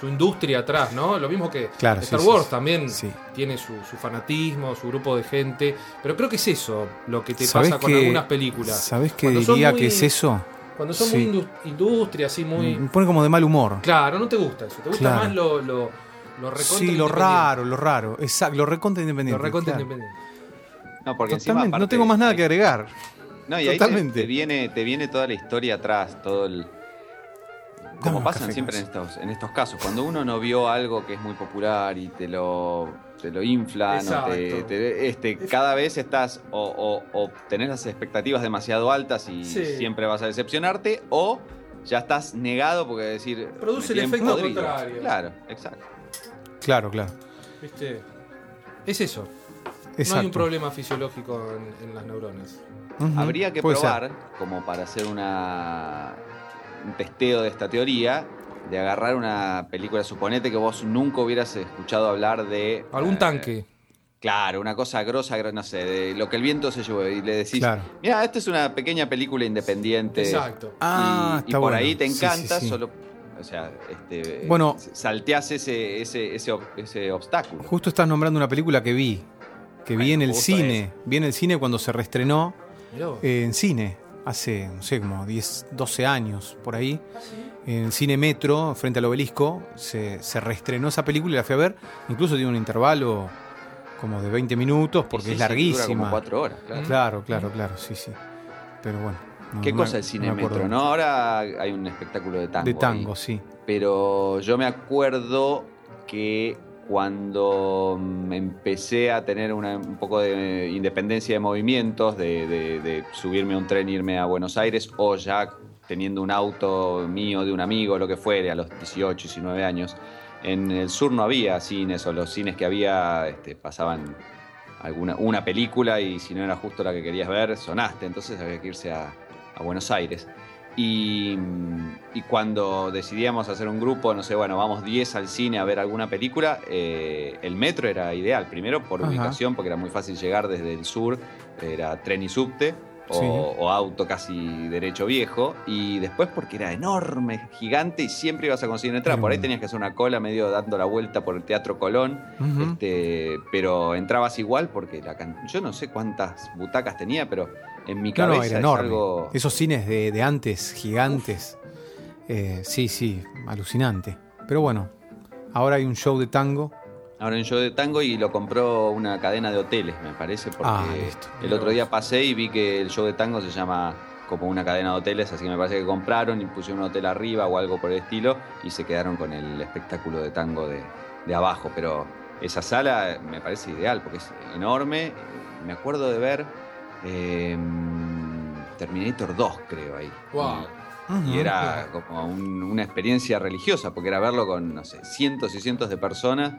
su 0.00 0.08
industria 0.08 0.58
atrás, 0.58 0.92
¿no? 0.92 1.16
Lo 1.16 1.28
mismo 1.28 1.48
que 1.48 1.68
Claro, 1.78 2.00
Star 2.00 2.20
Wars 2.20 2.50
también 2.50 2.88
tiene 3.32 3.56
su, 3.56 3.74
su 3.88 3.96
fanatismo, 3.96 4.74
su 4.74 4.88
grupo 4.88 5.16
de 5.16 5.22
gente. 5.22 5.76
Pero 6.02 6.16
creo 6.16 6.28
que 6.28 6.34
es 6.36 6.48
eso 6.48 6.88
lo 7.06 7.24
que 7.24 7.32
te 7.34 7.46
¿Sabés 7.46 7.70
pasa 7.70 7.80
con 7.80 7.94
algunas 7.94 8.24
películas. 8.24 8.84
¿Sabés 8.84 9.12
qué 9.12 9.30
diría 9.30 9.70
muy- 9.70 9.80
que 9.80 9.86
es 9.86 10.02
eso? 10.02 10.40
Cuando 10.78 10.94
son 10.94 11.08
Sí. 11.08 11.16
muy 11.26 11.26
indu- 11.42 11.48
industria, 11.66 12.26
así 12.28 12.44
muy. 12.44 12.76
Me 12.76 12.88
pone 12.88 13.04
como 13.06 13.22
de 13.22 13.28
mal 13.28 13.44
humor. 13.44 13.80
Claro, 13.82 14.18
no 14.18 14.26
te 14.28 14.36
gusta 14.36 14.64
eso. 14.64 14.76
Te 14.82 14.88
gusta 14.88 15.04
Claro. 15.04 15.16
más 15.24 15.34
lo, 15.34 15.60
lo, 15.60 15.90
lo 16.40 16.50
recontra 16.50 16.78
Sí, 16.78 16.96
lo 16.96 17.08
raro, 17.08 17.64
lo 17.66 17.76
raro. 17.76 18.16
Exacto, 18.20 18.56
lo 18.56 18.64
recontra 18.64 19.02
Lo 19.02 19.10
independiente. 19.10 19.42
recontra 19.42 19.74
claro. 19.74 19.82
independiente. 19.82 20.20
No, 21.04 21.16
porque 21.16 21.34
encima, 21.34 21.54
Totalmente, 21.54 21.78
no 21.80 21.88
tengo 21.88 22.06
más 22.06 22.18
nada 22.18 22.34
que 22.34 22.42
agregar. 22.44 22.86
No, 23.48 23.58
y 23.60 23.66
ahí 23.68 23.78
te, 23.78 24.24
viene, 24.26 24.68
te 24.68 24.84
viene 24.84 25.08
toda 25.08 25.26
la 25.26 25.34
historia 25.34 25.74
atrás, 25.74 26.22
todo 26.22 26.46
el. 26.46 26.66
Como 28.00 28.22
pasan 28.22 28.42
café 28.42 28.52
siempre 28.52 28.76
en 28.78 28.84
estos, 28.84 29.16
en 29.16 29.30
estos 29.30 29.50
casos, 29.50 29.80
cuando 29.82 30.04
uno 30.04 30.24
no 30.24 30.38
vio 30.38 30.68
algo 30.68 31.04
que 31.04 31.14
es 31.14 31.20
muy 31.20 31.34
popular 31.34 31.98
y 31.98 32.06
te 32.08 32.28
lo, 32.28 32.88
te 33.20 33.30
lo 33.30 33.42
inflan, 33.42 34.06
o 34.08 34.24
te, 34.26 35.08
este, 35.08 35.36
cada 35.38 35.74
vez 35.74 35.98
estás 35.98 36.40
o, 36.50 37.02
o, 37.12 37.18
o 37.24 37.30
tenés 37.48 37.68
las 37.68 37.84
expectativas 37.86 38.42
demasiado 38.42 38.90
altas 38.92 39.28
y 39.28 39.44
Sí. 39.44 39.64
siempre 39.64 40.06
vas 40.06 40.22
a 40.22 40.26
decepcionarte, 40.26 41.02
o 41.10 41.40
ya 41.84 41.98
estás 41.98 42.34
negado 42.34 42.86
porque 42.86 43.04
decir. 43.04 43.48
Produce 43.60 43.92
el 43.92 44.00
efecto 44.00 44.36
podrido. 44.36 44.62
contrario. 44.62 45.00
Claro, 45.00 45.32
exacto. 45.48 45.84
Claro, 46.60 46.90
claro. 46.90 47.12
¿Viste? 47.62 48.00
Es 48.86 49.00
eso. 49.00 49.26
Exacto. 49.96 50.14
No 50.14 50.20
hay 50.20 50.26
un 50.26 50.32
problema 50.32 50.70
fisiológico 50.70 51.44
en, 51.80 51.88
en 51.88 51.94
las 51.94 52.04
neuronas. 52.04 52.60
Habría 53.16 53.52
que 53.52 53.62
puede 53.62 53.76
ser. 53.76 53.90
probar, 53.90 54.10
como 54.38 54.64
para 54.64 54.82
hacer 54.84 55.06
una, 55.06 56.14
un 56.84 56.92
testeo 56.94 57.42
de 57.42 57.48
esta 57.48 57.68
teoría, 57.68 58.26
de 58.70 58.78
agarrar 58.78 59.16
una 59.16 59.68
película, 59.70 60.04
suponete 60.04 60.50
que 60.50 60.56
vos 60.56 60.84
nunca 60.84 61.20
hubieras 61.20 61.54
escuchado 61.56 62.08
hablar 62.08 62.46
de... 62.48 62.84
Algún 62.92 63.14
eh, 63.14 63.18
tanque. 63.18 63.64
Claro, 64.20 64.60
una 64.60 64.74
cosa 64.74 65.02
grosa, 65.04 65.38
gro- 65.38 65.52
no 65.52 65.62
sé, 65.62 65.84
de 65.84 66.14
lo 66.14 66.28
que 66.28 66.36
el 66.36 66.42
viento 66.42 66.72
se 66.72 66.82
llevó 66.82 67.06
y 67.06 67.22
le 67.22 67.36
decís, 67.36 67.60
Claro. 67.60 67.82
mira, 68.02 68.24
esta 68.24 68.38
es 68.38 68.46
una 68.48 68.74
pequeña 68.74 69.08
película 69.08 69.44
independiente. 69.44 70.22
Exacto. 70.22 70.74
Ah, 70.80 71.34
y, 71.34 71.36
y 71.36 71.38
está 71.46 71.52
por 71.52 71.70
bueno. 71.70 71.76
ahí 71.76 71.94
te 71.94 72.08
Sí, 72.08 72.14
sí, 72.14 72.24
encanta, 72.24 72.60
sí. 72.60 72.68
solo... 72.68 72.90
O 73.40 73.44
sea, 73.44 73.70
este, 73.88 74.44
Bueno. 74.48 74.74
salteás 74.92 75.52
ese, 75.52 76.02
ese, 76.02 76.34
ese, 76.34 76.52
ese 76.76 77.12
obstáculo. 77.12 77.62
Justo 77.62 77.88
estás 77.88 78.08
nombrando 78.08 78.36
una 78.36 78.48
película 78.48 78.82
que 78.82 78.92
vi. 78.92 79.22
Que 79.84 79.96
vi 79.96 80.12
en 80.12 80.22
el 80.22 80.34
cine. 80.34 80.92
Vi 81.04 81.18
en 81.18 81.24
el 81.24 81.32
cine 81.32 81.56
cuando 81.56 81.78
se 81.78 81.92
reestrenó 81.92 82.52
eh, 83.22 83.42
en 83.44 83.54
cine. 83.54 83.96
Hace, 84.24 84.66
no 84.68 84.82
sé, 84.82 84.98
como 85.00 85.24
10, 85.24 85.66
12 85.70 86.04
años 86.04 86.56
por 86.64 86.74
ahí. 86.74 87.00
En 87.70 87.92
cine 87.92 88.16
Metro, 88.16 88.74
frente 88.74 88.98
al 88.98 89.04
obelisco, 89.04 89.62
se, 89.74 90.22
se 90.22 90.40
reestrenó 90.40 90.88
esa 90.88 91.04
película 91.04 91.34
y 91.34 91.36
la 91.36 91.44
fui 91.44 91.52
a 91.52 91.58
ver. 91.58 91.76
Incluso 92.08 92.34
tiene 92.34 92.48
un 92.48 92.56
intervalo 92.56 93.28
como 94.00 94.22
de 94.22 94.30
20 94.30 94.56
minutos 94.56 95.04
porque 95.04 95.26
Sí, 95.26 95.32
es 95.32 95.36
sí, 95.36 95.42
dura 95.42 95.48
larguísima. 95.48 95.86
como 96.04 96.10
cuatro 96.10 96.40
horas, 96.40 96.58
claro. 96.66 96.82
Claro, 96.86 97.22
claro, 97.26 97.50
claro, 97.50 97.76
sí, 97.76 97.94
sí. 97.94 98.10
Pero 98.82 98.98
bueno. 99.00 99.18
no- 99.52 99.60
¿Qué 99.60 99.72
no 99.72 99.76
cosa 99.80 99.98
el 99.98 100.04
cine 100.04 100.28
no 100.28 100.34
metro? 100.34 100.66
No, 100.66 100.78
ahora 100.80 101.40
hay 101.40 101.72
un 101.72 101.86
espectáculo 101.86 102.38
de 102.40 102.48
tango. 102.48 102.64
De 102.64 102.70
ahí. 102.70 102.78
tango, 102.78 103.14
sí. 103.14 103.38
Pero 103.66 104.40
yo 104.40 104.56
me 104.56 104.64
acuerdo 104.64 105.64
que 106.06 106.56
cuando 106.88 107.98
mm, 108.00 108.32
empecé 108.32 109.12
a 109.12 109.26
tener 109.26 109.52
una- 109.52 109.76
un 109.76 109.96
poco 109.98 110.20
de 110.20 110.70
independencia 110.72 111.34
de 111.34 111.38
movimientos, 111.40 112.16
de, 112.16 112.46
de- 112.46 112.80
de 112.80 113.04
subirme 113.12 113.52
a 113.52 113.58
un 113.58 113.66
tren 113.66 113.90
e 113.90 113.92
irme 113.92 114.18
a 114.18 114.24
Buenos 114.24 114.56
Aires, 114.56 114.88
o 114.96 115.16
ya 115.16 115.50
teniendo 115.88 116.22
un 116.22 116.30
auto 116.30 117.08
mío, 117.08 117.44
de 117.44 117.52
un 117.52 117.60
amigo, 117.60 117.98
lo 117.98 118.06
que 118.06 118.16
fuere, 118.16 118.50
a 118.50 118.54
los 118.54 118.68
18, 118.68 119.24
19 119.24 119.64
años, 119.64 119.96
en 120.44 120.70
el 120.70 120.90
sur 120.90 121.10
no 121.10 121.22
había 121.22 121.58
cines, 121.60 122.06
o 122.06 122.12
los 122.12 122.30
cines 122.30 122.54
que 122.54 122.64
había 122.64 123.26
este, 123.26 123.56
pasaban 123.56 124.14
alguna, 124.80 125.16
una 125.16 125.44
película 125.44 126.00
y 126.00 126.20
si 126.20 126.34
no 126.34 126.44
era 126.44 126.54
justo 126.54 126.84
la 126.84 126.92
que 126.92 127.02
querías 127.02 127.28
ver, 127.28 127.56
sonaste, 127.56 128.06
entonces 128.06 128.40
había 128.40 128.60
que 128.60 128.68
irse 128.68 128.92
a, 128.92 129.12
a 129.56 129.62
Buenos 129.62 129.90
Aires. 129.90 130.28
Y, 130.76 131.36
y 132.14 132.22
cuando 132.22 132.92
decidíamos 132.92 133.48
hacer 133.48 133.66
un 133.66 133.80
grupo, 133.80 134.14
no 134.14 134.22
sé, 134.22 134.36
bueno, 134.36 134.56
vamos 134.56 134.84
10 134.84 135.16
al 135.16 135.26
cine 135.26 135.58
a 135.58 135.64
ver 135.64 135.80
alguna 135.80 136.08
película, 136.08 136.60
eh, 136.70 137.36
el 137.42 137.56
metro 137.56 137.88
era 137.88 138.14
ideal. 138.14 138.46
Primero 138.48 138.84
por 138.84 139.02
Ajá. 139.02 139.10
ubicación, 139.10 139.56
porque 139.56 139.70
era 139.70 139.76
muy 139.76 139.90
fácil 139.90 140.16
llegar 140.16 140.46
desde 140.46 140.72
el 140.72 140.84
sur, 140.84 141.18
era 141.60 142.00
tren 142.04 142.22
y 142.22 142.28
subte. 142.28 142.76
O, 143.10 143.14
Sí. 143.14 143.26
o 143.26 143.70
auto 143.70 144.06
casi 144.06 144.68
derecho 144.68 145.06
viejo, 145.06 145.54
y 145.66 145.98
después 145.98 146.28
porque 146.34 146.56
era 146.56 146.72
enorme, 146.72 147.48
gigante, 147.58 148.02
y 148.02 148.08
siempre 148.08 148.48
ibas 148.48 148.62
a 148.62 148.68
conseguir 148.68 148.94
entrar. 148.96 149.18
Por 149.20 149.32
ahí 149.32 149.38
tenías 149.38 149.60
que 149.60 149.66
hacer 149.66 149.78
una 149.78 149.94
cola 149.94 150.20
medio 150.20 150.50
dando 150.50 150.76
la 150.76 150.84
vuelta 150.84 151.24
por 151.24 151.34
el 151.36 151.42
Teatro 151.42 151.78
Colón, 151.78 152.20
este, 152.72 153.36
pero 153.50 153.94
entrabas 153.94 154.38
igual 154.38 154.68
porque 154.68 155.00
la 155.02 155.16
can- 155.16 155.36
yo 155.48 155.60
no 155.60 155.72
sé 155.72 155.88
cuántas 155.88 156.50
butacas 156.56 156.96
tenía, 156.96 157.28
pero 157.28 157.48
en 157.86 158.02
mi 158.02 158.10
No, 158.10 158.16
cabeza 158.16 158.36
no, 158.38 158.44
era 158.44 158.52
es 158.58 158.58
enorme. 158.60 158.84
algo. 158.84 159.30
Esos 159.32 159.54
cines 159.54 159.86
de, 159.86 160.12
de 160.12 160.22
antes, 160.22 160.72
gigantes. 160.74 161.58
Eh, 162.28 162.60
sí, 162.64 162.88
sí, 162.88 163.22
alucinante. 163.46 164.18
Pero 164.46 164.60
bueno, 164.60 164.90
ahora 165.54 165.76
hay 165.76 165.84
un 165.84 165.96
show 165.96 166.18
de 166.18 166.26
tango. 166.26 166.72
Ahora 167.20 167.36
en 167.36 167.44
show 167.44 167.58
de 167.58 167.72
tango 167.72 168.00
y 168.00 168.16
lo 168.16 168.30
compró 168.30 168.90
una 168.90 169.18
cadena 169.20 169.50
de 169.50 169.58
hoteles, 169.58 169.94
me 170.04 170.12
parece, 170.12 170.50
porque 170.50 170.70
Ah, 170.72 170.86
listo. 170.96 171.26
el 171.42 171.52
otro 171.52 171.70
día 171.70 171.90
pasé 171.90 172.22
y 172.22 172.32
vi 172.34 172.48
que 172.48 172.80
el 172.80 172.90
show 172.90 173.04
de 173.04 173.12
tango 173.12 173.40
se 173.40 173.50
llama 173.50 173.94
como 174.28 174.46
una 174.46 174.64
cadena 174.64 174.92
de 174.92 174.98
hoteles, 174.98 175.32
así 175.32 175.42
que 175.44 175.50
me 175.50 175.56
parece 175.56 175.80
que 175.80 175.84
compraron 175.86 176.40
y 176.40 176.46
pusieron 176.46 176.80
un 176.84 176.90
hotel 176.90 177.06
arriba 177.06 177.46
o 177.48 177.58
algo 177.58 177.80
por 177.80 177.90
el 177.90 177.98
estilo 177.98 178.36
y 178.62 178.70
se 178.70 178.84
quedaron 178.84 179.16
con 179.16 179.32
el 179.32 179.60
espectáculo 179.60 180.20
de 180.22 180.30
tango 180.30 180.68
de, 180.68 180.80
de 181.26 181.34
abajo. 181.34 181.72
Pero 181.74 182.06
esa 182.40 182.62
sala 182.62 183.18
me 183.28 183.40
parece 183.40 183.72
ideal 183.72 184.00
porque 184.02 184.18
es 184.18 184.30
enorme. 184.54 185.12
Me 185.66 185.72
acuerdo 185.72 186.10
de 186.12 186.18
ver 186.18 186.46
eh, 187.04 187.58
Terminator 188.78 189.34
2, 189.34 189.58
creo 189.68 189.96
ahí. 189.96 190.12
Wow. 190.32 190.66
Y 191.26 191.38
era 191.38 191.88
como 191.90 192.26
un- 192.26 192.62
una 192.62 192.82
experiencia 192.84 193.38
religiosa, 193.38 193.92
porque 193.92 194.08
era 194.08 194.20
verlo 194.20 194.46
con, 194.46 194.74
no 194.74 194.84
sé, 194.84 195.02
cientos 195.04 195.54
y 195.54 195.60
cientos 195.60 195.88
de 195.88 195.96
personas, 195.96 196.52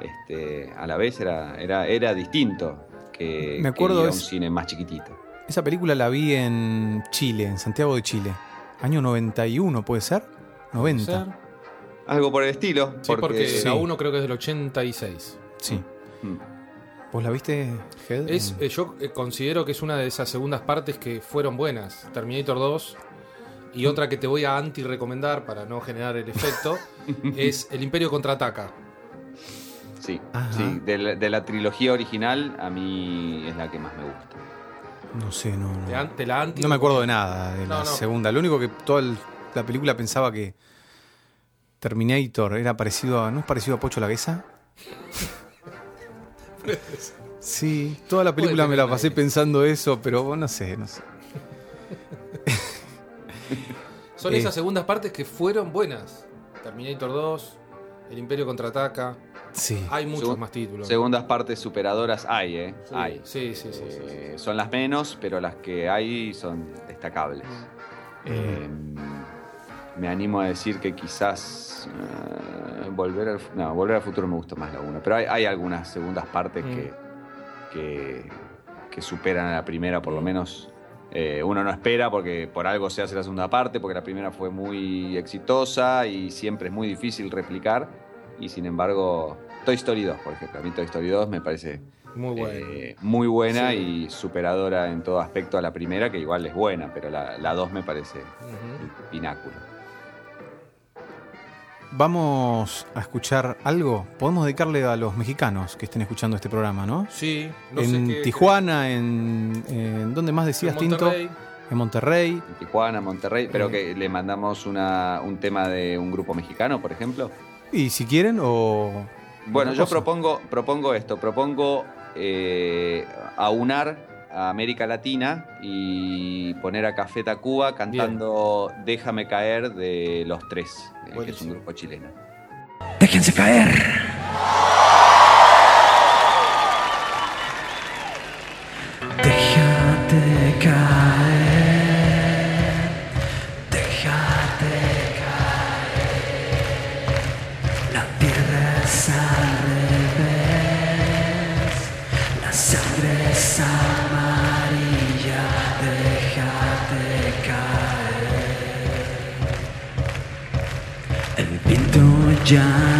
este, 0.00 0.72
a 0.76 0.86
la 0.86 0.96
vez 0.96 1.20
era, 1.20 1.54
era, 1.56 1.86
era 1.86 2.14
distinto 2.14 2.86
que, 3.12 3.58
Me 3.60 3.68
acuerdo 3.68 3.96
que 3.98 4.02
ir 4.02 4.06
a 4.08 4.10
es- 4.10 4.22
un 4.22 4.28
cine 4.28 4.50
más 4.50 4.66
chiquitito. 4.66 5.18
Esa 5.48 5.62
película 5.62 5.94
la 5.94 6.08
vi 6.08 6.34
en 6.34 7.02
Chile, 7.10 7.44
en 7.44 7.58
Santiago 7.58 7.94
de 7.96 8.02
Chile. 8.02 8.32
Año 8.80 9.02
91, 9.02 9.84
¿puede 9.84 10.00
ser? 10.00 10.24
90. 10.72 11.04
Ser. 11.04 11.26
Algo 12.06 12.32
por 12.32 12.42
el 12.42 12.50
estilo, 12.50 12.94
Sí, 13.02 13.12
porque, 13.20 13.46
Sí. 13.48 13.64
la 13.66 13.74
1 13.74 13.96
creo 13.96 14.10
que 14.10 14.18
es 14.18 14.22
del 14.22 14.32
86. 14.32 15.38
Sí. 15.58 15.80
Mm. 16.22 16.36
¿Vos 17.12 17.22
la 17.22 17.30
viste, 17.30 17.72
Head? 18.08 18.28
Es, 18.28 18.54
eh, 18.58 18.68
yo 18.68 18.96
eh, 19.00 19.10
considero 19.10 19.64
que 19.64 19.72
es 19.72 19.82
una 19.82 19.96
de 19.96 20.06
esas 20.06 20.28
segundas 20.28 20.62
partes 20.62 20.98
que 20.98 21.20
fueron 21.20 21.56
buenas. 21.56 22.08
Terminator 22.12 22.58
2. 22.58 22.96
Y 23.74 23.86
otra 23.86 24.08
que 24.08 24.16
te 24.16 24.26
voy 24.26 24.44
a 24.44 24.56
anti-recomendar 24.56 25.44
para 25.44 25.64
no 25.64 25.80
generar 25.80 26.16
el 26.16 26.28
efecto 26.28 26.76
es 27.36 27.68
El 27.70 27.82
Imperio 27.82 28.10
contraataca. 28.10 28.70
Sí, 30.04 30.20
Ajá. 30.32 30.52
sí. 30.52 30.80
De 30.84 30.98
la, 30.98 31.14
de 31.14 31.30
la 31.30 31.44
trilogía 31.44 31.92
original, 31.92 32.56
a 32.60 32.68
mí 32.68 33.44
es 33.48 33.56
la 33.56 33.70
que 33.70 33.78
más 33.78 33.92
me 33.96 34.04
gusta. 34.04 34.28
No 35.18 35.30
sé, 35.32 35.56
no, 35.56 35.68
no. 35.72 36.10
Te 36.10 36.26
la 36.26 36.42
anti 36.42 36.60
No 36.60 36.68
me 36.68 36.74
acuerdo 36.74 37.00
de 37.00 37.06
nada 37.06 37.54
de 37.54 37.62
No, 37.62 37.74
la 37.74 37.78
no. 37.80 37.84
segunda. 37.86 38.30
Lo 38.32 38.40
único 38.40 38.58
que 38.58 38.68
toda 38.68 39.00
el- 39.00 39.16
la 39.54 39.62
película 39.64 39.96
pensaba 39.96 40.30
que 40.32 40.54
Terminator 41.78 42.56
era 42.58 42.76
parecido 42.76 43.24
a. 43.24 43.30
¿No 43.30 43.40
es 43.40 43.46
parecido 43.46 43.76
a 43.76 43.80
Pocho 43.80 44.00
Laguesa? 44.00 44.44
Sí, 47.40 47.98
toda 48.08 48.24
la 48.24 48.34
película 48.34 48.66
me 48.66 48.74
la 48.76 48.88
pasé 48.88 49.10
pensando 49.10 49.64
eso, 49.64 50.00
pero 50.02 50.34
no 50.36 50.48
sé, 50.48 50.76
no 50.76 50.86
sé. 50.88 51.02
Son 54.16 54.32
Eh. 54.34 54.38
esas 54.38 54.54
segundas 54.54 54.84
partes 54.84 55.12
que 55.12 55.24
fueron 55.24 55.72
buenas. 55.72 56.26
Terminator 56.62 57.10
2, 57.12 57.58
El 58.10 58.18
Imperio 58.18 58.46
contraataca. 58.46 59.16
Sí. 59.54 59.86
Hay 59.90 60.04
muchos 60.06 60.28
Segun- 60.28 60.38
más 60.38 60.50
títulos. 60.50 60.86
Segundas 60.88 61.24
partes 61.24 61.58
superadoras 61.58 62.26
hay, 62.28 62.56
¿eh? 62.56 62.74
Sí, 62.84 62.94
hay. 62.94 63.20
Sí, 63.24 63.54
sí, 63.54 63.68
sí. 63.72 63.84
sí, 63.88 63.90
sí. 63.90 64.00
Eh, 64.08 64.34
son 64.36 64.56
las 64.56 64.70
menos, 64.70 65.16
pero 65.20 65.40
las 65.40 65.54
que 65.56 65.88
hay 65.88 66.34
son 66.34 66.72
destacables. 66.88 67.46
Eh, 68.26 68.68
me 69.96 70.08
animo 70.08 70.40
a 70.40 70.46
decir 70.46 70.80
que 70.80 70.92
quizás 70.94 71.88
eh, 71.88 72.88
volver 72.90 73.28
al 73.28 73.40
no, 73.54 73.74
volver 73.74 73.96
al 73.96 74.02
futuro 74.02 74.26
me 74.26 74.34
gusta 74.34 74.56
más 74.56 74.72
la 74.72 74.80
1, 74.80 75.00
pero 75.04 75.16
hay, 75.16 75.26
hay 75.26 75.44
algunas 75.46 75.88
segundas 75.88 76.26
partes 76.26 76.64
Mm. 76.64 76.68
que, 76.74 76.92
que, 77.72 78.30
que 78.90 79.00
superan 79.02 79.46
a 79.46 79.52
la 79.56 79.64
primera, 79.64 80.02
por 80.02 80.12
lo 80.14 80.20
menos. 80.20 80.70
eh, 81.16 81.44
uno 81.44 81.62
no 81.62 81.70
espera 81.70 82.10
porque 82.10 82.48
por 82.52 82.66
algo 82.66 82.90
se 82.90 83.00
hace 83.02 83.14
la 83.14 83.22
segunda 83.22 83.48
parte, 83.48 83.78
porque 83.78 83.94
la 83.94 84.02
primera 84.02 84.32
fue 84.32 84.50
muy 84.50 85.16
exitosa 85.16 86.06
y 86.08 86.32
siempre 86.32 86.68
es 86.68 86.74
muy 86.74 86.88
difícil 86.88 87.30
replicar. 87.30 87.88
Y 88.40 88.48
sin 88.48 88.66
embargo, 88.66 89.36
Toy 89.64 89.74
Story 89.76 90.04
2, 90.04 90.16
por 90.20 90.32
ejemplo. 90.34 90.60
A 90.60 90.62
mí 90.62 90.70
Toy 90.70 90.84
Story 90.84 91.08
2 91.08 91.28
me 91.28 91.40
parece 91.40 91.80
Muy 92.14 92.38
bueno. 92.40 92.48
eh, 92.72 92.96
muy 93.00 93.26
buena 93.26 93.70
Sí. 93.70 93.76
y 94.06 94.10
superadora 94.10 94.90
en 94.90 95.02
todo 95.02 95.20
aspecto 95.20 95.58
a 95.58 95.62
la 95.62 95.72
primera, 95.72 96.10
que 96.10 96.18
igual 96.18 96.44
es 96.46 96.54
buena, 96.54 96.90
pero 96.92 97.10
la, 97.10 97.38
la 97.38 97.54
2 97.54 97.72
me 97.72 97.82
parece 97.82 98.18
el 98.20 98.88
pináculo. 99.10 99.54
Vamos 101.96 102.86
a 102.94 103.00
escuchar 103.00 103.56
algo. 103.62 104.04
Podemos 104.18 104.44
dedicarle 104.44 104.82
a 104.84 104.96
los 104.96 105.16
mexicanos 105.16 105.76
que 105.76 105.84
estén 105.84 106.02
escuchando 106.02 106.34
este 106.36 106.48
programa, 106.48 106.84
¿no? 106.86 107.06
Sí, 107.08 107.48
no 107.72 107.82
sé 107.82 107.96
en 107.96 108.08
qué- 108.08 108.22
Tijuana, 108.22 108.90
en, 108.90 109.62
en. 109.68 110.12
¿Dónde 110.14 110.32
más 110.32 110.42
en 110.44 110.46
decías, 110.48 110.76
Tinto? 110.76 111.12
En 111.12 111.76
Monterrey. 111.78 112.32
En 112.48 112.54
Tijuana, 112.58 113.00
Monterrey, 113.00 113.48
pero 113.50 113.68
Eh. 113.68 113.70
que 113.70 113.94
le 113.94 114.08
mandamos 114.08 114.66
una- 114.66 115.20
un 115.24 115.36
tema 115.36 115.68
de 115.68 115.96
un 115.96 116.10
grupo 116.10 116.34
mexicano, 116.34 116.82
por 116.82 116.90
ejemplo. 116.90 117.30
Y 117.70 117.90
si 117.90 118.06
quieren, 118.06 118.38
o. 118.42 119.06
Bueno, 119.46 119.72
yo 119.72 119.82
cosa. 119.82 119.90
propongo, 119.90 120.40
propongo 120.50 120.94
esto, 120.94 121.18
propongo 121.18 121.84
eh, 122.14 123.06
aunar 123.36 123.96
a 124.30 124.50
América 124.50 124.86
Latina 124.86 125.46
y 125.62 126.54
poner 126.54 126.86
a 126.86 126.94
Café 126.94 127.22
Tacuba 127.22 127.74
cantando 127.74 128.72
Déjame 128.84 129.28
caer 129.28 129.72
de 129.74 130.24
los 130.26 130.48
tres, 130.48 130.90
eh, 131.06 131.24
que 131.24 131.30
es 131.30 131.42
un 131.42 131.50
grupo 131.50 131.72
chileno. 131.72 132.08
Déjense 132.98 133.32
caer. 133.32 133.68
Ya 162.54 162.93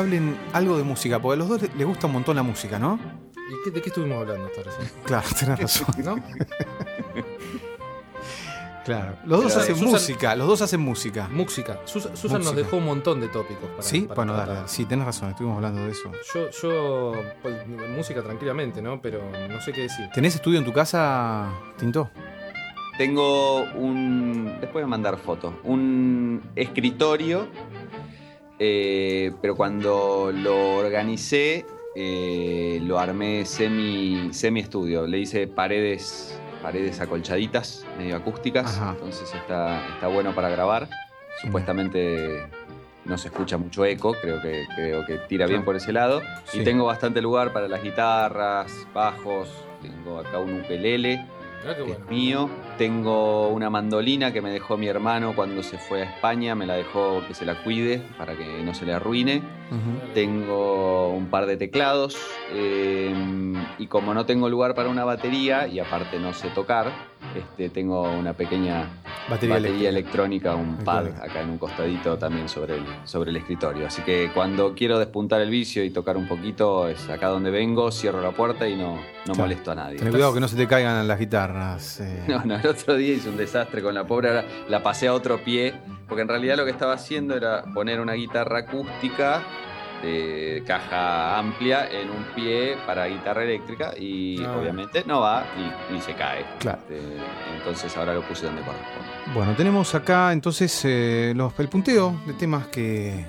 hablen 0.00 0.36
algo 0.52 0.76
de 0.76 0.82
música, 0.84 1.20
porque 1.20 1.34
a 1.34 1.38
los 1.38 1.48
dos 1.48 1.62
les 1.76 1.86
gusta 1.86 2.06
un 2.06 2.12
montón 2.14 2.36
la 2.36 2.42
música, 2.42 2.78
¿no? 2.78 2.98
¿Y 3.34 3.64
qué- 3.64 3.70
de 3.70 3.82
qué 3.82 3.88
estuvimos 3.90 4.18
hablando 4.18 4.46
hasta 4.46 4.62
recién? 4.62 4.88
Claro, 5.04 5.28
tenés 5.38 5.60
razón. 5.60 5.94
¿No? 6.04 6.16
Claro. 8.84 9.16
Los 9.24 9.42
dos 9.44 9.56
hacen 9.56 9.76
Susan- 9.76 9.92
música, 9.92 10.36
los 10.36 10.46
dos 10.46 10.60
hacen 10.60 10.78
música. 10.80 11.26
Música. 11.32 11.80
Sus- 11.86 12.06
Susan 12.12 12.42
nos 12.42 12.54
dejó 12.54 12.76
un 12.76 12.84
montón 12.84 13.18
de 13.18 13.28
tópicos 13.28 13.70
para 13.70 13.82
¿Sí? 13.82 14.02
para 14.02 14.14
Bueno, 14.14 14.32
dale, 14.34 14.44
tratar. 14.44 14.64
dale. 14.64 14.68
Sí, 14.68 14.84
tenés 14.84 15.06
razón, 15.06 15.30
estuvimos 15.30 15.56
hablando 15.56 15.82
de 15.86 15.90
eso. 15.90 16.12
Yo, 16.34 16.50
yo 16.50 17.12
pues, 17.40 17.66
música 17.96 18.22
tranquilamente, 18.22 18.82
¿no? 18.82 19.00
Pero 19.00 19.22
no 19.48 19.58
sé 19.62 19.72
qué 19.72 19.82
decir. 19.82 20.10
¿Tenés 20.12 20.34
estudio 20.34 20.58
en 20.58 20.66
tu 20.66 20.72
casa, 20.74 21.48
Tinto? 21.78 22.10
Tengo 22.98 23.62
un. 23.72 24.54
Les 24.60 24.70
voy 24.70 24.82
a 24.82 24.86
mandar 24.86 25.16
fotos. 25.16 25.54
Un 25.64 26.42
escritorio. 26.54 27.46
Eh, 28.58 29.32
pero 29.40 29.56
cuando 29.56 30.30
lo 30.32 30.76
organicé, 30.76 31.66
eh, 31.94 32.80
lo 32.82 32.98
armé 32.98 33.44
semi, 33.44 34.28
semi 34.32 34.60
estudio. 34.60 35.06
Le 35.06 35.18
hice 35.18 35.46
paredes, 35.46 36.38
paredes 36.62 37.00
acolchaditas, 37.00 37.84
medio 37.98 38.16
acústicas. 38.16 38.76
Ajá. 38.76 38.92
Entonces 38.92 39.32
está, 39.34 39.86
está 39.94 40.08
bueno 40.08 40.34
para 40.34 40.48
grabar. 40.48 40.88
Supuestamente 41.42 42.42
no 43.04 43.18
se 43.18 43.28
escucha 43.28 43.58
mucho 43.58 43.84
eco, 43.84 44.14
creo 44.20 44.40
que, 44.40 44.64
creo 44.74 45.04
que 45.04 45.18
tira 45.28 45.46
bien 45.46 45.64
por 45.64 45.76
ese 45.76 45.92
lado. 45.92 46.22
Sí. 46.46 46.60
Y 46.60 46.64
tengo 46.64 46.86
bastante 46.86 47.20
lugar 47.20 47.52
para 47.52 47.68
las 47.68 47.82
guitarras, 47.82 48.72
bajos. 48.94 49.48
Tengo 49.82 50.18
acá 50.18 50.38
un 50.38 50.60
ukelele 50.60 51.26
Mirá 51.64 51.76
qué 51.76 51.82
que 51.82 51.88
bueno. 51.88 52.04
es 52.04 52.10
mío. 52.10 52.50
Tengo 52.76 53.48
una 53.48 53.70
mandolina 53.70 54.32
que 54.32 54.42
me 54.42 54.50
dejó 54.50 54.76
mi 54.76 54.86
hermano 54.86 55.34
cuando 55.34 55.62
se 55.62 55.78
fue 55.78 56.02
a 56.02 56.04
España, 56.04 56.54
me 56.54 56.66
la 56.66 56.74
dejó 56.74 57.22
que 57.26 57.32
se 57.32 57.46
la 57.46 57.62
cuide 57.62 58.02
para 58.18 58.36
que 58.36 58.62
no 58.62 58.74
se 58.74 58.84
le 58.84 58.92
arruine. 58.92 59.42
Tengo 60.12 61.08
un 61.08 61.26
par 61.26 61.46
de 61.46 61.56
teclados 61.56 62.16
eh, 62.52 63.12
y 63.78 63.86
como 63.86 64.14
no 64.14 64.26
tengo 64.26 64.48
lugar 64.48 64.74
para 64.74 64.88
una 64.88 65.04
batería 65.04 65.66
y 65.66 65.80
aparte 65.80 66.18
no 66.20 66.32
sé 66.32 66.48
tocar, 66.50 66.92
este, 67.34 67.68
tengo 67.70 68.02
una 68.10 68.32
pequeña 68.32 68.86
Batería, 69.28 69.88
electrónica, 69.88 70.54
un 70.54 70.76
pad 70.78 71.02
Electrónica. 71.06 71.30
acá 71.32 71.40
en 71.42 71.50
un 71.50 71.58
costadito 71.58 72.18
también 72.18 72.48
sobre 72.48 72.76
el, 72.76 72.84
sobre 73.04 73.30
el 73.30 73.36
escritorio. 73.38 73.86
Así 73.86 74.02
que 74.02 74.30
cuando 74.34 74.74
quiero 74.74 74.98
despuntar 74.98 75.40
el 75.40 75.48
vicio 75.50 75.82
y 75.84 75.90
tocar 75.90 76.16
un 76.16 76.28
poquito, 76.28 76.88
es 76.88 77.08
acá 77.08 77.28
donde 77.28 77.50
vengo, 77.50 77.90
cierro 77.90 78.20
la 78.20 78.32
puerta 78.32 78.68
y 78.68 78.76
no, 78.76 78.94
no 78.96 79.00
Claro. 79.24 79.40
molesto 79.40 79.70
a 79.70 79.74
nadie. 79.74 79.98
Ten 79.98 80.10
cuidado 80.10 80.34
que 80.34 80.40
no 80.40 80.48
se 80.48 80.56
te 80.56 80.66
caigan 80.66 81.06
las 81.08 81.18
guitarras. 81.18 82.00
eh. 82.00 82.24
No, 82.28 82.44
no, 82.44 82.56
el 82.56 82.66
otro 82.66 82.96
día 82.96 83.14
hice 83.14 83.28
un 83.30 83.36
desastre 83.36 83.82
con 83.82 83.94
la 83.94 84.06
pobre, 84.06 84.28
ahora 84.28 84.44
la 84.68 84.82
pasé 84.82 85.08
a 85.08 85.14
otro 85.14 85.42
pie, 85.42 85.72
porque 86.08 86.22
en 86.22 86.28
realidad 86.28 86.56
lo 86.56 86.64
que 86.66 86.70
estaba 86.70 86.92
haciendo 86.92 87.34
era 87.36 87.64
poner 87.72 88.00
una 88.00 88.12
guitarra 88.12 88.58
acústica 88.60 89.42
de 90.04 90.62
caja 90.66 91.38
amplia 91.38 91.88
en 91.90 92.10
un 92.10 92.24
pie 92.34 92.76
para 92.86 93.06
guitarra 93.06 93.44
eléctrica 93.44 93.92
y 93.98 94.42
Ah. 94.44 94.56
obviamente 94.58 95.02
no 95.06 95.20
va 95.20 95.44
y, 95.90 95.96
y 95.96 96.00
se 96.00 96.14
cae. 96.14 96.44
Claro. 96.58 96.78
Este, 96.88 97.00
entonces 97.58 97.96
ahora 97.96 98.14
lo 98.14 98.22
puse 98.22 98.46
donde 98.46 98.62
corresponde. 98.62 99.08
Bueno, 99.34 99.54
tenemos 99.56 99.94
acá 99.94 100.32
entonces 100.32 100.80
eh, 100.84 101.32
los- 101.34 101.58
el 101.58 101.68
punteo 101.68 102.20
de 102.26 102.32
temas 102.34 102.66
que 102.68 103.24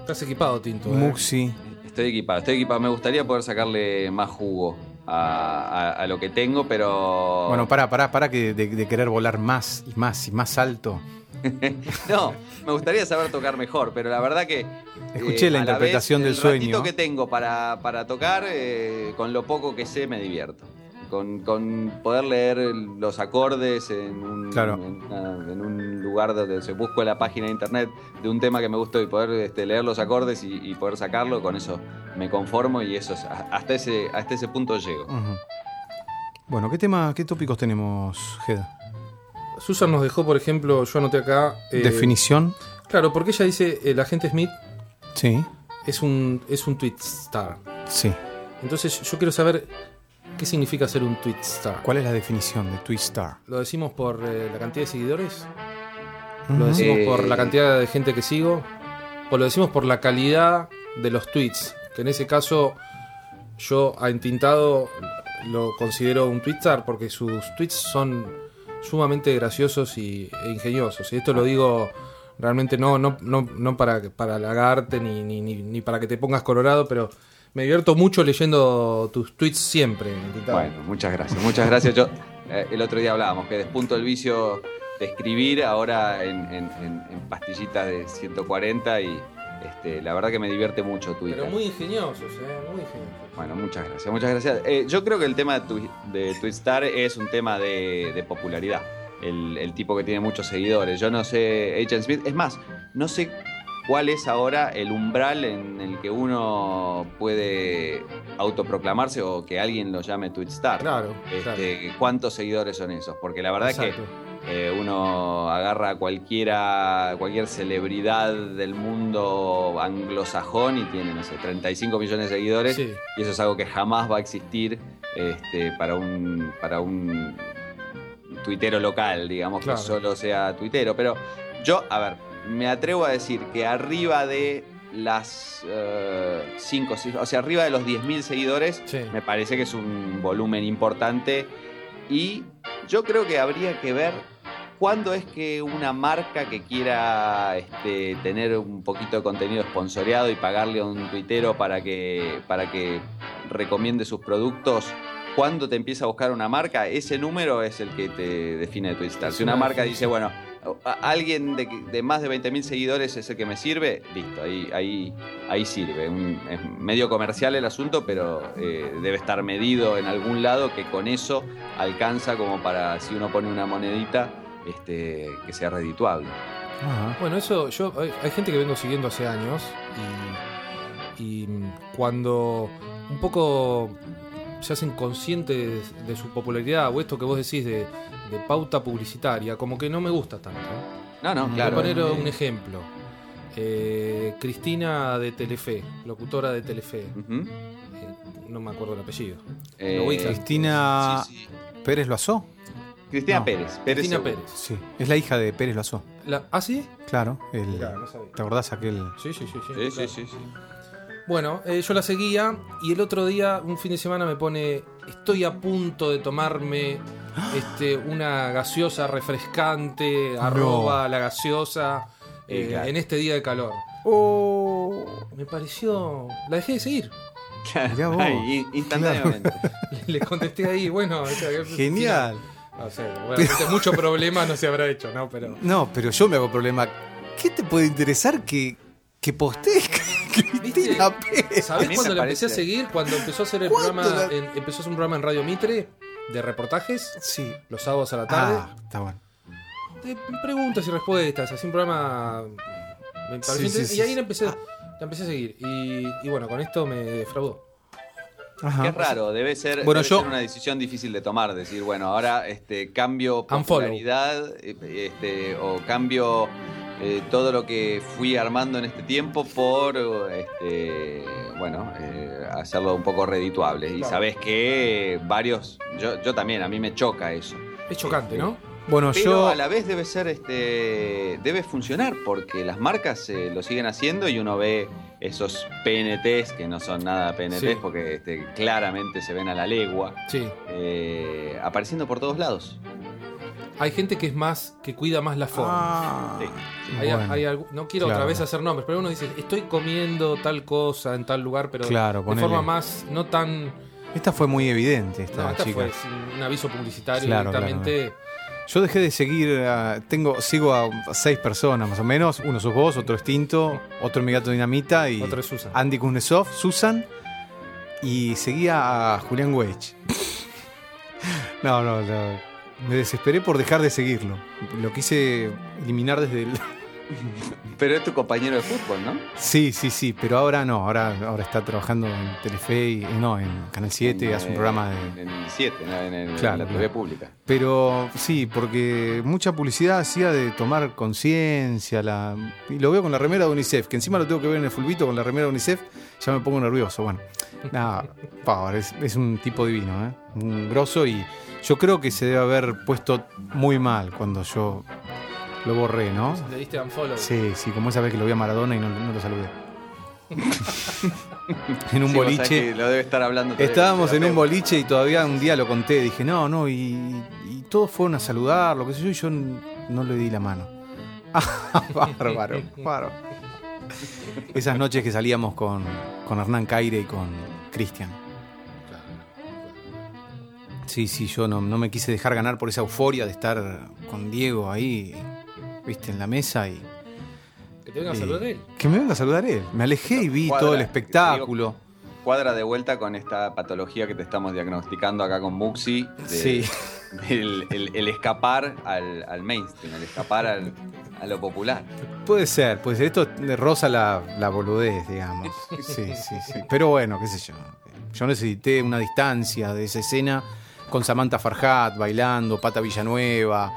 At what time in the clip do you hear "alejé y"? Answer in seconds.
389.84-390.28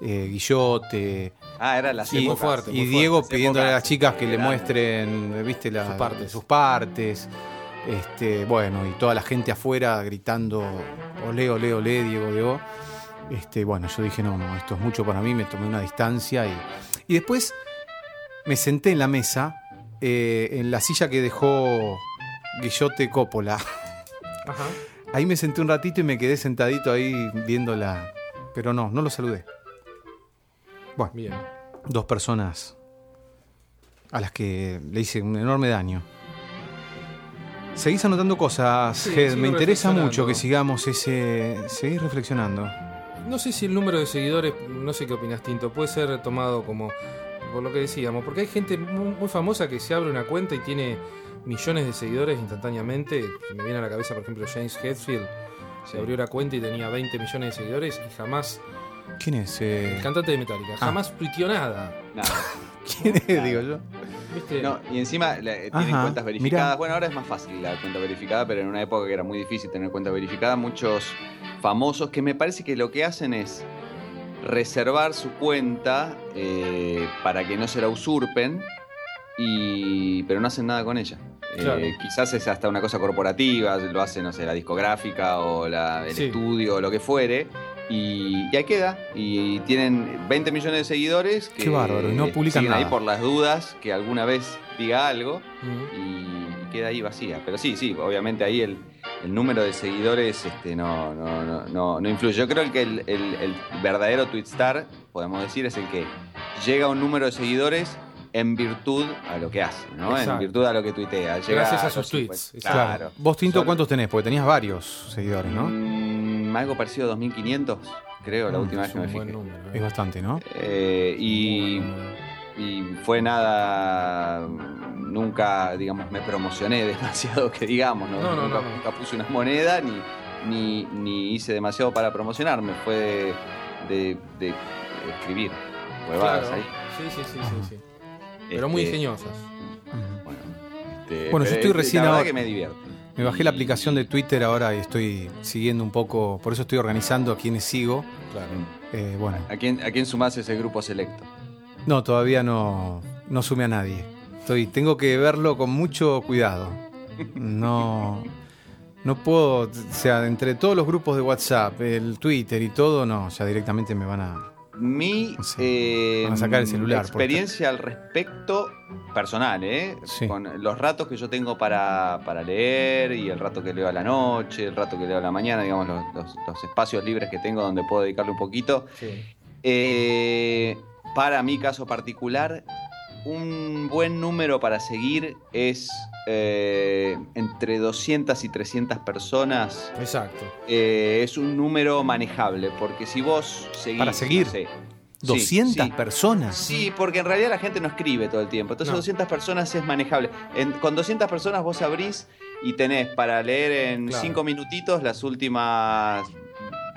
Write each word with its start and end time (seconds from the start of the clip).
eh, 0.00 0.26
Guillote. 0.30 1.32
Ah, 1.64 1.78
era 1.78 1.92
la 1.92 2.04
Y, 2.10 2.26
muy 2.26 2.34
fuerte, 2.34 2.72
y 2.72 2.86
Diego 2.86 3.20
fuerte. 3.20 3.36
pidiéndole 3.36 3.68
a 3.68 3.72
las 3.72 3.84
chicas 3.84 4.14
que 4.14 4.26
le 4.26 4.36
muestren, 4.36 5.44
viste, 5.46 5.70
Sus 5.70 5.94
partes. 5.94 6.32
sus 6.32 6.44
partes. 6.44 7.28
Este, 7.86 8.44
bueno, 8.46 8.84
y 8.84 8.90
toda 8.98 9.14
la 9.14 9.22
gente 9.22 9.52
afuera 9.52 10.02
gritando, 10.02 10.64
olé, 11.28 11.48
olé, 11.50 11.72
olé, 11.72 12.02
Diego, 12.02 12.32
Diego. 12.32 12.60
Este, 13.30 13.64
bueno, 13.64 13.86
yo 13.86 14.02
dije, 14.02 14.24
no, 14.24 14.36
no, 14.36 14.56
esto 14.56 14.74
es 14.74 14.80
mucho 14.80 15.04
para 15.04 15.20
mí, 15.20 15.34
me 15.36 15.44
tomé 15.44 15.68
una 15.68 15.80
distancia 15.80 16.46
y, 16.46 16.52
y 17.06 17.14
después 17.14 17.54
me 18.44 18.56
senté 18.56 18.90
en 18.90 18.98
la 18.98 19.06
mesa, 19.06 19.54
eh, 20.00 20.48
en 20.54 20.72
la 20.72 20.80
silla 20.80 21.08
que 21.08 21.22
dejó 21.22 21.96
Guillote 22.60 23.08
Coppola. 23.08 23.54
Ajá. 23.54 24.64
Ahí 25.12 25.26
me 25.26 25.36
senté 25.36 25.60
un 25.60 25.68
ratito 25.68 26.00
y 26.00 26.04
me 26.04 26.18
quedé 26.18 26.36
sentadito 26.36 26.90
ahí 26.90 27.14
viéndola. 27.46 28.12
Pero 28.52 28.72
no, 28.72 28.90
no 28.90 29.00
lo 29.00 29.10
saludé. 29.10 29.44
Bueno, 30.96 31.12
Bien. 31.14 31.32
Dos 31.86 32.04
personas 32.04 32.76
a 34.10 34.20
las 34.20 34.32
que 34.32 34.80
le 34.90 35.00
hice 35.00 35.22
un 35.22 35.36
enorme 35.36 35.68
daño. 35.68 36.02
Seguís 37.74 38.04
anotando 38.04 38.36
cosas, 38.36 38.98
Sí, 38.98 39.10
sigo 39.14 39.36
Me 39.36 39.48
interesa 39.48 39.90
mucho 39.92 40.26
que 40.26 40.34
sigamos 40.34 40.86
ese. 40.86 41.56
Seguís 41.68 42.02
reflexionando. 42.02 42.68
No 43.26 43.38
sé 43.38 43.52
si 43.52 43.66
el 43.66 43.74
número 43.74 43.98
de 43.98 44.06
seguidores, 44.06 44.52
no 44.68 44.92
sé 44.92 45.06
qué 45.06 45.14
opinas, 45.14 45.42
Tinto, 45.42 45.72
puede 45.72 45.88
ser 45.88 46.22
tomado 46.22 46.64
como 46.64 46.90
por 47.52 47.62
lo 47.62 47.72
que 47.72 47.80
decíamos, 47.80 48.24
porque 48.24 48.42
hay 48.42 48.46
gente 48.46 48.76
muy, 48.76 49.14
muy 49.14 49.28
famosa 49.28 49.68
que 49.68 49.78
se 49.78 49.94
abre 49.94 50.10
una 50.10 50.24
cuenta 50.24 50.54
y 50.54 50.58
tiene 50.58 50.98
millones 51.44 51.86
de 51.86 51.92
seguidores 51.92 52.38
instantáneamente. 52.38 53.24
Me 53.54 53.62
viene 53.62 53.78
a 53.78 53.82
la 53.82 53.88
cabeza, 53.88 54.14
por 54.14 54.22
ejemplo, 54.22 54.46
James 54.52 54.78
Hetfield. 54.82 55.26
Se 55.84 55.98
abrió 55.98 56.16
la 56.16 56.26
cuenta 56.26 56.56
y 56.56 56.60
tenía 56.60 56.88
20 56.88 57.18
millones 57.18 57.50
de 57.50 57.62
seguidores 57.62 58.00
y 58.06 58.14
jamás, 58.16 58.60
¿Quién 59.22 59.34
es? 59.36 59.60
eh? 59.60 59.96
el 59.96 60.02
cantante 60.02 60.32
de 60.32 60.38
Metallica, 60.38 60.72
Ah. 60.74 60.86
jamás 60.86 61.16
tuiteó 61.16 61.48
nada. 61.48 61.94
Nada. 62.14 62.28
¿Quién 63.02 63.16
es? 63.16 63.44
Digo 63.44 63.60
yo. 63.60 63.78
¿Viste? 64.34 64.62
No, 64.62 64.78
y 64.90 64.98
encima 64.98 65.36
la- 65.42 65.54
eh, 65.56 65.70
tienen 65.70 65.90
Ajá, 65.94 66.02
cuentas 66.02 66.24
verificadas. 66.24 66.66
mirá. 66.68 66.76
Bueno, 66.76 66.94
ahora 66.94 67.06
es 67.06 67.14
más 67.14 67.26
fácil 67.26 67.62
la 67.62 67.78
cuenta 67.80 67.98
verificada, 67.98 68.46
pero 68.46 68.60
en 68.62 68.66
una 68.66 68.80
época 68.82 69.06
que 69.06 69.12
era 69.12 69.22
muy 69.22 69.38
difícil 69.38 69.70
tener 69.70 69.90
cuenta 69.90 70.10
verificada, 70.10 70.56
muchos 70.56 71.04
famosos 71.60 72.10
que 72.10 72.22
me 72.22 72.34
parece 72.34 72.64
que 72.64 72.74
lo 72.76 72.90
que 72.90 73.04
hacen 73.04 73.34
es 73.34 73.62
reservar 74.44 75.14
su 75.14 75.30
cuenta 75.34 76.16
eh, 76.34 77.06
para 77.22 77.46
que 77.46 77.56
no 77.56 77.68
se 77.68 77.80
la 77.80 77.88
usurpen, 77.88 78.60
y, 79.38 80.22
pero 80.24 80.40
no 80.40 80.48
hacen 80.48 80.66
nada 80.66 80.84
con 80.84 80.98
ella. 80.98 81.18
Eh, 81.56 81.62
Claro. 81.62 81.80
quizás 82.00 82.32
es 82.32 82.48
hasta 82.48 82.68
una 82.68 82.80
cosa 82.80 82.98
corporativa, 82.98 83.76
lo 83.76 84.00
hace, 84.00 84.22
no 84.22 84.32
sé, 84.32 84.46
la 84.46 84.54
discográfica 84.54 85.38
o 85.40 85.68
la- 85.68 86.06
el 86.06 86.14
Sí. 86.14 86.24
estudio 86.24 86.76
o 86.76 86.80
lo 86.80 86.90
que 86.90 86.98
fuere. 87.00 87.46
Y, 87.92 88.48
y 88.50 88.56
ahí 88.56 88.64
queda. 88.64 88.98
Y 89.14 89.58
tienen 89.60 90.18
20 90.28 90.50
millones 90.52 90.78
de 90.78 90.84
seguidores 90.84 91.48
que 91.50 91.64
Qué 91.64 91.70
bárbaro, 91.70 92.08
no 92.08 92.28
publican 92.28 92.62
siguen 92.62 92.72
ahí 92.72 92.80
nada. 92.84 92.90
por 92.90 93.02
las 93.02 93.20
dudas 93.20 93.76
que 93.82 93.92
alguna 93.92 94.24
vez 94.24 94.58
diga 94.78 95.08
algo 95.08 95.42
y 95.96 96.70
queda 96.72 96.88
ahí 96.88 97.02
vacía. 97.02 97.40
Pero 97.44 97.58
sí, 97.58 97.76
sí, 97.76 97.94
obviamente 98.00 98.44
ahí 98.44 98.60
el, 98.62 98.78
el 99.24 99.34
número 99.34 99.62
de 99.62 99.72
seguidores 99.72 100.44
este, 100.46 100.74
no, 100.74 101.14
no, 101.14 101.44
no, 101.44 101.66
no, 101.66 102.00
no 102.00 102.08
influye. 102.08 102.34
Yo 102.34 102.48
creo 102.48 102.70
que 102.72 102.82
el, 102.82 103.04
el- 103.06 103.34
el 103.34 103.54
verdadero 103.82 104.26
Twitstar, 104.26 104.86
podemos 105.12 105.42
decir, 105.42 105.66
es 105.66 105.76
el 105.76 105.86
que 105.88 106.04
llega 106.64 106.86
a 106.86 106.88
un 106.88 107.00
número 107.00 107.26
de 107.26 107.32
seguidores 107.32 107.96
en 108.34 108.56
virtud 108.56 109.04
a 109.28 109.36
lo 109.36 109.50
que 109.50 109.62
hace, 109.62 109.86
¿no? 109.98 110.16
En 110.18 110.38
virtud 110.38 110.64
a 110.64 110.72
lo 110.72 110.82
que 110.82 110.92
tuitea. 110.94 111.40
Llega 111.40 111.60
Gracias 111.60 111.84
a 111.84 111.90
sus 111.90 112.08
tweets, 112.08 112.40
50. 112.52 112.56
exacto. 112.58 112.78
Claro. 112.98 113.12
Vos, 113.18 113.36
Tinto, 113.36 113.62
¿cuántos 113.66 113.86
tenés? 113.86 114.08
Porque 114.08 114.24
tenías 114.24 114.46
varios 114.46 115.10
seguidores, 115.14 115.52
¿no? 115.52 115.64
Mm, 115.68 116.31
algo 116.60 116.76
parecido 116.76 117.06
a 117.06 117.10
2500, 117.10 117.78
creo, 118.24 118.50
la 118.50 118.58
Mm, 118.58 118.62
última 118.62 118.82
vez 118.82 118.88
Es 118.90 118.94
que 118.94 119.00
me 119.00 119.08
fijé. 119.08 119.24
número. 119.26 119.56
¿eh? 119.68 119.70
Es 119.74 119.82
bastante, 119.82 120.22
¿no? 120.22 120.40
Eh, 120.54 121.16
y, 121.18 121.82
y 122.58 122.82
fue 123.04 123.20
nada. 123.22 124.46
Nunca, 124.96 125.76
digamos, 125.76 126.10
me 126.10 126.20
promocioné 126.22 126.84
demasiado, 126.86 127.50
que 127.52 127.66
digamos, 127.66 128.08
¿no? 128.08 128.20
No, 128.20 128.34
no, 128.36 128.42
nunca, 128.42 128.56
no, 128.56 128.62
no. 128.62 128.76
nunca 128.76 128.90
puse 128.92 129.14
una 129.16 129.26
moneda 129.28 129.80
ni, 129.80 130.00
ni, 130.48 130.84
ni 130.84 131.34
hice 131.34 131.52
demasiado 131.52 131.92
para 131.92 132.12
promocionarme, 132.12 132.72
fue 132.84 132.94
de, 132.94 133.34
de- 133.88 134.16
de 134.40 134.54
escribir 135.20 135.50
huevadas 136.08 136.48
Claro. 136.48 136.56
ahí. 136.56 136.62
Sí, 136.96 137.04
sí, 137.16 137.22
sí, 137.32 137.38
sí, 137.42 137.68
sí. 137.76 137.80
Pero 138.48 138.68
muy 138.68 138.82
Este, 138.82 138.96
ingeniosas. 138.96 139.28
Bueno, 140.24 140.38
este, 141.02 141.30
Bueno, 141.30 141.46
yo 141.46 141.52
estoy 141.52 141.70
es- 141.70 141.76
recién 141.76 142.02
La 142.02 142.10
verdad 142.10 142.18
ahora- 142.20 142.26
que 142.26 142.32
me 142.32 142.44
divierte. 142.44 142.76
Me 143.16 143.24
bajé 143.24 143.44
la 143.44 143.50
aplicación 143.50 143.94
de 143.94 144.04
Twitter 144.04 144.42
ahora 144.42 144.74
y 144.74 144.78
estoy 144.78 145.30
siguiendo 145.42 145.84
un 145.84 145.90
poco, 145.90 146.40
por 146.42 146.54
eso 146.54 146.62
estoy 146.62 146.78
organizando 146.78 147.32
a 147.32 147.36
quienes 147.36 147.64
sigo. 147.64 148.04
Claro. 148.32 148.48
Eh, 148.92 149.16
bueno, 149.18 149.38
¿A 149.50 149.56
quién, 149.56 149.82
¿A 149.82 149.90
quién 149.90 150.06
sumás 150.06 150.36
ese 150.36 150.56
grupo 150.56 150.80
selecto? 150.82 151.22
no, 151.86 152.02
todavía 152.02 152.42
no, 152.42 153.02
no 153.28 153.42
sume 153.42 153.64
a 153.64 153.68
nadie. 153.68 154.04
Estoy, 154.38 154.66
tengo 154.66 154.96
que 154.96 155.16
verlo 155.18 155.56
con 155.56 155.70
mucho 155.70 156.22
cuidado. 156.26 156.68
No, 157.34 158.22
no 159.04 159.14
puedo, 159.16 159.68
o 159.68 159.70
sea, 159.90 160.26
entre 160.26 160.54
todos 160.54 160.74
los 160.76 160.86
grupos 160.86 161.16
de 161.16 161.22
WhatsApp, 161.22 161.80
el 161.80 162.18
Twitter 162.18 162.62
y 162.62 162.70
todo, 162.70 163.04
no, 163.04 163.28
ya 163.28 163.44
directamente 163.44 163.94
me 163.94 164.06
van 164.06 164.20
a... 164.20 164.51
Mi 164.74 165.36
Sí. 165.42 165.56
eh, 165.58 166.22
Van 166.24 166.32
a 166.32 166.36
sacar 166.36 166.60
el 166.60 166.66
celular, 166.66 167.00
experiencia 167.02 167.68
al 167.68 167.78
respecto, 167.78 168.70
personal, 169.14 169.62
¿eh? 169.64 169.96
Sí. 170.04 170.26
Con 170.26 170.62
los 170.62 170.78
ratos 170.78 171.08
que 171.08 171.16
yo 171.16 171.28
tengo 171.28 171.58
para, 171.58 172.20
para 172.24 172.42
leer 172.42 173.12
y 173.12 173.28
el 173.28 173.38
rato 173.38 173.62
que 173.62 173.74
leo 173.74 173.86
a 173.88 173.92
la 173.92 174.02
noche, 174.02 174.64
el 174.66 174.74
rato 174.74 174.98
que 174.98 175.06
leo 175.06 175.18
a 175.18 175.20
la 175.20 175.30
mañana, 175.30 175.62
digamos, 175.62 175.86
los, 175.88 176.02
los- 176.14 176.34
los 176.46 176.64
espacios 176.64 177.04
libres 177.04 177.28
que 177.30 177.38
tengo 177.38 177.60
donde 177.62 177.82
puedo 177.88 178.02
dedicarle 178.02 178.32
un 178.32 178.38
poquito. 178.38 178.86
Sí. 178.98 179.22
Eh, 179.62 180.76
para 181.14 181.42
mi 181.42 181.58
caso 181.58 181.86
particular, 181.86 182.64
un 183.24 183.88
buen 183.88 184.20
número 184.20 184.58
para 184.58 184.80
seguir 184.80 185.36
es 185.52 185.88
eh, 186.26 187.18
entre 187.34 187.78
200 187.78 188.44
y 188.44 188.48
300 188.48 188.98
personas. 188.98 189.92
Exacto. 189.98 190.44
Eh, 190.68 191.20
es 191.24 191.36
un 191.38 191.56
número 191.56 192.02
manejable, 192.04 192.70
porque 192.78 193.06
si 193.06 193.20
vos 193.20 193.68
seguís... 193.72 193.98
¿Para 193.98 194.12
seguir? 194.12 194.46
no 194.46 194.52
sé, 194.52 194.68
200 195.22 195.74
sí, 195.74 195.80
sí. 195.90 195.96
personas. 195.96 196.56
Sí, 196.56 196.92
porque 196.96 197.20
en 197.20 197.26
realidad 197.26 197.50
la 197.50 197.58
gente 197.58 197.80
no 197.80 197.86
escribe 197.88 198.28
todo 198.28 198.40
el 198.40 198.48
tiempo. 198.48 198.74
Entonces 198.74 198.90
No. 198.92 198.96
200 198.98 199.26
personas 199.28 199.72
es 199.74 199.84
manejable. 199.84 200.30
En- 200.56 200.72
con 200.72 200.96
200 200.96 201.28
personas 201.28 201.62
vos 201.62 201.80
abrís 201.80 202.26
y 202.64 202.72
tenés 202.72 203.06
para 203.14 203.40
leer 203.42 203.92
en 203.94 204.08
Claro. 204.08 204.20
5 204.22 204.42
minutitos 204.44 205.02
las 205.02 205.22
últimas 205.22 206.24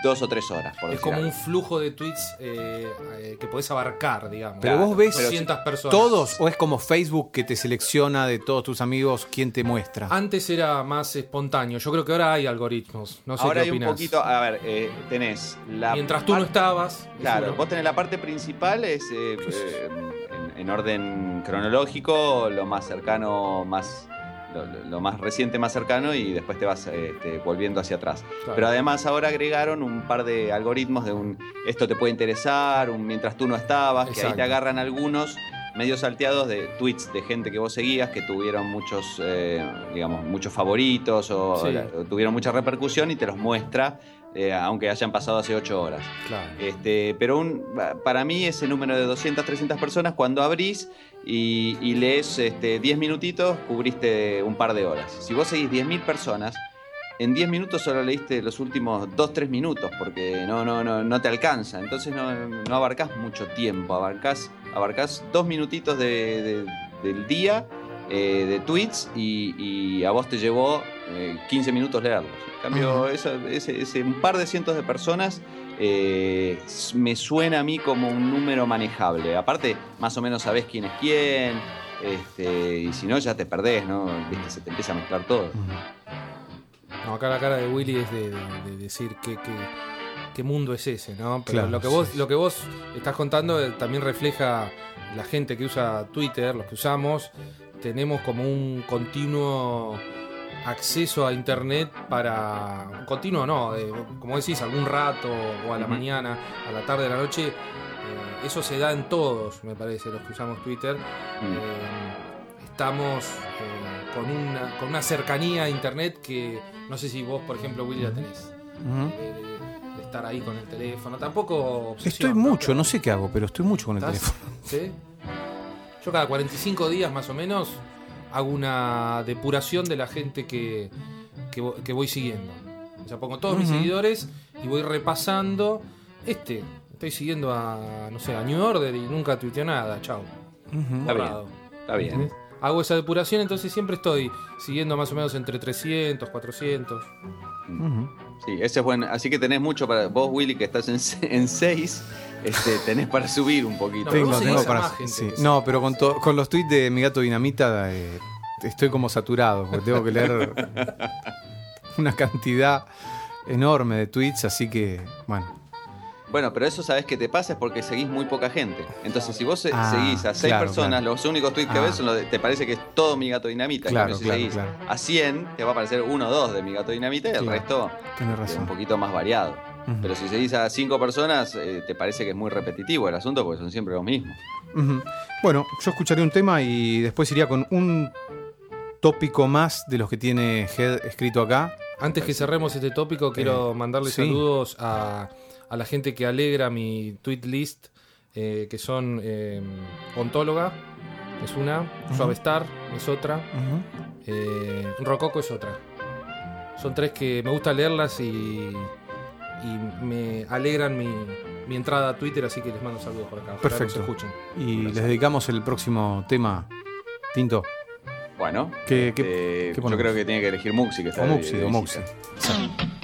dos 0.06 0.22
o 0.22 0.28
tres 0.30 0.50
horas, 0.52 0.78
por 0.80 0.92
Es 0.94 1.00
como 1.02 1.18
algo. 1.18 1.28
un 1.28 1.34
flujo 1.34 1.80
de 1.80 1.92
tweets 1.92 2.36
eh, 2.40 2.88
eh, 3.18 3.38
que 3.40 3.48
podés 3.48 3.70
abarcar, 3.72 4.30
digamos. 4.30 4.60
Pero 4.62 4.76
Claro, 4.76 4.88
vos 4.88 4.98
ves 4.98 5.16
pero 5.16 5.28
200 5.28 5.58
personas. 5.60 5.92
todos 5.92 6.40
o 6.40 6.48
es 6.48 6.56
como 6.56 6.80
Facebook 6.80 7.32
que 7.32 7.44
te 7.44 7.56
selecciona 7.56 8.28
de 8.28 8.40
todos 8.40 8.64
tus 8.64 8.80
amigos 8.82 9.28
quién 9.32 9.52
te 9.52 9.64
muestra. 9.64 10.08
Antes 10.10 10.50
era 10.50 10.84
más 10.84 11.16
espontáneo. 11.16 11.80
Yo 11.80 11.92
creo 11.92 12.06
que 12.06 12.12
ahora 12.14 12.34
hay 12.34 12.48
algoritmos. 12.48 13.20
No 13.26 13.36
sé 13.38 13.44
Ahora 13.44 13.56
qué 13.62 13.66
hay 13.66 13.70
un 13.72 13.76
opinas. 13.78 13.92
poquito, 13.92 14.24
a 14.24 14.40
ver, 14.42 14.62
eh, 14.64 14.90
tenés 15.10 15.58
la 15.70 15.94
Mientras 15.94 16.26
tú 16.26 16.36
no 16.36 16.44
estabas. 16.44 17.10
Claro, 17.20 17.54
vos 17.56 17.68
tenés 17.68 17.84
la 17.84 17.94
parte 17.94 18.18
principal, 18.18 18.84
es 18.86 19.04
eh, 19.12 19.38
eh, 19.40 19.90
en, 20.54 20.60
en 20.62 20.70
orden 20.70 21.44
cronológico, 21.46 22.50
lo 22.50 22.66
más 22.66 22.86
cercano, 22.88 23.66
más 23.66 24.08
lo, 24.90 25.02
más 25.02 25.20
reciente, 25.20 25.60
más 25.60 25.74
cercano, 25.74 26.14
y 26.14 26.34
después 26.34 26.58
te 26.60 26.66
vas 26.66 26.88
eh, 26.88 27.14
te- 27.22 27.40
volviendo 27.40 27.80
hacia 27.82 27.98
atrás. 27.98 28.24
Claro. 28.40 28.56
Pero 28.56 28.68
además 28.68 29.06
ahora 29.06 29.28
agregaron 29.30 29.84
un 29.84 30.02
par 30.04 30.24
de 30.24 30.52
algoritmos 30.54 31.06
de 31.06 31.14
un 31.14 31.38
esto 31.68 31.88
te 31.88 31.96
puede 31.96 32.12
interesar, 32.12 32.90
un 32.90 33.06
mientras 33.06 33.36
tú 33.38 33.48
no 33.48 33.56
estabas, 33.56 34.10
que 34.10 34.22
ahí 34.26 34.34
te 34.34 34.42
agarran 34.42 34.78
algunos 34.80 35.36
medios 35.76 36.00
salteados 36.00 36.48
de 36.48 36.68
tweets 36.80 37.12
de 37.12 37.22
gente 37.22 37.52
que 37.52 37.60
vos 37.60 37.74
seguías 37.74 38.10
que 38.12 38.22
tuvieron 38.22 38.66
muchos, 38.68 39.20
eh, 39.22 39.62
digamos, 39.94 40.24
muchos 40.24 40.54
favoritos 40.54 41.30
o, 41.32 41.58
Sí. 41.58 41.76
o 41.98 42.06
tuvieron 42.06 42.34
mucha 42.34 42.52
repercusión 42.54 43.12
y 43.12 43.18
te 43.18 43.26
los 43.26 43.36
muestra, 43.36 44.00
eh, 44.34 44.54
aunque 44.54 44.90
hayan 44.90 45.12
pasado 45.12 45.38
hace 45.38 45.54
ocho 45.54 45.82
horas. 45.82 46.02
Claro. 46.28 46.50
Este, 46.60 47.14
pero 47.20 47.38
un, 47.40 47.62
para 48.06 48.24
mí 48.24 48.46
ese 48.46 48.68
número 48.70 48.96
de 48.98 49.04
200, 49.04 49.44
300 49.46 49.78
personas, 49.78 50.14
cuando 50.14 50.42
abrís 50.44 50.90
y, 51.26 51.78
y 51.82 51.96
lees 51.96 52.38
este, 52.40 52.80
10 52.80 52.98
minutitos, 52.98 53.58
cubriste 53.68 54.44
un 54.44 54.56
par 54.56 54.74
de 54.74 54.86
horas. 54.86 55.12
Si 55.22 55.34
vos 55.34 55.48
seguís 55.48 55.70
10.000 55.72 56.02
personas, 56.02 56.56
en 57.18 57.34
10 57.34 57.48
minutos 57.50 57.82
solo 57.82 58.04
leíste 58.04 58.42
los 58.42 58.60
últimos 58.60 59.08
2, 59.16 59.34
3 59.34 59.50
minutos, 59.50 59.90
porque 59.98 60.44
no, 60.48 60.66
no, 60.66 60.84
no, 60.84 61.04
no 61.04 61.22
te 61.22 61.28
alcanza. 61.30 61.80
Entonces 61.80 62.14
no, 62.14 62.34
no 62.48 62.76
abarcás 62.76 63.16
mucho 63.18 63.48
tiempo, 63.48 63.94
abarcás, 63.96 64.52
abarcás 64.74 65.24
dos 65.32 65.46
minutitos 65.48 65.98
de- 65.98 66.42
de- 66.44 66.66
del 67.04 67.26
día 67.28 67.66
eh, 68.10 68.46
de 68.48 68.60
tweets 68.60 69.10
y, 69.16 69.56
y 69.58 70.04
a 70.04 70.12
vos 70.12 70.28
te 70.30 70.38
llevó 70.38 70.84
eh, 71.10 71.38
15 71.50 71.72
minutos 71.72 72.04
leerlos. 72.04 72.32
En 72.58 72.62
cambio, 72.72 72.96
Ujú. 73.02 73.06
eso- 73.08 73.48
ese, 73.48 73.82
ese 73.82 74.04
un 74.04 74.16
par 74.22 74.38
de 74.38 74.46
cientos 74.46 74.76
de 74.76 74.84
personas 74.84 75.42
eh, 75.80 76.60
me 76.94 77.16
suena 77.16 77.60
a 77.60 77.64
mí 77.64 77.80
como 77.80 78.08
un 78.10 78.30
número 78.32 78.66
manejable. 78.68 79.36
Aparte, 79.36 79.76
más 80.00 80.16
o 80.18 80.22
menos 80.22 80.42
sabés 80.44 80.66
quién 80.66 80.86
es 80.86 80.92
quién, 81.00 81.54
este, 82.04 82.80
y 82.80 82.94
si 82.94 83.08
no, 83.08 83.18
ya 83.18 83.36
te 83.36 83.46
perdés, 83.46 83.86
¿no? 83.86 84.06
Viste, 84.30 84.50
se 84.50 84.62
te 84.62 84.70
empieza 84.70 84.92
a 84.92 84.96
mezclar 84.96 85.26
todo. 85.26 85.50
No, 87.06 87.14
acá 87.16 87.30
la 87.30 87.40
cara 87.40 87.58
de 87.58 87.68
Willy 87.68 87.98
es 87.98 88.12
de, 88.12 88.30
de- 88.32 88.62
de 88.72 88.78
decir 88.78 89.16
que, 89.22 89.36
que- 89.38 89.96
qué 90.34 90.44
mundo 90.44 90.74
es 90.74 90.86
ese, 90.88 91.16
¿no? 91.16 91.44
Pero 91.46 91.60
Claro, 91.60 91.70
lo 91.70 91.80
que 91.80 91.88
sí, 91.88 91.94
vos, 91.94 92.08
sí. 92.10 92.18
lo 92.18 92.28
que 92.28 92.36
vos 92.36 92.58
estás 92.96 93.16
contando 93.16 93.64
eh, 93.64 93.72
también 93.78 94.02
refleja 94.04 94.70
la 95.16 95.24
gente 95.24 95.56
que 95.56 95.66
usa 95.66 96.08
Twitter, 96.12 96.56
los 96.56 96.66
que 96.66 96.74
usamos, 96.76 97.32
tenemos 97.82 98.22
como 98.22 98.44
un 98.44 98.84
continuo 98.88 99.98
acceso 100.66 101.26
a 101.28 101.32
internet 101.34 101.92
para 102.10 103.04
continuo 103.06 103.46
no 103.46 103.74
de- 103.74 103.92
como 104.20 104.36
decís 104.38 104.62
algún 104.62 104.86
rato 104.86 105.30
o 105.68 105.74
a 105.74 105.78
la 105.80 105.88
mañana 105.88 106.38
a 106.68 106.72
la 106.72 106.86
tarde 106.86 107.06
a 107.06 107.10
la 107.10 107.18
noche 107.18 107.48
eh, 107.50 107.54
eso 108.46 108.62
se 108.64 108.78
da 108.80 108.92
en 108.92 109.08
todos 109.10 109.64
me 109.64 109.76
parece 109.76 110.10
los 110.10 110.22
que 110.22 110.34
usamos 110.34 110.62
Twitter 110.64 110.96
Mm. 110.96 111.54
eh, 111.54 112.64
estamos 112.64 113.24
eh, 113.26 114.12
con, 114.16 114.26
una, 114.30 114.78
con 114.80 114.90
una 114.90 115.02
cercanía 115.02 115.64
a 115.64 115.70
internet 115.70 116.20
que 116.22 116.60
no 116.90 116.98
sé 116.98 117.10
si 117.10 117.24
vos, 117.24 117.42
por 117.48 117.56
ejemplo, 117.58 117.84
Willy, 117.86 118.04
la 118.04 118.12
tenés. 118.12 118.52
De 119.98 120.04
estar 120.04 120.26
ahí 120.26 120.40
con 120.42 120.56
el 120.58 120.66
teléfono. 120.66 121.18
Tampoco. 121.18 121.56
obsesión, 121.92 122.30
Estoy 122.30 122.34
mucho, 122.34 122.74
no 122.76 122.84
sé 122.84 123.02
qué 123.02 123.12
hago, 123.12 123.30
pero 123.34 123.46
estoy 123.48 123.66
mucho 123.66 123.88
con 123.88 123.98
el 123.98 124.04
¿Estás? 124.04 124.22
teléfono. 124.34 124.56
¿Sí? 124.66 124.92
Yo 126.06 126.12
cada 126.12 126.28
45 126.28 126.90
días 126.90 127.12
más 127.12 127.28
o 127.30 127.34
menos 127.34 127.70
hago 128.36 128.50
una 128.50 129.24
depuración 129.26 129.86
de 129.86 129.96
la 129.96 130.08
gente 130.08 130.46
que, 130.46 130.90
que, 131.52 131.62
vo- 131.62 131.76
que 131.84 131.94
voy 131.94 132.08
siguiendo. 132.08 132.52
O 133.04 133.08
sea, 133.08 133.18
pongo 133.20 133.38
todos 133.40 133.58
mis 133.58 133.70
seguidores 133.70 134.30
y 134.64 134.68
voy 134.68 134.82
repasando. 134.82 135.82
Este, 136.26 136.64
estoy 136.92 137.12
siguiendo 137.12 137.54
a, 137.54 138.10
no 138.12 138.20
sé, 138.20 138.36
a 138.36 138.44
New 138.44 138.62
Order 138.62 138.96
y 138.96 139.02
nunca 139.02 139.38
tuiteó 139.40 139.64
nada. 139.64 140.02
Chao. 140.02 140.22
Ujú. 140.68 140.96
Está 141.02 141.14
bien. 141.14 141.32
Está 141.82 141.96
bien. 141.98 142.30
Hago 142.62 142.82
esa 142.82 142.96
depuración, 142.96 143.42
entonces 143.42 143.72
siempre 143.72 143.96
estoy 143.98 144.32
siguiendo 144.60 144.98
más 144.98 145.12
o 145.12 145.16
menos 145.16 145.36
entre 145.36 145.60
300, 145.60 146.30
400. 146.30 147.04
Ujú. 147.70 148.10
Sí, 148.46 148.54
ese 148.62 148.80
es 148.80 148.84
bueno. 148.84 149.06
Así 149.10 149.30
que 149.30 149.38
tenés 149.38 149.62
mucho 149.62 149.88
para. 149.88 150.08
Vos, 150.08 150.30
Willy, 150.32 150.56
que 150.56 150.64
estás 150.64 150.88
en, 150.90 151.00
se- 151.00 151.36
en 151.36 151.48
6, 151.48 152.04
este, 152.46 152.78
tenés 152.86 153.08
para 153.08 153.28
subir 153.28 153.66
un 153.66 153.78
poquito. 153.78 154.06
No, 154.06 154.12
pero 154.12 154.40
Tengo, 154.40 154.64
para. 154.64 154.92
sí. 155.08 155.32
que 155.36 155.42
No, 155.42 155.64
pero 155.66 155.82
con, 155.82 155.96
to- 155.96 156.16
con 156.22 156.36
los 156.36 156.48
tweets 156.50 156.70
de 156.70 156.90
mi 156.90 157.02
gato 157.02 157.20
dinamita 157.22 157.92
eh, 157.92 158.20
estoy 158.64 158.90
como 158.90 159.10
saturado, 159.10 159.66
porque 159.70 159.86
tengo 159.86 160.04
que 160.04 160.12
leer 160.12 160.54
una 161.98 162.14
cantidad 162.16 162.86
enorme 163.48 163.96
de 163.98 164.08
tweets, 164.08 164.46
así 164.46 164.70
que, 164.70 165.02
bueno. 165.28 165.64
Bueno, 166.32 166.52
pero 166.52 166.66
eso 166.66 166.84
sabés 166.84 167.06
que 167.06 167.16
te 167.16 167.30
pasa 167.30 167.54
es 167.54 167.60
porque 167.60 167.82
seguís 167.84 168.08
muy 168.10 168.26
poca 168.26 168.50
gente. 168.50 168.84
Entonces, 169.06 169.38
si 169.38 169.44
vos 169.46 169.66
Ah, 169.72 169.92
seguís 169.92 170.26
a 170.26 170.34
6 170.34 170.52
claro, 170.52 170.66
personas, 170.66 171.00
claro. 171.02 171.06
los 171.16 171.24
únicos 171.26 171.54
tweets 171.54 171.72
que 171.72 171.78
Ah. 171.78 171.82
ves 171.84 171.96
son 171.96 172.08
los 172.08 172.16
de, 172.16 172.24
te 172.24 172.40
parece 172.40 172.66
que 172.66 172.74
es 172.74 172.80
todo 172.96 173.16
mi 173.16 173.30
gato 173.30 173.48
dinamita. 173.48 173.90
Claro, 173.90 174.10
cambio, 174.14 174.18
si 174.18 174.24
claro, 174.26 174.38
seguís 174.40 174.54
claro. 174.54 174.72
a 174.90 174.98
100, 174.98 175.48
te 175.56 175.64
va 175.64 175.70
a 175.70 175.72
aparecer 175.72 176.02
uno 176.02 176.28
o 176.28 176.32
dos 176.32 176.54
de 176.54 176.62
mi 176.64 176.74
gato 176.74 176.92
dinamita 176.92 177.30
y 177.30 177.34
el 177.36 177.46
resto 177.46 177.90
es 178.20 178.22
un 178.22 178.36
razón. 178.38 178.66
poquito 178.66 178.98
más 178.98 179.14
variado. 179.14 179.56
Pero 180.02 180.16
si 180.16 180.28
seguís 180.28 180.54
a 180.54 180.70
5 180.70 181.00
personas, 181.00 181.54
eh, 181.56 181.84
te 181.86 181.94
parece 181.94 182.24
que 182.24 182.32
es 182.32 182.36
muy 182.36 182.50
repetitivo 182.50 183.08
el 183.08 183.16
asunto 183.16 183.44
porque 183.44 183.60
son 183.60 183.72
siempre 183.72 183.94
los 183.94 184.04
mismos. 184.04 184.36
Bueno, 185.44 185.66
yo 185.84 185.92
escucharé 185.92 186.22
un 186.22 186.32
tema 186.32 186.62
y 186.62 187.02
después 187.02 187.32
iría 187.32 187.48
con 187.48 187.68
un 187.70 188.10
tópico 189.00 189.48
más 189.48 189.86
de 189.88 190.00
los 190.00 190.10
que 190.10 190.18
tiene 190.18 190.68
Head 190.78 191.06
escrito 191.06 191.42
acá. 191.42 191.76
Antes 192.00 192.24
que 192.24 192.34
cerremos 192.34 192.76
este 192.76 192.92
tópico, 192.92 193.32
quiero 193.32 193.74
mandarle 193.74 194.10
sí. 194.10 194.24
saludos 194.24 194.76
a, 194.80 195.30
a 195.70 195.78
la 195.78 195.86
gente 195.86 196.14
que 196.14 196.26
alegra 196.26 196.70
mi 196.70 197.18
tweet 197.22 197.42
list, 197.44 197.88
eh, 198.34 198.68
que 198.70 198.78
son 198.78 199.20
eh, 199.24 199.62
Ontóloga, 200.16 200.74
es 201.44 201.56
una, 201.56 201.90
Suavestar 202.16 202.66
es 202.96 203.08
otra, 203.08 203.42
eh, 204.26 204.94
Rococo 205.00 205.40
es 205.40 205.52
otra. 205.52 205.78
Son 206.82 206.94
tres 206.94 207.12
que 207.12 207.42
me 207.44 207.52
gusta 207.52 207.74
leerlas 207.74 208.20
y, 208.20 208.72
y 209.66 210.06
me 210.06 210.46
alegran 210.50 210.98
mi, 210.98 211.08
mi 211.68 211.76
entrada 211.76 212.10
a 212.10 212.18
Twitter, 212.18 212.46
así 212.46 212.62
que 212.62 212.70
les 212.70 212.82
mando 212.82 213.00
saludos 213.00 213.28
por 213.28 213.40
acá. 213.40 213.54
Ojalá 213.56 213.62
Perfecto. 213.62 214.00
escuchen. 214.02 214.30
Y 214.58 214.84
les 214.84 214.96
dedicamos 214.96 215.50
el 215.50 215.62
próximo 215.64 216.24
tema. 216.30 216.68
Tinto. 217.34 217.64
Bueno, 218.38 218.70
¿Qué- 218.86 219.10
este, 219.10 219.24
qué 219.24 219.74
yo 219.76 219.82
ponemos? 219.82 220.02
creo 220.02 220.14
que 220.14 220.26
tiene 220.26 220.42
que 220.42 220.48
elegir 220.50 220.74
Muxi, 220.74 221.04
que 221.04 221.10
está 221.10 221.24
O 221.24 221.28
Muxi, 221.28 221.54
de 221.58 221.64
o 221.64 221.68
visita. 221.68 221.80
Muxi. 221.80 222.00
diría 222.00 222.95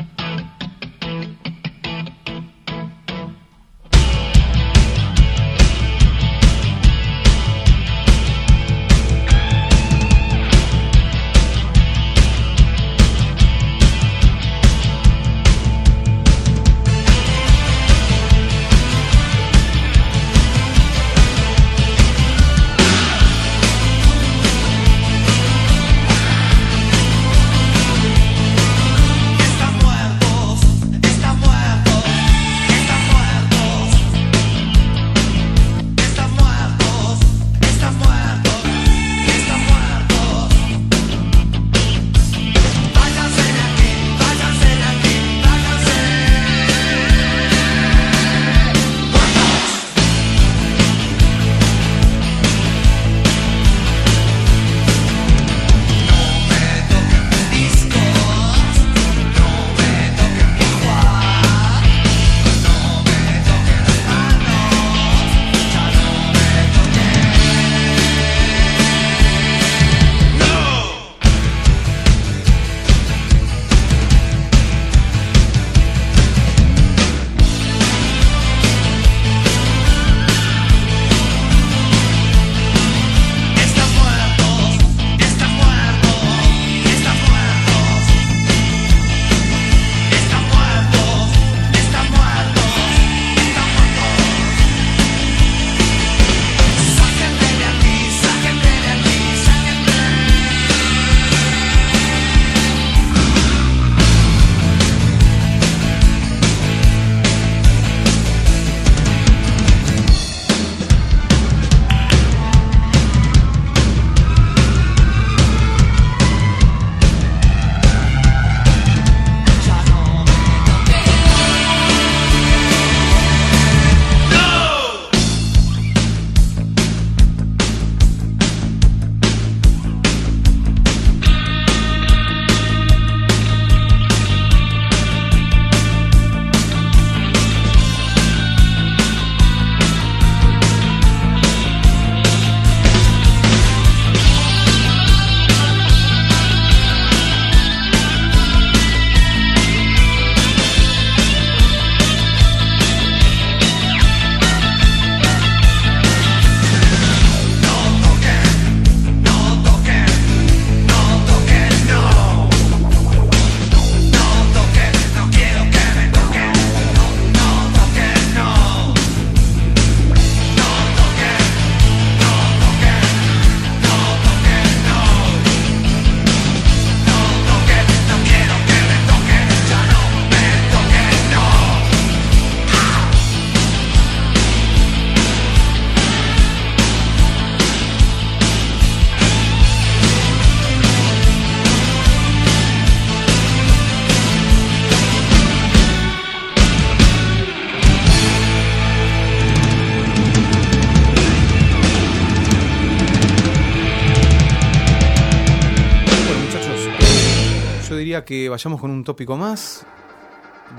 que 208.32 208.48
vayamos 208.48 208.80
con 208.80 208.92
un 208.92 209.04
tópico 209.04 209.36
más. 209.36 209.86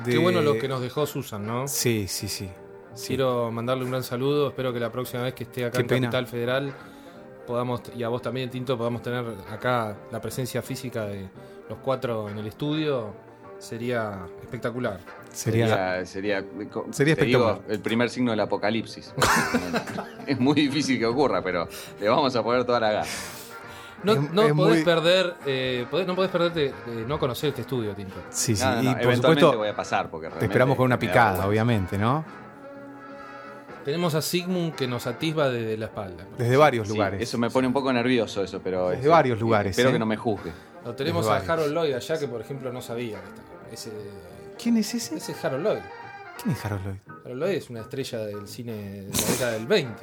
de- 0.07 0.13
Qué 0.13 0.17
bueno 0.19 0.41
lo 0.41 0.55
que 0.59 0.69
nos 0.69 0.81
dejó 0.81 1.05
Susan, 1.05 1.47
¿no? 1.47 1.69
Sí, 1.69 2.07
sí, 2.09 2.27
sí. 2.27 2.49
sí. 2.95 3.09
Quiero 3.09 3.51
mandarle 3.53 3.85
un 3.85 3.91
gran 3.91 4.03
saludo. 4.03 4.49
Espero 4.49 4.73
que 4.73 4.81
la 4.81 4.91
próxima 4.91 5.23
vez 5.25 5.35
que 5.35 5.45
esté 5.45 5.67
acá 5.67 5.73
Qué 5.77 5.83
en 5.83 5.87
pena. 5.87 6.07
Capital 6.07 6.27
Federal 6.29 6.73
podamos, 7.47 7.83
y 7.95 8.03
a 8.05 8.09
vos 8.09 8.23
también, 8.23 8.49
Tinto, 8.49 8.79
podamos 8.79 9.03
tener 9.03 9.23
acá 9.51 9.95
la 10.11 10.19
presencia 10.19 10.63
física 10.63 11.05
de 11.05 11.29
los 11.69 11.77
cuatro 11.81 12.31
en 12.31 12.39
el 12.39 12.47
estudio. 12.47 13.13
Sería 13.59 14.27
espectacular. 14.41 14.99
Sería, 15.31 15.67
Sería, 16.07 16.07
sería, 16.07 16.41
digo, 16.43 16.87
espectacular. 16.91 17.61
el 17.69 17.81
primer 17.81 18.09
signo 18.09 18.31
del 18.31 18.41
apocalipsis. 18.41 19.13
es 20.27 20.41
muy 20.41 20.55
difícil 20.55 20.99
que 20.99 21.05
ocurra, 21.05 21.43
pero 21.43 21.69
le 22.01 22.09
vamos 22.09 22.35
a 22.35 22.43
poner 22.43 22.65
toda 22.65 22.81
la 22.81 22.93
gana. 22.93 23.07
No, 24.05 24.13
Es- 24.15 24.33
no 24.33 24.43
es 24.43 24.53
podés 24.53 24.75
muy- 24.77 24.85
perder, 24.85 25.35
eh, 25.47 25.87
podés- 25.91 26.07
no 26.07 26.17
podés 26.17 26.31
perderte 26.31 26.73
de 26.87 27.05
no 27.07 27.19
conocer 27.19 27.51
este 27.51 27.61
estudio, 27.63 27.95
Tinto. 27.95 28.17
Sí, 28.31 28.57
sí. 28.57 28.63
No, 28.65 28.75
no, 28.77 28.83
y 28.83 28.85
no, 28.87 28.93
por 28.95 29.03
eventualmente 29.03 29.41
supuesto, 29.43 29.59
voy 29.59 29.69
a 29.69 29.77
pasar 29.77 30.11
porque 30.11 30.27
te 30.27 30.31
realmente 30.31 30.47
esperamos 30.53 30.77
con 30.77 30.87
una 30.87 30.99
picada, 30.99 31.47
obviamente, 31.47 31.97
¿no? 31.99 32.25
Tenemos 33.85 34.15
a 34.15 34.23
Sigmund 34.23 34.75
que 34.77 34.87
nos 34.87 35.07
atisba 35.09 35.49
desde 35.49 35.77
la 35.77 35.87
espalda. 35.87 36.25
Desde 36.39 36.57
varios 36.57 36.87
Sí, 36.87 36.95
lugares. 36.95 37.21
eso 37.21 37.37
me 37.39 37.51
pone 37.51 37.67
un 37.67 37.73
poco 37.73 37.93
nervioso 37.93 38.43
eso, 38.45 38.61
pero 38.63 38.87
Desde 38.89 38.97
este, 39.01 39.09
varios 39.09 39.41
lugares, 39.41 39.71
Espero 39.71 39.89
¿eh? 39.89 39.93
que 39.93 39.99
no 39.99 40.07
me 40.07 40.17
juzgue. 40.17 40.53
Lo 40.85 40.95
tenemos 40.95 41.25
Desde 41.25 41.31
a 41.31 41.39
varios. 41.41 41.51
Harold 41.51 41.75
Lloyd 41.75 41.95
allá 41.95 42.19
que, 42.19 42.29
por 42.29 42.41
ejemplo, 42.41 42.73
no 42.73 42.81
sabía. 42.81 43.19
Ese, 43.73 43.91
¿Quién 44.61 44.77
es 44.77 44.95
ese? 44.95 45.17
ese 45.17 45.33
es 45.33 45.45
Harold 45.45 45.65
Lloyd. 45.65 45.81
¿Quién 46.43 46.55
es 46.55 46.65
Harold 46.65 46.85
Lloyd? 46.85 47.17
Harold 47.25 47.41
Lloyd 47.43 47.55
es 47.55 47.71
una 47.71 47.81
estrella 47.81 48.19
del 48.19 48.47
cine 48.47 48.73
de 48.73 49.09
la 49.11 49.31
década 49.33 49.53
del 49.53 49.67
20. 49.67 50.03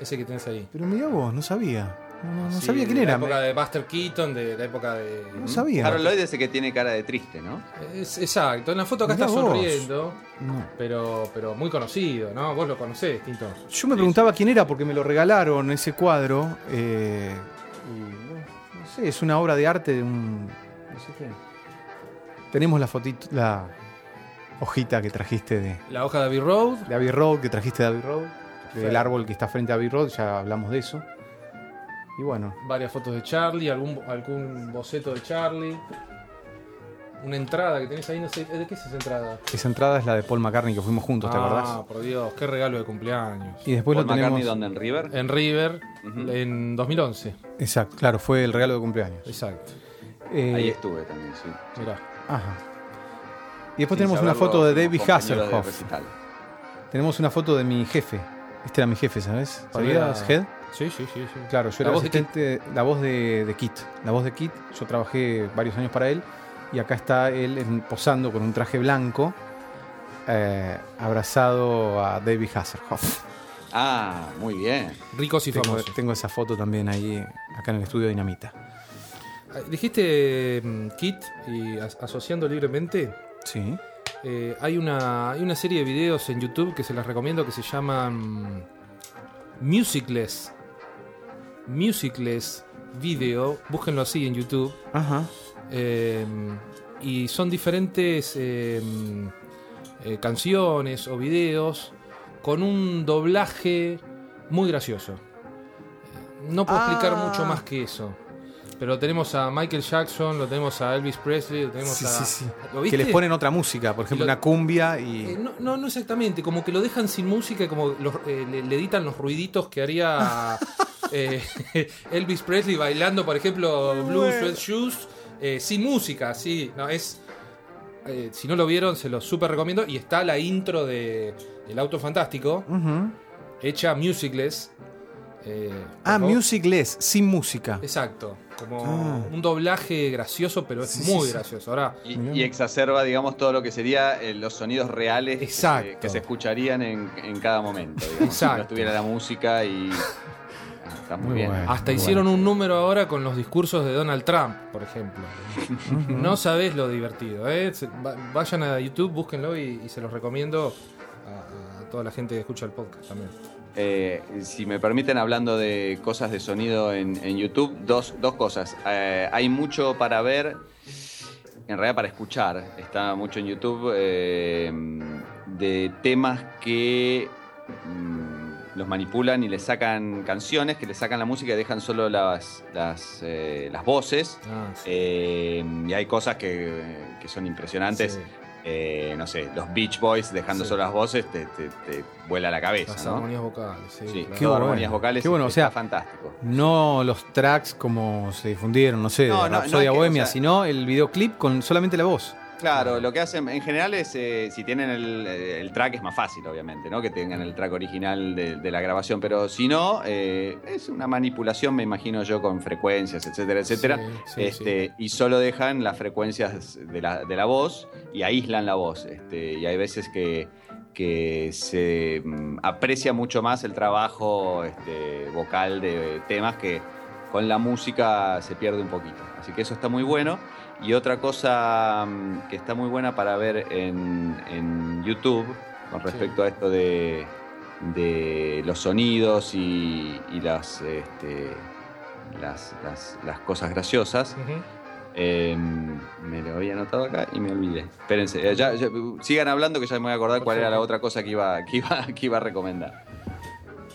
Ese 0.00 0.18
que 0.18 0.24
tenés 0.26 0.46
ahí. 0.46 0.68
Pero 0.70 0.84
mira 0.86 1.06
vos, 1.08 1.32
no 1.32 1.40
sabía. 1.42 1.94
No, 2.22 2.32
no- 2.34 2.50
no 2.50 2.60
Sí, 2.60 2.66
sabía 2.66 2.84
quién 2.84 2.96
de 2.96 3.02
era. 3.04 3.12
La 3.12 3.18
época 3.18 3.40
de 3.40 3.52
Buster 3.52 3.84
Keaton, 3.86 4.34
de 4.34 4.58
la 4.58 4.64
época 4.64 4.94
de. 4.94 5.22
No 5.38 5.46
sabía. 5.46 5.86
Harold 5.86 6.04
Lloyd 6.04 6.18
es 6.18 6.24
ese 6.24 6.38
que 6.38 6.48
tiene 6.48 6.72
cara 6.72 6.90
de 6.90 7.02
triste, 7.04 7.40
¿no? 7.40 7.62
Es- 7.94 8.18
exacto, 8.18 8.72
en 8.72 8.78
la 8.78 8.84
foto 8.86 9.04
acá 9.04 9.14
Mirá 9.14 9.26
está 9.26 9.40
vos. 9.40 9.50
sonriendo, 9.52 10.14
No. 10.40 10.64
pero, 10.76 11.30
pero 11.32 11.54
muy 11.54 11.70
conocido, 11.70 12.32
¿no? 12.34 12.54
Vos 12.56 12.66
lo 12.66 12.76
conocés, 12.76 13.22
Tinto. 13.22 13.46
Yo 13.70 13.88
me 13.88 13.94
preguntaba 13.94 14.32
quién 14.32 14.48
era 14.48 14.66
porque 14.66 14.84
me 14.84 14.94
lo 14.94 15.02
regalaron 15.04 15.70
ese 15.70 15.92
cuadro. 15.92 16.58
eh, 16.70 17.32
y, 17.94 18.00
bueno, 18.30 18.46
no 18.80 18.86
sé, 18.86 19.06
es 19.08 19.22
una 19.22 19.38
obra 19.38 19.54
de 19.54 19.66
arte 19.66 19.92
de 19.94 20.02
un. 20.02 20.46
No 20.46 20.98
sé 21.00 21.12
quién. 21.16 21.32
Tenemos 22.50 22.80
la 22.80 22.86
fotito, 22.86 23.28
la 23.30 23.66
hojita 24.60 25.00
que 25.02 25.10
trajiste 25.10 25.60
de, 25.60 25.76
La 25.90 26.04
hoja 26.04 26.18
de 26.20 26.24
Abbey 26.26 26.40
Road. 26.40 26.78
de 26.88 26.94
Abbey 26.94 27.10
Road, 27.10 27.38
que 27.40 27.48
trajiste 27.48 27.82
de 27.84 27.88
Abbey 27.90 28.00
Road, 28.00 28.24
del 28.74 28.96
árbol 28.96 29.24
que 29.26 29.32
está 29.32 29.46
frente 29.48 29.70
a 29.70 29.76
Abbey 29.76 29.88
Road, 29.88 30.08
ya 30.08 30.40
hablamos 30.40 30.70
de 30.70 30.78
eso. 30.78 31.02
Y 32.18 32.22
bueno, 32.22 32.52
varias 32.66 32.90
fotos 32.90 33.14
de 33.14 33.22
Charlie, 33.22 33.70
algún, 33.70 34.00
algún 34.06 34.72
boceto 34.72 35.14
de 35.14 35.22
Charlie. 35.22 35.78
Una 37.24 37.36
entrada 37.36 37.80
que 37.80 37.86
tenés 37.88 38.08
ahí, 38.10 38.20
no 38.20 38.28
sé, 38.28 38.44
¿de 38.44 38.66
qué 38.66 38.74
es 38.74 38.80
esa 38.80 38.92
entrada? 38.92 39.40
esa 39.52 39.68
entrada 39.68 39.98
es 39.98 40.06
la 40.06 40.14
de 40.14 40.22
Paul 40.22 40.38
McCartney 40.38 40.72
que 40.72 40.80
fuimos 40.80 41.02
juntos, 41.02 41.30
¿te 41.30 41.36
ah, 41.36 41.46
acordás? 41.46 41.86
por 41.86 42.00
Dios, 42.00 42.32
qué 42.34 42.46
regalo 42.46 42.78
de 42.78 42.84
cumpleaños. 42.84 43.60
Y 43.66 43.72
después 43.72 43.96
Paul 43.96 44.06
lo 44.06 44.14
tenemos. 44.14 44.40
McCartney, 44.40 44.46
¿dónde? 44.46 44.66
¿En 44.66 44.76
River? 44.76 45.16
En 45.16 45.28
River, 45.28 45.80
en 46.04 46.76
2011. 46.76 47.34
Exacto, 47.58 47.96
claro, 47.96 48.18
fue 48.20 48.44
el 48.44 48.52
regalo 48.52 48.74
de 48.74 48.80
cumpleaños. 48.80 49.26
Exacto. 49.26 49.72
Eh, 50.32 50.54
Ahí 50.54 50.68
estuve 50.68 51.02
también, 51.02 51.32
sí. 51.34 51.48
Mirá. 51.80 51.98
Ajá. 52.28 52.56
Y 53.76 53.82
después 53.82 53.98
Sin 53.98 54.06
tenemos 54.06 54.22
una 54.22 54.34
foto 54.34 54.64
de 54.64 54.74
David 54.74 55.00
de 55.00 55.12
Hasselhoff. 55.12 55.82
Tenemos 56.92 57.18
una 57.18 57.30
foto 57.30 57.56
de 57.56 57.64
mi 57.64 57.84
jefe. 57.84 58.20
Este 58.64 58.80
era 58.80 58.86
mi 58.86 58.96
jefe, 58.96 59.20
¿sabes? 59.20 59.66
¿Sabías, 59.72 60.18
Sabía- 60.18 60.36
Head? 60.36 60.57
Sí, 60.72 60.90
sí, 60.90 61.06
sí. 61.12 61.26
sí. 61.32 61.40
Claro, 61.50 61.70
yo 61.70 61.76
La 61.84 61.90
era 61.90 61.90
voz 61.94 62.02
de 62.34 62.60
la 62.74 62.82
voz 62.82 63.00
de, 63.00 63.44
de 63.44 63.54
Kit. 63.54 63.72
La 64.04 64.12
voz 64.12 64.24
de 64.24 64.32
Kit, 64.32 64.52
yo 64.78 64.86
trabajé 64.86 65.48
varios 65.56 65.76
años 65.76 65.90
para 65.90 66.08
él. 66.10 66.22
Y 66.72 66.78
acá 66.78 66.94
está 66.94 67.30
él 67.30 67.56
en- 67.58 67.80
posando 67.80 68.30
con 68.30 68.42
un 68.42 68.52
traje 68.52 68.78
blanco, 68.78 69.32
eh, 70.28 70.76
abrazado 70.98 72.04
a 72.04 72.20
David 72.20 72.50
Hasselhoff. 72.54 73.22
Ah, 73.72 74.28
muy 74.38 74.54
bien. 74.54 74.92
Ricos 75.16 75.46
y 75.48 75.52
Tengo, 75.52 75.64
famosos. 75.64 75.94
tengo 75.94 76.12
esa 76.12 76.28
foto 76.28 76.56
también 76.56 76.88
ahí, 76.88 77.24
acá 77.58 77.70
en 77.70 77.78
el 77.78 77.82
estudio 77.84 78.08
Dinamita. 78.08 78.52
Ah, 79.54 79.60
Dijiste 79.68 80.60
mm, 80.62 80.88
Kit 80.98 81.16
y 81.48 81.78
as- 81.78 81.96
asociando 82.02 82.46
libremente. 82.48 83.12
Sí. 83.44 83.76
eh, 84.24 84.56
hay, 84.60 84.76
una, 84.76 85.30
hay 85.30 85.42
una 85.42 85.54
serie 85.56 85.78
de 85.78 85.84
videos 85.84 86.28
en 86.28 86.40
YouTube 86.40 86.74
que 86.74 86.82
se 86.84 86.92
las 86.92 87.06
recomiendo 87.06 87.46
que 87.46 87.52
se 87.52 87.62
llaman 87.62 88.64
Musicless. 89.60 90.52
Musicless 91.68 92.64
Video. 93.00 93.58
Búsquenlo 93.68 94.02
así 94.02 94.26
en 94.26 94.34
YouTube. 94.34 94.72
Ajá. 94.92 95.24
Eh, 95.70 96.26
y 97.02 97.28
son 97.28 97.48
diferentes 97.50 98.34
eh, 98.36 98.82
eh, 100.04 100.18
canciones 100.20 101.06
o 101.08 101.16
videos 101.18 101.92
con 102.42 102.62
un 102.62 103.04
doblaje 103.04 104.00
muy 104.50 104.68
gracioso. 104.68 105.14
No 106.48 106.64
puedo 106.64 106.78
explicar 106.78 107.12
Ah. 107.16 107.26
mucho 107.28 107.44
más 107.44 107.62
que 107.62 107.82
eso. 107.82 108.14
Pero 108.78 108.96
tenemos 108.98 109.34
a 109.34 109.50
Michael 109.50 109.82
Jackson, 109.82 110.38
lo 110.38 110.46
tenemos 110.46 110.80
a 110.80 110.94
Elvis 110.94 111.16
Presley, 111.16 111.64
lo 111.64 111.70
tenemos 111.72 111.94
Sí, 111.96 112.04
a. 112.04 112.08
sí, 112.08 112.24
sí. 112.24 112.44
¿Lo 112.72 112.82
Que 112.82 112.96
les 112.96 113.08
ponen 113.08 113.32
otra 113.32 113.50
música, 113.50 113.94
por 113.94 114.04
ejemplo, 114.04 114.24
lo- 114.24 114.32
una 114.32 114.40
cumbia 114.40 114.98
Eh, 114.98 115.02
y. 115.02 115.36
no, 115.36 115.52
no, 115.58 115.76
no 115.76 115.86
exactamente, 115.88 116.42
como 116.44 116.64
que 116.64 116.70
lo 116.70 116.80
dejan 116.80 117.08
sin 117.08 117.26
música 117.26 117.64
y 117.64 117.68
como 117.68 117.88
los- 118.00 118.14
eh, 118.26 118.46
le, 118.48 118.62
le 118.62 118.76
editan 118.76 119.04
los 119.04 119.18
ruiditos 119.18 119.68
que 119.68 119.82
haría 119.82 120.58
eh, 121.12 121.42
Elvis 122.12 122.42
Presley 122.42 122.76
bailando, 122.76 123.24
por 123.26 123.36
ejemplo, 123.36 123.94
Blue 124.04 124.20
bueno. 124.20 124.38
Sweat 124.38 124.56
Shoes, 124.56 125.08
eh, 125.40 125.58
sin 125.58 125.82
música, 125.82 126.32
sí, 126.34 126.70
no, 126.76 126.88
es... 126.88 127.20
eh, 128.06 128.28
si 128.32 128.46
no 128.46 128.54
lo 128.54 128.64
vieron, 128.64 128.94
se 128.94 129.08
los 129.08 129.24
súper 129.24 129.50
recomiendo. 129.50 129.84
Y 129.88 129.96
está 129.96 130.22
la 130.22 130.38
intro 130.38 130.86
de 130.86 131.34
El 131.68 131.78
Auto 131.80 131.98
Fantástico, 131.98 132.64
hecha 133.60 133.94
musicless. 133.96 134.70
eh, 135.44 135.70
Ah, 136.04 136.18
favor. 136.18 136.30
musicless, 136.36 136.96
sin 137.00 137.26
música. 137.26 137.78
Exacto, 137.82 138.36
como 138.58 138.84
Ah. 138.84 139.20
un 139.32 139.40
doblaje 139.42 140.10
gracioso, 140.10 140.64
pero 140.66 140.82
es 140.82 140.90
Sí, 140.90 141.12
muy 141.12 141.26
sí. 141.26 141.32
gracioso. 141.32 141.70
Ahora, 141.70 141.94
Y, 142.04 142.42
exacerba, 142.42 143.02
digamos, 143.04 143.36
todo 143.36 143.52
lo 143.52 143.62
que 143.62 143.70
sería 143.70 144.20
eh, 144.20 144.34
los 144.34 144.54
sonidos 144.54 144.90
reales 144.90 145.38
que 145.38 145.46
se- 145.46 145.52
Exacto. 145.52 145.98
que 146.00 146.08
se 146.08 146.18
escucharían 146.18 146.82
en, 146.82 147.10
en 147.22 147.38
cada 147.40 147.60
momento. 147.62 148.04
Digamos, 148.04 148.18
Si 148.34 148.44
Exacto. 148.44 148.56
no 148.56 148.62
estuviera 148.62 148.92
la 148.92 149.02
música 149.02 149.64
y. 149.64 149.90
Ah, 149.92 150.94
está 151.02 151.16
muy, 151.18 151.26
Muy 151.28 151.34
bien. 151.36 151.50
bueno. 151.50 151.70
Hasta 151.70 151.92
Muy 151.92 152.00
hicieron 152.00 152.26
un 152.28 152.42
número 152.42 152.74
ahora 152.76 153.06
con 153.06 153.22
los 153.22 153.36
discursos 153.36 153.84
de 153.84 153.92
Donald 153.92 154.24
Trump, 154.24 154.54
por 154.72 154.82
ejemplo. 154.82 155.22
No 156.08 156.36
sabés 156.36 156.74
lo 156.74 156.88
divertido. 156.88 157.48
¿eh? 157.48 157.72
Vayan 158.32 158.62
a 158.62 158.80
YouTube, 158.80 159.12
búsquenlo 159.12 159.56
y, 159.56 159.82
y 159.84 159.88
se 159.88 160.00
los 160.00 160.10
recomiendo 160.12 160.72
a, 161.26 161.82
a 161.84 161.90
toda 161.90 162.04
la 162.04 162.10
gente 162.10 162.34
que 162.34 162.40
escucha 162.40 162.64
el 162.64 162.72
podcast 162.72 163.06
también. 163.08 163.28
Eh, 163.76 164.22
si 164.42 164.66
me 164.66 164.80
permiten, 164.80 165.18
hablando 165.18 165.56
de 165.56 165.98
cosas 166.02 166.30
de 166.30 166.40
sonido 166.40 166.92
en, 166.92 167.16
en 167.24 167.36
YouTube, 167.36 167.76
dos, 167.84 168.14
dos 168.20 168.34
cosas. 168.34 168.76
Eh, 168.86 169.28
hay 169.32 169.48
mucho 169.48 169.96
para 169.98 170.20
ver, 170.22 170.56
en 171.66 171.76
realidad 171.76 171.94
para 171.94 172.08
escuchar. 172.08 172.64
Está 172.78 173.14
mucho 173.14 173.38
en 173.40 173.46
YouTube 173.46 173.92
eh, 173.94 174.72
de 175.46 175.92
temas 176.02 176.40
que 176.60 177.28
mm, 177.86 178.78
los 178.78 178.88
manipulan 178.88 179.42
y 179.44 179.48
le 179.48 179.58
sacan 179.58 180.22
canciones, 180.24 180.76
que 180.76 180.86
le 180.86 180.94
sacan 180.94 181.18
la 181.18 181.24
música 181.24 181.52
y 181.52 181.56
dejan 181.56 181.80
solo 181.80 182.08
las, 182.08 182.64
las, 182.74 183.20
eh, 183.22 183.68
las 183.72 183.84
voces. 183.84 184.38
Ah, 184.50 184.70
sí. 184.74 184.90
Y 184.90 185.92
hay 185.92 186.06
cosas 186.06 186.36
que, 186.36 186.96
que 187.20 187.28
son 187.28 187.46
impresionantes. 187.46 188.14
Sí, 188.14 188.20
Eh, 188.64 189.14
no 189.16 189.26
sé, 189.26 189.48
los 189.54 189.72
Beach 189.72 189.98
Boys 190.00 190.32
dejando 190.32 190.64
Sí. 190.64 190.68
solo 190.70 190.82
las 190.82 190.92
voces 190.92 191.24
te, 191.30 191.46
te- 191.46 191.68
te 191.86 192.04
vuela 192.28 192.50
la 192.50 192.60
cabeza. 192.60 192.92
las 192.92 193.04
¿no? 193.06 193.14
armonías 193.14 193.40
vocales. 193.40 193.80
Sí, 193.88 194.04
Sí, 194.08 194.24
claro. 194.24 194.38
Qué 194.38 194.46
bueno. 194.46 194.64
armonías 194.64 194.90
vocales. 194.90 195.22
Qué 195.22 195.28
bueno, 195.28 195.46
o 195.46 195.50
sea, 195.50 195.70
fantástico. 195.70 196.34
No 196.42 197.02
los 197.04 197.24
tracks 197.32 197.74
como 197.74 198.30
se 198.32 198.48
difundieron, 198.48 199.02
no 199.02 199.08
sé, 199.10 199.24
de 199.24 199.28
No, 199.30 199.48
no, 199.48 199.62
no 199.66 199.94
Bohemia, 199.94 200.24
o 200.24 200.26
sea- 200.26 200.32
sino 200.32 200.64
el 200.64 200.84
videoclip 200.86 201.38
con 201.38 201.62
solamente 201.62 201.96
la 201.96 202.04
voz. 202.04 202.34
Claro, 202.58 202.98
lo 202.98 203.12
que 203.12 203.20
hacen 203.20 203.48
en 203.48 203.62
general 203.62 203.94
es, 203.94 204.14
eh, 204.14 204.50
si 204.50 204.64
tienen 204.64 204.90
el, 204.90 205.26
eh, 205.26 205.60
el 205.60 205.70
track 205.72 205.94
es 205.94 206.02
más 206.02 206.14
fácil, 206.14 206.44
obviamente, 206.46 206.90
¿no? 206.90 207.00
Que 207.00 207.10
tengan 207.10 207.40
el 207.40 207.54
track 207.54 207.72
original 207.72 208.34
de, 208.34 208.56
de 208.56 208.70
la 208.70 208.80
grabación, 208.80 209.20
pero 209.20 209.48
si 209.48 209.68
no, 209.68 210.02
eh, 210.04 210.58
es 210.66 210.88
una 210.88 211.06
manipulación, 211.06 211.74
me 211.74 211.84
imagino 211.84 212.22
yo, 212.24 212.42
con 212.42 212.60
frecuencias, 212.60 213.26
etcétera, 213.26 213.60
etcétera. 213.60 213.98
Sí, 214.26 214.34
sí, 214.34 214.44
este, 214.44 214.92
Y 214.98 215.08
solo 215.08 215.38
dejan 215.38 215.84
las 215.84 215.96
frecuencias 215.96 216.78
de 216.80 217.00
la, 217.00 217.24
de 217.24 217.36
la 217.36 217.44
voz 217.44 217.88
y 218.12 218.22
aíslan 218.22 218.66
la 218.66 218.74
voz. 218.74 219.04
Este, 219.04 219.52
y 219.52 219.64
hay 219.64 219.76
veces 219.76 220.08
que, 220.08 220.48
que 220.94 221.50
se 221.52 222.22
mm, 222.24 222.58
aprecia 222.62 223.12
mucho 223.12 223.40
más 223.40 223.62
el 223.62 223.72
trabajo 223.72 224.64
este, 224.64 225.30
vocal 225.32 225.80
de 225.80 226.20
temas 226.26 226.56
que 226.56 226.82
con 227.30 227.46
la 227.46 227.58
música 227.58 228.40
se 228.42 228.56
pierde 228.56 228.80
un 228.80 228.88
poquito. 228.88 229.22
Así 229.38 229.52
que 229.52 229.62
eso 229.62 229.74
está 229.74 229.88
muy 229.88 230.02
bueno. 230.02 230.38
Y 230.82 230.92
otra 230.92 231.18
cosa 231.18 232.04
mm, 232.06 232.48
que 232.48 232.56
está 232.56 232.74
muy 232.74 232.88
buena 232.88 233.14
para 233.14 233.36
ver 233.36 233.66
en, 233.70 234.36
en 234.48 235.02
YouTube 235.04 235.46
con 235.90 236.00
respecto 236.00 236.42
a 236.42 236.48
esto 236.48 236.70
de, 236.70 237.26
de 237.94 238.62
los 238.64 238.78
sonidos 238.78 239.54
y, 239.54 240.20
y 240.32 240.40
las, 240.40 240.80
este, 240.82 241.50
las, 242.40 242.74
las- 242.84 243.18
las 243.24 243.40
cosas 243.40 243.70
graciosas. 243.70 244.36
Eh, 245.20 245.56
me 246.22 246.42
lo 246.42 246.54
había 246.56 246.74
anotado 246.74 247.04
acá 247.06 247.26
y 247.32 247.40
me 247.40 247.50
olvidé. 247.50 247.80
Espérense, 247.80 248.48
eh, 248.48 248.54
ya- 248.54 248.74
ya, 248.74 248.88
sigan 249.20 249.48
hablando 249.48 249.80
que 249.80 249.86
ya 249.86 249.96
me 249.96 250.02
voy 250.04 250.12
a 250.12 250.14
acordar 250.14 250.44
cuál 250.44 250.58
era 250.58 250.70
la 250.70 250.78
otra 250.78 251.00
cosa 251.00 251.24
que 251.24 251.30
iba, 251.30 251.64
que 251.64 251.78
iba, 251.78 252.06
que 252.14 252.26
iba 252.26 252.36
a 252.36 252.40
recomendar. 252.40 253.04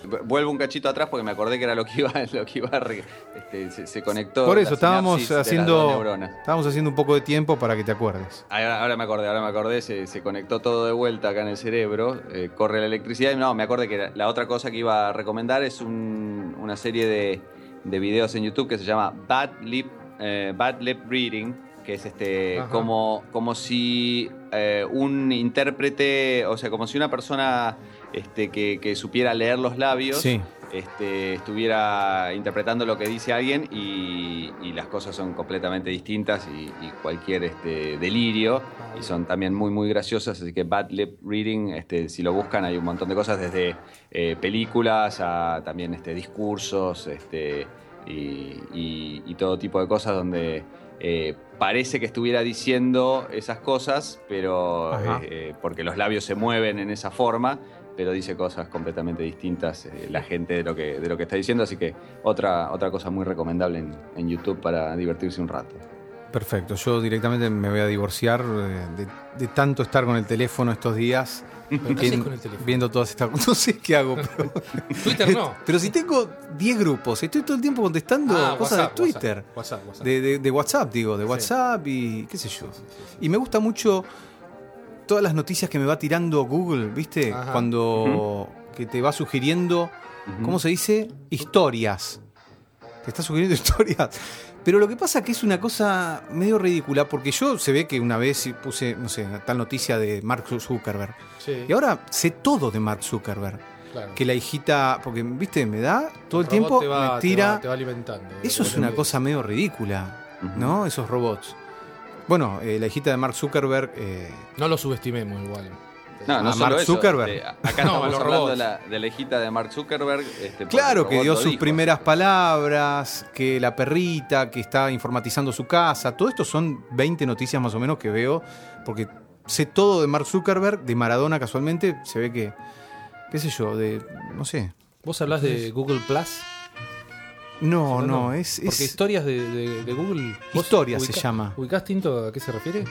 Vu- 0.04 0.20
Vuelvo 0.26 0.52
un 0.52 0.58
cachito 0.58 0.90
atrás 0.90 1.08
porque 1.08 1.24
me 1.24 1.32
acordé 1.32 1.58
que 1.60 1.64
era 1.64 1.76
lo 1.76 1.86
que 1.86 2.02
iba, 2.02 2.12
lo 2.34 2.44
que 2.46 2.60
iba 2.60 2.68
a 2.74 2.80
re- 2.82 3.06
este, 3.54 3.72
se, 3.72 3.88
se 3.88 4.02
conectó. 4.02 4.46
Por 4.46 4.58
eso 4.58 4.74
estábamos 4.74 5.30
haciendo 5.32 6.04
estábamos 6.40 6.66
haciendo 6.68 6.90
un 6.90 6.96
poco 6.96 7.16
de 7.16 7.22
tiempo 7.22 7.58
para 7.58 7.76
que 7.76 7.84
te 7.84 7.92
acuerdes. 7.92 8.46
Ahora, 8.50 8.82
ahora 8.82 8.98
me 8.98 9.04
acordé, 9.04 9.28
ahora 9.28 9.42
me 9.42 9.48
acordé, 9.48 9.82
se, 9.82 10.08
se 10.08 10.22
conectó 10.22 10.60
todo 10.60 10.86
de 10.86 10.92
vuelta 10.92 11.30
acá 11.30 11.42
en 11.42 11.50
el 11.50 11.58
cerebro, 11.58 12.20
eh, 12.32 12.50
corre 12.56 12.80
la 12.80 12.88
electricidad 12.88 13.32
y 13.32 13.36
no, 13.36 13.54
me 13.54 13.64
acordé 13.64 13.88
que 13.88 13.98
la, 13.98 14.12
la 14.16 14.28
otra 14.28 14.48
cosa 14.48 14.72
que 14.72 14.78
iba 14.78 15.10
a 15.10 15.14
recomendar 15.14 15.64
es 15.64 15.82
un- 15.82 16.56
una 16.60 16.76
serie 16.76 17.06
de, 17.08 17.42
de 17.84 18.00
videos 18.00 18.34
en 18.36 18.44
YouTube 18.44 18.68
que 18.68 18.78
se 18.78 18.86
llama 18.86 19.14
Bad 19.28 19.62
Lip, 19.62 19.88
eh, 20.20 20.54
Bad 20.56 20.82
Lip 20.82 21.00
Reading, 21.10 21.54
que 21.86 21.96
es 21.96 22.06
este 22.06 22.60
Ajá. 22.60 22.70
como, 22.70 23.24
como 23.32 23.56
si 23.56 24.32
eh, 24.52 24.86
un 24.90 25.32
intérprete, 25.32 26.46
o 26.46 26.58
sea, 26.58 26.70
como 26.70 26.88
si 26.88 26.98
una 26.98 27.10
persona 27.10 27.78
este, 28.14 28.50
que, 28.50 28.80
que 28.82 28.96
supiera 28.96 29.34
leer 29.34 29.60
los 29.60 29.78
labios 29.78 30.22
Sí. 30.22 30.40
Este, 30.74 31.36
estuviera 31.36 32.34
interpretando 32.34 32.86
lo 32.86 32.98
que 32.98 33.08
dice 33.08 33.32
alguien 33.32 33.70
y, 33.72 34.52
y 34.62 34.74
las 34.74 34.88
cosas 34.88 35.16
son 35.16 35.34
completamente 35.34 35.90
distintas 35.90 36.48
y, 36.48 36.64
y 36.86 36.91
cualquier 37.02 37.44
este, 37.44 37.98
delirio. 38.00 38.62
Y 39.00 39.04
son 39.04 39.26
también 39.26 39.54
muy 39.54 39.72
muy 39.72 39.90
graciosas 39.90 40.41
así 40.41 40.54
que 40.54 40.64
Bad 40.64 40.90
Lip 40.91 41.18
Reading 41.24 41.70
este, 41.70 42.10
si 42.10 42.22
lo 42.22 42.34
buscan 42.34 42.64
hay 42.66 42.78
un 42.78 42.86
montón 42.86 43.10
de 43.10 43.16
cosas 43.16 43.40
desde 43.40 43.76
eh, 44.12 44.36
películas 44.40 45.20
a 45.20 45.62
también 45.66 45.94
este, 45.94 46.14
discursos 46.14 47.08
este, 47.08 47.68
y, 48.06 49.36
todo 49.38 49.58
tipo 49.58 49.82
de 49.82 49.88
cosas 49.88 50.14
donde 50.16 50.64
eh, 51.00 51.36
parece 51.58 52.00
que 52.00 52.06
estuviera 52.06 52.41
diciendo 52.41 53.28
esas 53.32 53.58
cosas 53.60 54.22
pero 54.30 54.91
eh, 55.24 55.54
porque 55.62 55.84
los 55.84 55.98
labios 55.98 56.24
se 56.24 56.36
mueven 56.36 56.80
en 56.80 56.91
esa 56.91 57.12
forma 57.12 57.60
pero 57.95 58.11
dice 58.11 58.36
cosas 58.36 58.68
completamente 58.70 59.24
distintas 59.24 59.86
eh, 59.86 60.07
la 60.10 60.24
gente 60.24 60.56
de 60.56 60.64
lo 60.64 60.76
que 60.76 60.99
de 60.99 61.07
lo 61.10 61.15
que 61.18 61.24
está 61.24 61.36
diciendo 61.36 61.64
así 61.64 61.78
que 61.78 61.94
otra 62.24 62.72
otra 62.72 62.90
cosa 62.91 63.10
muy 63.10 63.24
recomendable 63.26 63.80
en, 63.80 63.95
en 64.15 64.30
YouTube 64.30 64.60
para 64.61 64.95
divertirse 64.95 65.41
un 65.41 65.48
rato 65.48 65.76
Perfecto, 66.32 66.74
yo 66.74 66.99
directamente 66.99 67.48
me 67.52 67.70
voy 67.70 67.80
a 67.82 67.86
divorciar 67.86 68.41
eh, 68.44 68.88
de, 68.98 69.07
de 69.38 69.48
tanto 69.53 69.84
estar 69.84 70.03
con 70.03 70.15
el 70.15 70.26
teléfono 70.26 70.72
estos 70.72 70.95
días. 70.95 71.44
¿Pero 71.70 71.84
qué 71.95 72.07
haces 72.07 72.24
con 72.24 72.34
el 72.34 72.40
teléfono? 72.40 72.65
Viendo 72.65 72.90
todas 72.90 73.11
estas 73.11 73.30
cosas. 73.30 73.48
No 73.49 73.53
sé 73.53 73.78
qué 73.78 73.95
hago, 73.95 74.15
pero, 74.36 74.52
Twitter 75.03 75.32
no. 75.32 75.53
pero 75.64 75.78
si 75.78 75.91
tengo 75.91 76.28
10 76.57 76.80
grupos, 76.80 77.22
estoy 77.22 77.44
todo 77.44 77.53
el 77.56 77.61
tiempo 77.61 77.84
contestando 77.84 78.36
Ah, 78.36 78.56
cosas 78.57 78.80
WhatsApp, 78.80 78.90
de 78.90 78.95
Twitter. 79.03 79.38
WhatsApp, 79.56 79.56
WhatsApp, 79.56 79.88
WhatsApp. 79.90 80.06
De, 80.07 80.22
de- 80.22 80.40
de 80.40 80.52
WhatsApp, 80.52 80.91
digo, 80.91 81.18
de 81.20 81.24
Sí. 81.26 81.30
WhatsApp 81.30 81.86
y 81.88 82.26
qué 82.26 82.38
sé 82.40 82.49
yo. 82.49 82.65
Y 83.22 83.30
me 83.30 83.38
gusta 83.38 83.60
mucho 83.60 84.03
todas 85.06 85.24
las 85.24 85.34
noticias 85.34 85.70
que 85.70 85.80
me 85.80 85.86
va 85.86 85.98
tirando 86.00 86.44
Google, 86.44 86.88
¿viste? 86.90 87.34
Ajá. 87.34 87.52
Cuando 87.52 88.50
que 88.76 88.86
te 88.86 89.02
va 89.02 89.12
sugiriendo, 89.12 89.90
¿cómo 90.44 90.60
se 90.60 90.70
dice? 90.70 91.10
Historias. 91.30 92.20
Te 93.04 93.10
está 93.10 93.22
sugiriendo 93.22 93.54
historias. 93.62 94.10
Pero 94.64 94.80
lo 94.80 94.88
que 94.88 94.96
pasa 94.96 95.20
es 95.20 95.26
que 95.26 95.34
es 95.34 95.44
una 95.44 95.60
cosa 95.60 96.24
medio 96.32 96.58
ridícula, 96.58 97.10
porque 97.10 97.32
yo 97.32 97.58
se 97.60 97.74
ve 97.74 97.86
que 97.86 98.00
una 98.00 98.18
vez 98.18 98.50
puse, 98.64 98.96
no 98.96 99.10
sé, 99.10 99.28
tal 99.46 99.58
noticia 99.58 99.98
de 99.98 100.22
Mark 100.22 100.46
Zuckerberg. 100.60 101.14
Sí, 101.38 101.66
Y 101.68 101.74
ahora 101.74 102.06
sé 102.10 102.32
todo 102.32 102.72
de 102.72 102.80
Mark 102.80 103.04
Zuckerberg. 103.04 103.60
claro. 103.92 104.16
Que 104.16 104.24
la 104.24 104.34
hijita, 104.34 105.02
porque, 105.04 105.22
viste, 105.22 105.66
me 105.66 105.82
da 105.82 106.10
todo 106.30 106.40
el 106.42 106.48
tiempo, 106.48 106.80
te 106.80 106.88
va- 106.88 107.16
me 107.16 107.22
te 107.22 107.28
tira. 107.28 107.48
va- 107.56 107.60
te 107.62 107.68
va 107.68 107.74
alimentando. 107.74 108.24
Eso 108.42 108.64
es 108.64 108.76
una 108.78 108.92
cosa 108.92 109.20
medio 109.20 109.44
ridícula. 109.44 110.20
¿no? 110.58 110.86
Esos 110.86 111.10
robots. 111.10 111.56
Bueno, 112.28 112.60
eh, 112.62 112.78
la 112.80 112.88
hijita 112.88 113.10
de 113.12 113.18
Mark 113.18 113.34
Zuckerberg. 113.36 113.91
eh, 113.95 114.30
No 114.58 114.68
lo 114.68 114.78
subestimemos 114.78 115.41
igual. 115.44 115.70
No, 116.26 116.41
no 116.41 116.50
a 116.52 116.54
solo 116.54 116.66
Mark 116.66 116.76
eso, 116.82 116.94
Zuckerberg. 116.94 117.30
este, 117.32 117.48
acá 117.48 117.84
No, 117.84 117.95
estamos 118.06 118.20
hablando 118.22 118.48
de 118.48 118.56
la, 118.56 118.78
de 118.90 119.00
la 119.00 119.08
hijita 119.08 119.40
de 119.41 119.52
Mark 119.52 119.74
Zuckerberg. 119.74 120.26
este, 120.41 120.66
claro, 120.68 121.08
que 121.10 121.22
dio 121.22 121.36
sus 121.36 121.45
dijo. 121.52 121.60
primeras 121.60 122.00
palabras, 122.00 123.26
que 123.34 123.60
la 123.60 123.76
perrita, 123.76 124.50
que 124.50 124.62
está 124.62 124.90
informatizando 124.90 125.52
su 125.52 125.66
casa. 125.68 126.16
Todo 126.16 126.30
esto 126.30 126.45
son 126.45 126.86
20 126.91 127.26
noticias 127.26 127.62
más 127.62 127.76
o 127.76 127.80
menos 127.80 127.98
que 127.98 128.10
veo, 128.10 128.41
porque 128.86 129.08
sé 129.45 129.66
todo 129.66 130.00
de 130.02 130.08
Mark 130.08 130.26
Zuckerberg, 130.26 130.86
de 130.86 130.95
Maradona 130.95 131.40
casualmente. 131.41 131.98
Se 132.06 132.20
ve 132.20 132.32
que, 132.32 132.54
qué 133.30 133.38
sé 133.40 133.50
yo, 133.50 133.76
de. 133.76 134.02
No 134.34 134.45
sé. 134.45 134.74
¿Vos 135.04 135.22
hablás 135.22 135.41
de 135.41 135.72
Google 135.72 136.00
Plus? 136.08 136.40
No, 137.64 138.02
no, 138.02 138.34
es. 138.34 138.60
es- 138.60 138.65
Porque 138.65 138.84
historias 138.84 139.26
de, 139.26 139.40
de- 139.49 139.84
de 139.84 139.94
Google. 139.94 140.35
¿vos 140.53 140.64
Historias 140.65 141.03
se 141.03 141.14
llama. 141.14 141.53
¿Ubicás 141.57 141.84
Tinto 141.84 142.27
a 142.27 142.31
qué 142.31 142.40
se 142.40 142.52
refiere? 142.52 142.84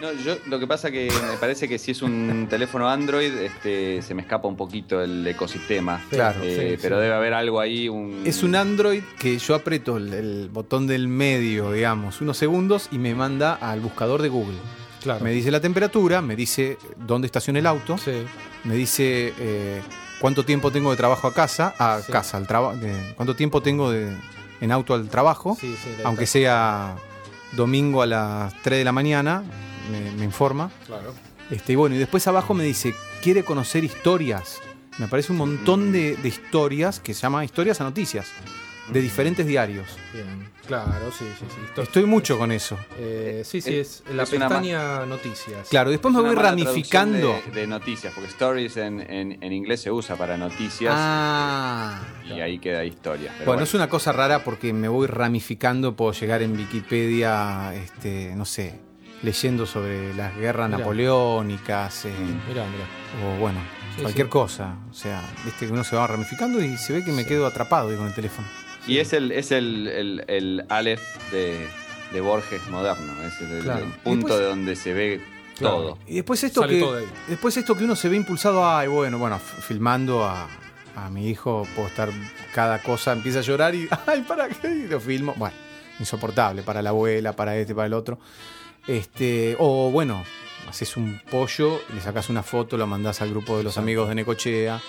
No, 0.00 0.12
yo 0.12 0.36
lo 0.46 0.60
que 0.60 0.66
pasa 0.68 0.92
que 0.92 1.10
me 1.28 1.36
parece 1.38 1.68
que 1.68 1.76
si 1.76 1.90
es 1.90 2.02
un 2.02 2.46
teléfono 2.50 2.88
Android, 2.88 3.32
este, 3.32 4.00
se 4.00 4.14
me 4.14 4.22
escapa 4.22 4.46
un 4.46 4.56
poquito 4.56 5.02
el 5.02 5.26
ecosistema. 5.26 6.00
Claro. 6.08 6.40
Eh, 6.44 6.76
Sí, 6.76 6.78
pero 6.80 6.96
sí. 6.98 7.02
debe 7.02 7.14
haber 7.14 7.34
algo 7.34 7.58
ahí. 7.58 7.88
Un... 7.88 8.22
Es 8.24 8.42
un 8.44 8.54
Android 8.54 9.02
que 9.18 9.36
yo 9.38 9.56
aprieto 9.56 9.96
el, 9.96 10.12
el 10.14 10.48
botón 10.52 10.86
del 10.86 11.08
medio, 11.08 11.72
digamos, 11.72 12.20
unos 12.20 12.36
segundos 12.36 12.88
y 12.92 12.98
me 12.98 13.14
manda 13.16 13.54
al 13.54 13.80
buscador 13.80 14.22
de 14.22 14.28
Google. 14.28 14.56
Claro. 15.02 15.24
Me 15.24 15.32
dice 15.32 15.50
la 15.50 15.60
temperatura, 15.60 16.22
me 16.22 16.36
dice 16.36 16.76
dónde 16.96 17.26
estaciona 17.26 17.58
el 17.58 17.66
auto, 17.66 17.98
Sí. 17.98 18.12
me 18.64 18.74
dice 18.74 19.32
eh, 19.38 19.80
cuánto 20.20 20.44
tiempo 20.44 20.70
tengo 20.70 20.90
de 20.90 20.96
trabajo 20.96 21.26
a 21.28 21.34
casa, 21.34 21.74
a 21.78 22.00
Sí. 22.04 22.12
casa, 22.12 22.36
al 22.36 22.46
trabajo, 22.46 22.76
cuánto 23.16 23.34
tiempo 23.36 23.62
tengo 23.62 23.90
de, 23.90 24.14
en 24.60 24.72
auto 24.72 24.94
al 24.94 25.08
trabajo, 25.08 25.56
Sí, 25.60 25.76
sí, 25.82 25.90
la 26.02 26.08
aunque 26.08 26.26
sea 26.26 26.96
domingo 27.52 28.02
a 28.02 28.06
las 28.06 28.54
3 28.62 28.78
de 28.80 28.84
la 28.84 28.92
mañana, 28.92 29.42
me, 29.90 30.10
me 30.12 30.24
informa. 30.24 30.70
Claro. 30.86 31.14
Este, 31.50 31.72
y 31.72 31.76
bueno, 31.76 31.94
y 31.96 31.98
después 31.98 32.26
abajo 32.26 32.52
me 32.54 32.64
dice, 32.64 32.94
quiere 33.22 33.42
conocer 33.44 33.84
historias. 33.84 34.60
Me 34.98 35.04
aparece 35.06 35.32
un 35.32 35.38
montón 35.38 35.92
de, 35.92 36.16
de 36.16 36.28
historias 36.28 36.98
que 37.00 37.14
se 37.14 37.22
llama 37.22 37.44
historias 37.44 37.80
a 37.80 37.84
noticias, 37.84 38.26
de 38.92 39.00
diferentes 39.00 39.46
diarios. 39.46 39.86
Bien. 40.12 40.48
Claro, 40.66 41.10
sí, 41.10 41.24
sí, 41.38 41.44
sí. 41.48 41.56
Esto- 41.66 41.82
Estoy 41.82 42.04
mucho 42.04 42.36
con 42.38 42.52
eso. 42.52 42.78
Eh, 42.98 43.42
sí, 43.44 43.60
sí, 43.60 43.76
es, 43.76 44.02
Es- 44.06 44.14
la 44.14 44.26
pestaña 44.26 45.06
noticias. 45.06 45.68
Claro, 45.68 45.90
después 45.90 46.12
me 46.14 46.20
voy 46.20 46.34
mala 46.36 46.50
ramificando. 46.50 47.40
De, 47.52 47.60
de 47.60 47.66
noticias, 47.66 48.12
porque 48.14 48.28
stories 48.28 48.76
en, 48.76 49.00
en- 49.00 49.42
en 49.42 49.52
inglés 49.52 49.80
se 49.82 49.90
usa 49.90 50.16
para 50.16 50.36
noticias 50.36 50.92
Ah. 50.96 52.00
y 52.26 52.40
ahí 52.40 52.58
queda 52.58 52.84
historia. 52.84 53.32
Pero 53.38 53.46
Bueno, 53.46 53.62
es 53.62 53.74
una 53.74 53.88
cosa 53.88 54.12
rara 54.12 54.44
porque 54.44 54.72
me 54.72 54.88
voy 54.88 55.06
ramificando, 55.06 55.96
puedo 55.96 56.12
llegar 56.12 56.42
en 56.42 56.52
Wikipedia, 56.56 57.74
este, 57.74 58.34
no 58.36 58.44
sé, 58.44 58.78
leyendo 59.22 59.64
sobre 59.66 60.12
las 60.14 60.36
guerras 60.36 60.68
Mirá. 60.68 60.78
napoleónicas, 60.78 62.04
eh, 62.04 62.12
Mirá, 62.48 62.64
mirá. 62.66 63.26
o 63.34 63.38
bueno, 63.38 63.58
cualquier 64.00 64.26
sí. 64.26 64.30
cosa. 64.30 64.76
O 64.90 64.94
sea, 64.94 65.22
viste 65.44 65.66
que 65.66 65.72
uno 65.72 65.82
se 65.82 65.96
va 65.96 66.06
ramificando 66.06 66.62
y 66.62 66.76
se 66.76 66.92
ve 66.92 67.04
que 67.04 67.12
me 67.12 67.24
quedo 67.26 67.46
atrapado 67.46 67.88
ahí 67.88 67.96
con 67.96 68.06
el 68.06 68.14
teléfono. 68.14 68.46
Y 68.88 68.98
es 68.98 69.12
el, 69.12 69.30
es 69.32 69.52
el, 69.52 69.86
el, 69.86 70.24
el 70.28 70.64
Aleph 70.68 71.00
de, 71.30 71.66
de 72.12 72.20
Borges 72.20 72.66
moderno, 72.68 73.12
es 73.22 73.40
el, 73.40 73.62
punto 74.02 74.26
después- 74.28 74.38
de 74.40 74.44
donde 74.46 74.76
se 74.76 74.92
ve 74.94 75.20
Claro. 75.58 75.76
todo. 75.76 75.98
Y 76.06 76.14
después 76.14 76.42
esto 76.44 76.60
Sale 76.60 76.78
que 76.78 77.06
después 77.28 77.56
esto 77.56 77.74
que 77.74 77.82
uno 77.84 77.96
se 77.96 78.08
ve 78.08 78.16
impulsado, 78.16 78.64
ay, 78.68 78.86
bueno, 78.86 79.18
bueno, 79.18 79.38
filmando 79.40 80.24
a, 80.24 80.48
a 80.94 81.10
mi 81.10 81.28
hijo, 81.28 81.66
puedo 81.74 81.88
estar 81.88 82.10
cada 82.54 82.80
cosa, 82.80 83.12
empieza 83.12 83.40
a 83.40 83.42
llorar 83.42 83.74
y 83.74 83.88
ay, 84.06 84.20
¿para 84.22 84.48
qué? 84.48 84.68
Y 84.68 84.86
lo 84.86 85.00
filmo. 85.00 85.34
Bueno, 85.36 85.56
insoportable 85.98 86.62
para 86.62 86.80
la 86.80 86.90
abuela, 86.90 87.32
para 87.34 87.56
este, 87.56 87.74
para 87.74 87.86
el 87.88 87.92
otro. 87.94 88.20
Este, 88.86 89.56
o 89.58 89.90
bueno, 89.90 90.24
haces 90.68 90.96
un 90.96 91.20
pollo, 91.30 91.80
le 91.94 92.00
sacas 92.00 92.28
una 92.28 92.42
foto, 92.42 92.76
lo 92.76 92.86
mandás 92.86 93.20
al 93.22 93.30
grupo 93.30 93.56
de 93.58 93.64
los 93.64 93.78
amigos 93.78 94.08
de 94.08 94.14
Necochea 94.16 94.80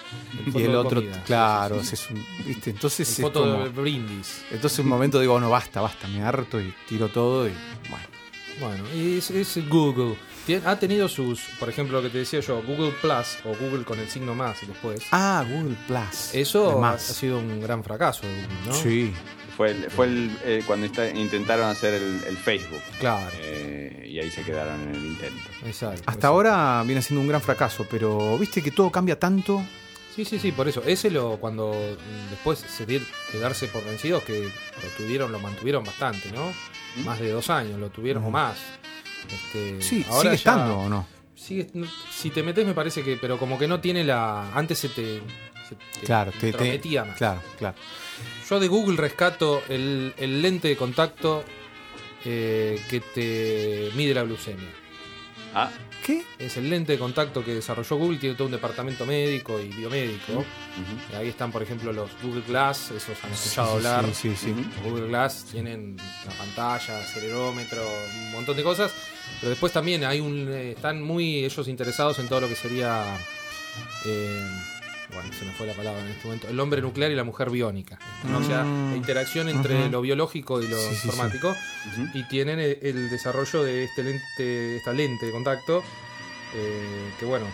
y 0.54 0.62
el 0.64 0.76
otro, 0.76 1.02
comida, 1.02 1.24
claro, 1.26 1.80
sí, 1.82 1.86
sí. 1.86 1.94
haces 1.96 2.10
un, 2.12 2.26
¿viste? 2.46 2.70
Entonces 2.72 3.08
El 3.08 3.14
es 3.16 3.22
foto 3.22 3.42
como- 3.42 3.64
de 3.64 3.70
brindis. 3.70 4.44
entonces 4.52 4.80
un 4.80 4.88
momento 4.88 5.20
digo, 5.20 5.40
no, 5.40 5.50
basta, 5.50 5.82
basta, 5.82 6.08
me 6.08 6.22
harto 6.24 6.60
y 6.60 6.74
tiro 6.88 7.08
todo 7.10 7.48
y 7.48 7.54
bueno. 7.90 8.06
Bueno, 8.60 8.84
y 8.94 9.20
es, 9.20 9.32
es 9.32 9.70
Google. 9.70 10.16
Tien- 10.46 10.64
Ha 10.66 10.78
tenido 10.78 11.08
sus, 11.08 11.40
por 11.62 11.70
ejemplo, 11.70 11.96
lo 11.98 12.04
que 12.04 12.10
te 12.10 12.18
decía 12.18 12.42
yo, 12.42 12.62
Google 12.62 12.92
Plus 13.00 13.38
o 13.46 13.56
Google 13.58 13.86
con 13.86 13.98
el 14.00 14.10
signo 14.10 14.36
más 14.36 14.58
después. 14.68 15.02
Ah, 15.12 15.46
Google 15.50 15.78
Plus. 15.88 16.34
Eso 16.34 16.84
ha, 16.84 16.98
sido 17.00 17.38
un 17.40 17.62
gran 17.62 17.86
fracaso 17.86 18.24
de 18.28 18.34
Google, 18.34 18.58
¿no? 18.68 18.74
Sí. 18.74 19.14
Fue, 19.60 19.72
el- 19.72 19.92
fue 19.92 20.06
el, 20.06 20.32
eh, 20.46 20.64
cuando 20.66 20.86
insta- 20.88 21.14
intentaron 21.14 21.68
hacer 21.68 21.94
el, 21.96 22.24
el 22.26 22.38
Facebook 22.38 22.80
Claro, 22.98 23.30
eh, 23.42 24.06
y 24.10 24.18
ahí 24.18 24.32
se 24.32 24.42
quedaron 24.44 24.82
en 24.84 24.96
el 24.96 25.06
intento. 25.06 25.44
exacto. 25.66 25.96
Hasta 26.00 26.12
exacto. 26.12 26.28
ahora 26.28 26.82
viene 26.86 27.02
siendo 27.02 27.20
un 27.20 27.28
gran 27.28 27.42
fracaso, 27.42 27.86
pero 27.92 28.38
viste 28.38 28.62
que 28.64 28.72
todo 28.72 28.90
cambia 28.90 29.20
tanto. 29.20 29.62
Sí, 30.16 30.24
sí, 30.24 30.40
sí, 30.40 30.54
por 30.54 30.70
eso. 30.70 30.82
Ese 30.86 31.12
lo 31.12 31.36
cuando 31.42 31.74
mm, 31.74 32.30
después 32.30 32.60
se 32.60 32.86
de 32.86 33.02
darse 33.38 33.68
por 33.68 33.84
vencidos, 33.84 34.24
que 34.24 34.44
lo 34.44 34.90
tuvieron, 34.98 35.30
lo 35.30 35.40
mantuvieron 35.40 35.84
bastante, 35.84 36.32
¿no? 36.32 36.54
Más 37.04 37.20
de 37.20 37.30
dos 37.30 37.50
años 37.50 37.78
lo 37.82 37.90
tuvieron 37.90 38.24
o 38.24 38.30
más. 38.30 38.56
Este, 39.30 39.82
Sí, 39.82 40.06
ahora 40.08 40.22
sigue 40.22 40.30
ya- 40.32 40.36
estando 40.36 40.80
o 40.80 40.88
no. 40.88 41.06
sigue- 41.36 41.68
no- 41.74 41.86
si 42.12 42.30
te 42.30 42.44
metes 42.44 42.66
me 42.66 42.74
parece 42.74 43.04
que, 43.04 43.18
pero 43.18 43.38
como 43.38 43.60
que 43.60 43.68
no 43.68 43.82
tiene 43.82 44.06
la. 44.06 44.54
Antes 44.56 44.80
se 44.80 44.88
te. 44.88 45.22
se 45.68 45.76
te 46.00 46.06
Claro, 46.06 46.32
te, 46.32 46.54
te- 46.54 47.02
más. 47.06 47.18
claro, 47.18 47.42
claro. 47.58 47.76
Yo 48.50 48.60
de 48.60 48.68
Google 48.68 48.98
rescato 48.98 49.62
el, 49.70 50.14
el 50.18 50.42
lente 50.42 50.68
de 50.70 50.76
contacto 50.76 51.44
eh, 52.26 52.82
que 52.90 53.00
te 53.00 53.92
mide 53.96 54.14
la 54.14 54.24
glucemia. 54.24 54.70
Ah, 55.54 55.70
¿Qué? 56.06 56.24
Es 56.38 56.58
el 56.58 56.70
lente 56.70 56.94
de 56.94 57.00
contacto 57.00 57.44
que 57.44 57.54
desarrolló 57.56 57.98
Google, 57.98 58.18
tiene 58.18 58.36
todo 58.36 58.46
un 58.46 58.52
departamento 58.54 59.06
médico 59.06 59.60
y 59.60 59.68
biomédico. 59.68 60.44
ahí 61.16 61.28
están, 61.28 61.52
por 61.52 61.62
ejemplo, 61.62 61.92
los 61.92 62.10
Google 62.24 62.44
Glass, 62.48 62.92
esos 62.92 63.24
han 63.24 63.32
escuchado 63.32 63.68
Sí, 63.80 63.88
hablar. 63.88 64.06
Sí, 64.14 64.30
sí, 64.30 64.36
sí. 64.36 64.52
Ujú. 64.52 64.62
Los 64.62 64.84
Google 64.84 65.08
Glass 65.08 65.46
tienen 65.52 65.98
la 66.26 66.32
pantalla, 66.34 67.00
acelerómetro, 67.00 67.84
un 68.16 68.32
montón 68.32 68.56
de 68.58 68.64
cosas. 68.64 68.92
Pero 69.40 69.50
después 69.52 69.72
también 69.74 70.04
hay 70.04 70.20
un. 70.20 70.48
eh, 70.50 70.72
están 70.72 71.02
muy 71.02 71.44
ellos 71.46 71.68
interesados 71.68 72.18
en 72.20 72.28
todo 72.28 72.42
lo 72.42 72.48
que 72.48 72.56
sería. 72.56 73.18
eh, 74.06 74.48
bueno, 75.14 75.34
se 75.34 75.46
me 75.46 75.52
fue 75.54 75.66
la 75.68 75.74
palabra 75.74 76.02
en 76.02 76.08
este 76.08 76.26
momento. 76.28 76.48
El 76.48 76.60
hombre 76.60 76.82
nuclear 76.82 77.12
y 77.12 77.16
la 77.16 77.24
mujer 77.24 77.50
biónica. 77.50 77.98
¿no? 78.30 78.38
O 78.40 78.44
sea, 78.44 78.64
Mm. 78.64 78.92
la 78.92 78.98
interacción 78.98 79.50
entre 79.50 79.90
lo 79.90 80.02
biológico 80.02 80.62
y 80.62 80.68
lo 80.68 80.78
Sí, 80.78 80.90
sí, 80.90 80.96
sí. 80.96 81.08
informático. 81.08 81.56
Y 82.14 82.24
tienen 82.28 82.60
el, 82.60 82.78
el 82.82 83.10
desarrollo 83.10 83.64
de 83.64 83.84
este 83.86 84.04
lente, 84.04 84.78
esta 84.78 84.94
lente 84.94 85.26
de 85.26 85.32
contacto. 85.32 85.84
eh, 86.56 87.12
que 87.20 87.26
bueno, 87.26 87.46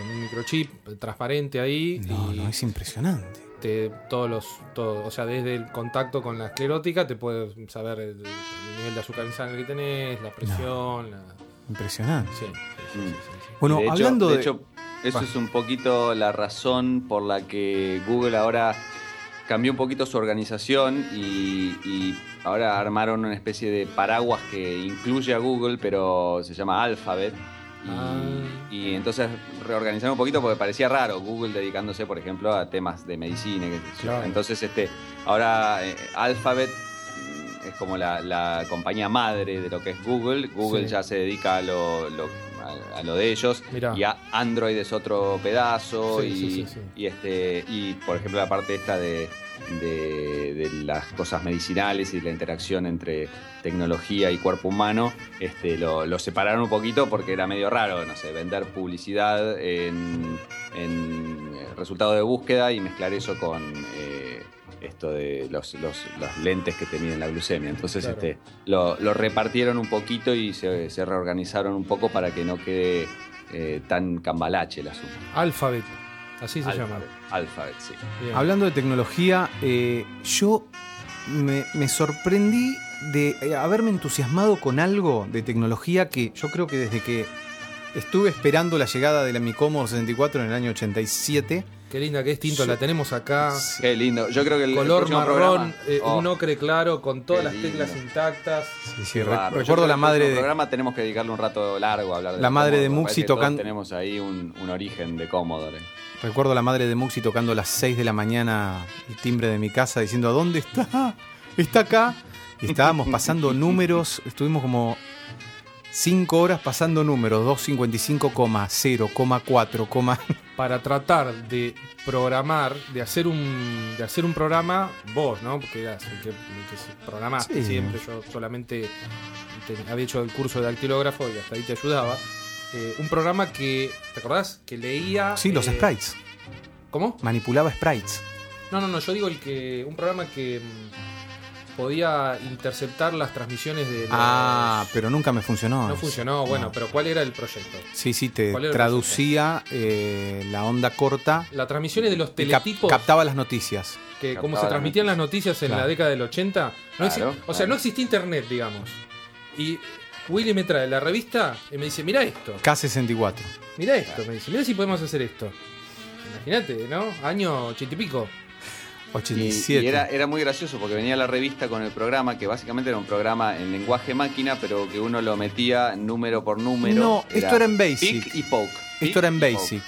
en 0.00 0.10
un 0.10 0.22
microchip 0.22 0.70
transparente 0.98 1.60
ahí. 1.60 2.00
No, 2.06 2.32
y 2.32 2.38
no, 2.38 2.48
es 2.48 2.62
impresionante. 2.62 3.40
te- 3.60 3.90
todos 4.08 4.30
los 4.30 4.46
todo, 4.74 5.04
o 5.04 5.10
sea 5.10 5.26
desde 5.26 5.54
el 5.56 5.66
contacto 5.72 6.22
con 6.22 6.38
la 6.38 6.46
esclerótica 6.46 7.06
te 7.06 7.16
puedes 7.16 7.52
saber 7.70 7.98
el, 8.00 8.08
el 8.24 8.76
nivel 8.78 8.94
de 8.94 9.00
azúcar 9.00 9.26
en 9.26 9.32
sangre 9.32 9.58
que 9.58 9.64
tenés 9.64 10.22
la 10.22 10.30
presión 10.34 11.10
la- 11.10 11.24
Impresionante. 11.68 12.30
sí, 12.38 12.46
sí, 12.46 12.52
sí, 12.92 12.98
Mm. 12.98 13.02
sí, 13.08 13.10
sí, 13.12 13.38
sí. 13.48 13.52
Bueno, 13.60 13.76
de 13.76 13.82
hecho, 13.82 13.92
hablando 13.92 14.28
de 14.28 14.34
de. 14.36 14.40
hecho, 14.40 14.60
eso 15.04 15.20
es 15.20 15.34
un 15.36 15.48
poquito 15.48 16.14
la 16.14 16.32
razón 16.32 17.04
por 17.08 17.22
la 17.22 17.42
que 17.42 18.00
Google 18.06 18.36
ahora 18.36 18.74
cambió 19.46 19.72
un 19.72 19.78
poquito 19.78 20.04
su 20.06 20.18
organización 20.18 21.06
y, 21.14 21.76
y 21.84 22.18
ahora 22.44 22.78
armaron 22.78 23.24
una 23.24 23.34
especie 23.34 23.70
de 23.70 23.86
paraguas 23.86 24.40
que 24.50 24.78
incluye 24.78 25.32
a 25.32 25.38
Google, 25.38 25.78
pero 25.78 26.40
se 26.42 26.54
llama 26.54 26.82
Alphabet. 26.82 27.34
Y, 27.34 27.88
Ah. 27.90 28.20
y 28.72 28.94
entonces 28.94 29.30
reorganizaron 29.64 30.12
un 30.12 30.18
poquito 30.18 30.42
porque 30.42 30.56
parecía 30.58 30.88
raro 30.88 31.20
Google 31.20 31.52
dedicándose, 31.54 32.04
por 32.06 32.18
ejemplo, 32.18 32.52
a 32.52 32.68
temas 32.68 33.06
de 33.06 33.16
medicina. 33.16 33.66
Claro. 34.00 34.24
Entonces, 34.24 34.60
este, 34.62 34.88
ahora 35.24 35.86
eh, 35.86 35.94
Alphabet 36.16 36.68
es 37.64 37.74
como 37.74 37.96
la, 37.96 38.20
la 38.20 38.64
compañía 38.68 39.08
madre 39.08 39.60
de 39.60 39.70
lo 39.70 39.80
que 39.80 39.90
es 39.90 40.04
Google. 40.04 40.48
Google 40.48 40.82
Sí. 40.84 40.88
ya 40.90 41.02
se 41.04 41.14
dedica 41.20 41.56
a 41.58 41.62
lo, 41.62 42.10
lo- 42.10 42.28
a, 42.62 42.98
a 42.98 43.02
lo 43.02 43.14
de 43.14 43.30
ellos. 43.30 43.62
Mirá. 43.72 43.94
Y 43.96 44.04
a 44.04 44.16
Android 44.32 44.76
es 44.76 44.92
otro 44.92 45.38
pedazo. 45.42 46.20
Sí, 46.20 46.26
y, 46.26 46.36
sí, 46.36 46.66
sí, 46.66 46.80
y 46.96 47.06
este 47.06 47.64
y 47.68 47.94
por 48.06 48.16
ejemplo 48.16 48.38
la 48.38 48.48
parte 48.48 48.74
esta 48.74 48.98
de, 48.98 49.28
de, 49.80 50.54
de 50.54 50.70
las 50.84 51.06
cosas 51.12 51.42
medicinales 51.44 52.14
y 52.14 52.20
la 52.20 52.30
interacción 52.30 52.86
entre 52.86 53.28
tecnología 53.62 54.30
y 54.30 54.38
cuerpo 54.38 54.68
humano, 54.68 55.12
este, 55.40 55.76
lo, 55.76 56.06
lo 56.06 56.18
separaron 56.18 56.62
un 56.62 56.68
poquito 56.70 57.08
porque 57.08 57.32
era 57.32 57.46
medio 57.46 57.68
raro, 57.70 58.04
no 58.04 58.14
sé, 58.16 58.32
vender 58.32 58.64
publicidad 58.66 59.60
en, 59.60 60.38
en 60.76 61.50
eh, 61.54 61.66
resultado 61.76 62.12
de 62.12 62.22
búsqueda 62.22 62.72
y 62.72 62.80
mezclar 62.80 63.12
eso 63.12 63.36
con 63.38 63.62
eh, 63.96 64.42
esto 64.80 65.10
de 65.10 65.48
los, 65.50 65.74
los- 65.74 66.04
los 66.20 66.38
lentes 66.38 66.74
que 66.76 66.86
te 66.86 66.98
miden 66.98 67.20
la 67.20 67.28
glucemia. 67.28 67.70
Entonces 67.70 68.04
Claro. 68.04 68.18
este, 68.20 68.38
lo, 68.66 68.98
lo 69.00 69.14
repartieron 69.14 69.78
un 69.78 69.88
poquito 69.88 70.34
y 70.34 70.52
se, 70.54 70.90
se 70.90 71.04
reorganizaron 71.04 71.72
un 71.74 71.84
poco 71.84 72.08
para 72.08 72.30
que 72.32 72.44
no 72.44 72.56
quede 72.62 73.06
eh, 73.52 73.80
tan 73.88 74.18
cambalache 74.18 74.80
el 74.82 74.88
asunto. 74.88 75.14
Alphabet 75.34 75.84
así 76.40 76.62
se 76.62 76.70
llama 76.72 76.98
Alphabet, 77.30 77.74
sí. 77.78 77.94
Bien. 78.22 78.36
Hablando 78.36 78.64
de 78.64 78.70
tecnología, 78.70 79.48
eh, 79.62 80.04
yo 80.24 80.66
me, 81.28 81.64
me 81.74 81.88
sorprendí 81.88 82.76
de 83.12 83.34
eh, 83.42 83.56
haberme 83.56 83.90
entusiasmado 83.90 84.60
con 84.60 84.78
algo 84.78 85.26
de 85.32 85.42
tecnología 85.42 86.08
que 86.08 86.32
yo 86.34 86.48
creo 86.50 86.66
que 86.68 86.76
desde 86.76 87.00
que 87.00 87.26
estuve 87.94 88.28
esperando 88.28 88.78
la 88.78 88.84
llegada 88.86 89.24
de 89.24 89.32
la 89.32 89.40
Mi 89.40 89.52
Commodore 89.52 89.88
64 89.90 90.40
en 90.42 90.46
el 90.48 90.52
año 90.54 90.70
87. 90.70 91.64
Qué 91.90 92.00
linda 92.00 92.22
que 92.24 92.32
es 92.32 92.40
tinto 92.40 92.64
Yo- 92.64 92.66
la 92.72 92.76
tenemos 92.76 93.12
acá 93.12 93.52
Qué 93.80 93.96
lindo. 93.96 94.28
Yo 94.28 94.44
creo 94.44 94.58
que 94.58 94.64
el 94.64 94.74
color 94.74 95.10
marrón 95.10 95.74
eh, 95.86 96.00
Oh, 96.02 96.18
un 96.18 96.26
ocre 96.26 96.56
claro 96.56 97.00
con 97.02 97.22
todas 97.22 97.46
qué 97.46 97.52
las 97.52 97.62
teclas 97.62 97.96
intactas 97.96 98.66
Sí, 98.84 99.04
sí, 99.04 99.12
qué 99.20 99.24
recuerdo 99.50 99.86
la 99.86 99.96
madre 99.96 100.28
de, 100.28 100.34
programa 100.36 100.68
tenemos 100.70 100.94
que 100.94 101.02
dedicarle 101.02 101.32
un 101.32 101.38
rato 101.38 101.78
largo 101.78 102.14
a 102.14 102.18
hablar 102.18 102.36
de 102.36 102.40
La 102.42 102.50
madre 102.50 102.78
de 102.78 102.86
Commodore. 102.86 103.02
Muxi 103.08 103.24
tocando- 103.24 103.58
Tenemos 103.62 103.92
ahí 103.92 104.18
un, 104.18 104.54
un 104.60 104.70
origen 104.70 105.16
de 105.16 105.28
Commodore. 105.28 105.78
recuerdo 106.22 106.54
la 106.54 106.62
madre 106.62 106.86
de 106.86 106.94
Muxi 106.94 107.20
tocando 107.20 107.52
a 107.52 107.54
las 107.54 107.68
6 107.68 107.96
de 107.96 108.04
la 108.04 108.12
mañana 108.12 108.84
el 109.08 109.16
timbre 109.16 109.48
de 109.48 109.58
mi 109.58 109.70
casa 109.70 110.00
diciendo 110.00 110.32
¿Dónde 110.32 110.58
está? 110.60 111.14
Está 111.56 111.80
acá. 111.80 112.14
Y 112.60 112.66
estábamos 112.66 113.06
pasando 113.08 113.52
números, 113.52 114.20
estuvimos 114.26 114.62
como 114.62 114.96
5 115.90 116.38
horas 116.38 116.60
pasando 116.60 117.02
números, 117.02 117.44
255,0,4, 117.60 120.18
para 120.56 120.82
tratar 120.82 121.48
de 121.48 121.74
programar 122.04 122.74
de 122.92 123.00
hacer 123.02 123.26
un 123.26 123.94
de 123.96 124.04
hacer 124.04 124.24
un 124.24 124.34
programa 124.34 124.90
vos 125.14 125.40
no 125.42 125.58
porque 125.60 125.82
eras 125.82 126.02
el 126.04 126.20
que, 126.20 126.28
el 126.30 126.34
que 126.34 126.76
se 126.76 126.92
programaste 127.06 127.54
Sí. 127.62 127.64
siempre 127.64 128.00
yo 128.04 128.22
solamente 128.32 128.88
te- 129.66 129.90
había 129.90 130.04
hecho 130.04 130.22
el 130.22 130.30
curso 130.32 130.60
de 130.60 130.66
dactilógrafo 130.66 131.28
y 131.28 131.38
hasta 131.38 131.54
ahí 131.54 131.62
te 131.62 131.72
ayudaba 131.72 132.16
Eh, 132.74 132.96
un 132.98 133.08
programa 133.08 133.50
que 133.50 133.90
te 134.12 134.20
acordás 134.20 134.60
que 134.66 134.76
leía 134.76 135.38
Sí, 135.38 135.52
los 135.52 135.66
eh, 135.68 135.72
sprites. 135.72 136.14
cómo 136.90 137.16
Manipulaba 137.22 137.70
sprites. 137.72 138.20
no 138.70 138.78
no 138.80 138.88
no 138.88 138.98
yo 138.98 139.12
digo 139.14 139.26
el 139.28 139.38
que 139.40 139.86
un 139.88 139.96
programa 139.96 140.26
que 140.26 140.60
mm, 140.60 140.90
podía 141.78 142.36
interceptar 142.50 143.14
las 143.14 143.32
transmisiones 143.32 143.88
de 143.88 144.00
los- 144.02 144.08
Ah, 144.12 144.84
pero 144.92 145.08
nunca 145.08 145.32
me 145.32 145.40
funcionó. 145.42 145.88
no 145.88 145.94
funcionó 145.96 146.44
bueno 146.44 146.66
No. 146.66 146.72
pero 146.72 146.88
cuál 146.88 147.06
era 147.06 147.22
el 147.22 147.30
proyecto 147.32 147.78
Sí, 147.94 148.12
sí, 148.12 148.28
te 148.30 148.50
¿Cuál 148.50 148.64
era 148.64 148.72
el 148.72 148.76
traducía 148.76 149.62
eh, 149.70 150.42
la 150.50 150.64
onda 150.64 150.90
corta 150.90 151.46
las 151.52 151.68
transmisiones 151.68 152.10
de 152.10 152.16
los 152.16 152.30
cap- 152.30 152.36
teletipos 152.36 152.90
captaba 152.90 153.24
las 153.24 153.36
noticias. 153.36 153.96
que 154.20 154.34
como 154.34 154.56
se 154.56 154.62
las 154.62 154.70
transmitían 154.70 155.06
las 155.06 155.16
noticias 155.16 155.62
en 155.62 155.68
Claro. 155.68 155.82
la 155.82 155.88
década 155.88 156.10
del 156.10 156.22
80, 156.22 156.72
no 156.98 157.08
Claro, 157.08 157.36
o 157.46 157.54
sea, 157.54 157.66
no 157.68 157.76
existía 157.76 158.02
internet, 158.02 158.46
digamos. 158.50 158.90
Y 159.56 159.78
Willy 160.28 160.52
me 160.52 160.64
trae 160.64 160.88
la 160.88 160.98
revista 160.98 161.56
y 161.70 161.78
me 161.78 161.84
dice, 161.84 162.02
mira 162.02 162.22
esto, 162.24 162.56
K64. 162.60 163.34
mira 163.76 163.94
esto, 163.94 164.24
me 164.26 164.34
dice, 164.34 164.50
mira 164.50 164.64
si 164.64 164.74
podemos 164.74 165.00
hacer 165.00 165.22
esto. 165.22 165.50
Imagínate, 166.34 166.86
¿no? 166.90 167.06
Año 167.22 167.66
ochenta 167.68 167.94
y 167.94 167.98
pico. 167.98 168.28
Y, 169.14 169.16
87. 169.16 169.84
y 169.84 169.88
era, 169.88 170.06
era 170.06 170.26
muy 170.26 170.40
gracioso 170.42 170.78
porque 170.78 170.94
venía 170.94 171.16
la 171.16 171.26
revista 171.26 171.68
con 171.68 171.82
el 171.82 171.90
programa, 171.90 172.38
que 172.38 172.46
básicamente 172.46 172.90
era 172.90 172.98
un 172.98 173.04
programa 173.06 173.56
en 173.56 173.72
lenguaje 173.72 174.14
máquina, 174.14 174.56
pero 174.60 174.88
que 174.88 175.00
uno 175.00 175.22
lo 175.22 175.36
metía 175.36 175.96
número 175.96 176.44
por 176.44 176.60
número. 176.60 176.94
No, 177.02 177.24
esto 177.30 177.56
era 177.56 177.64
en 177.64 177.78
Basic. 177.78 178.24
Pick 178.24 178.34
y 178.34 178.42
poke. 178.42 178.70
Esto 179.00 179.18
era 179.20 179.28
en. 179.28 179.40
Basic. 179.40 179.82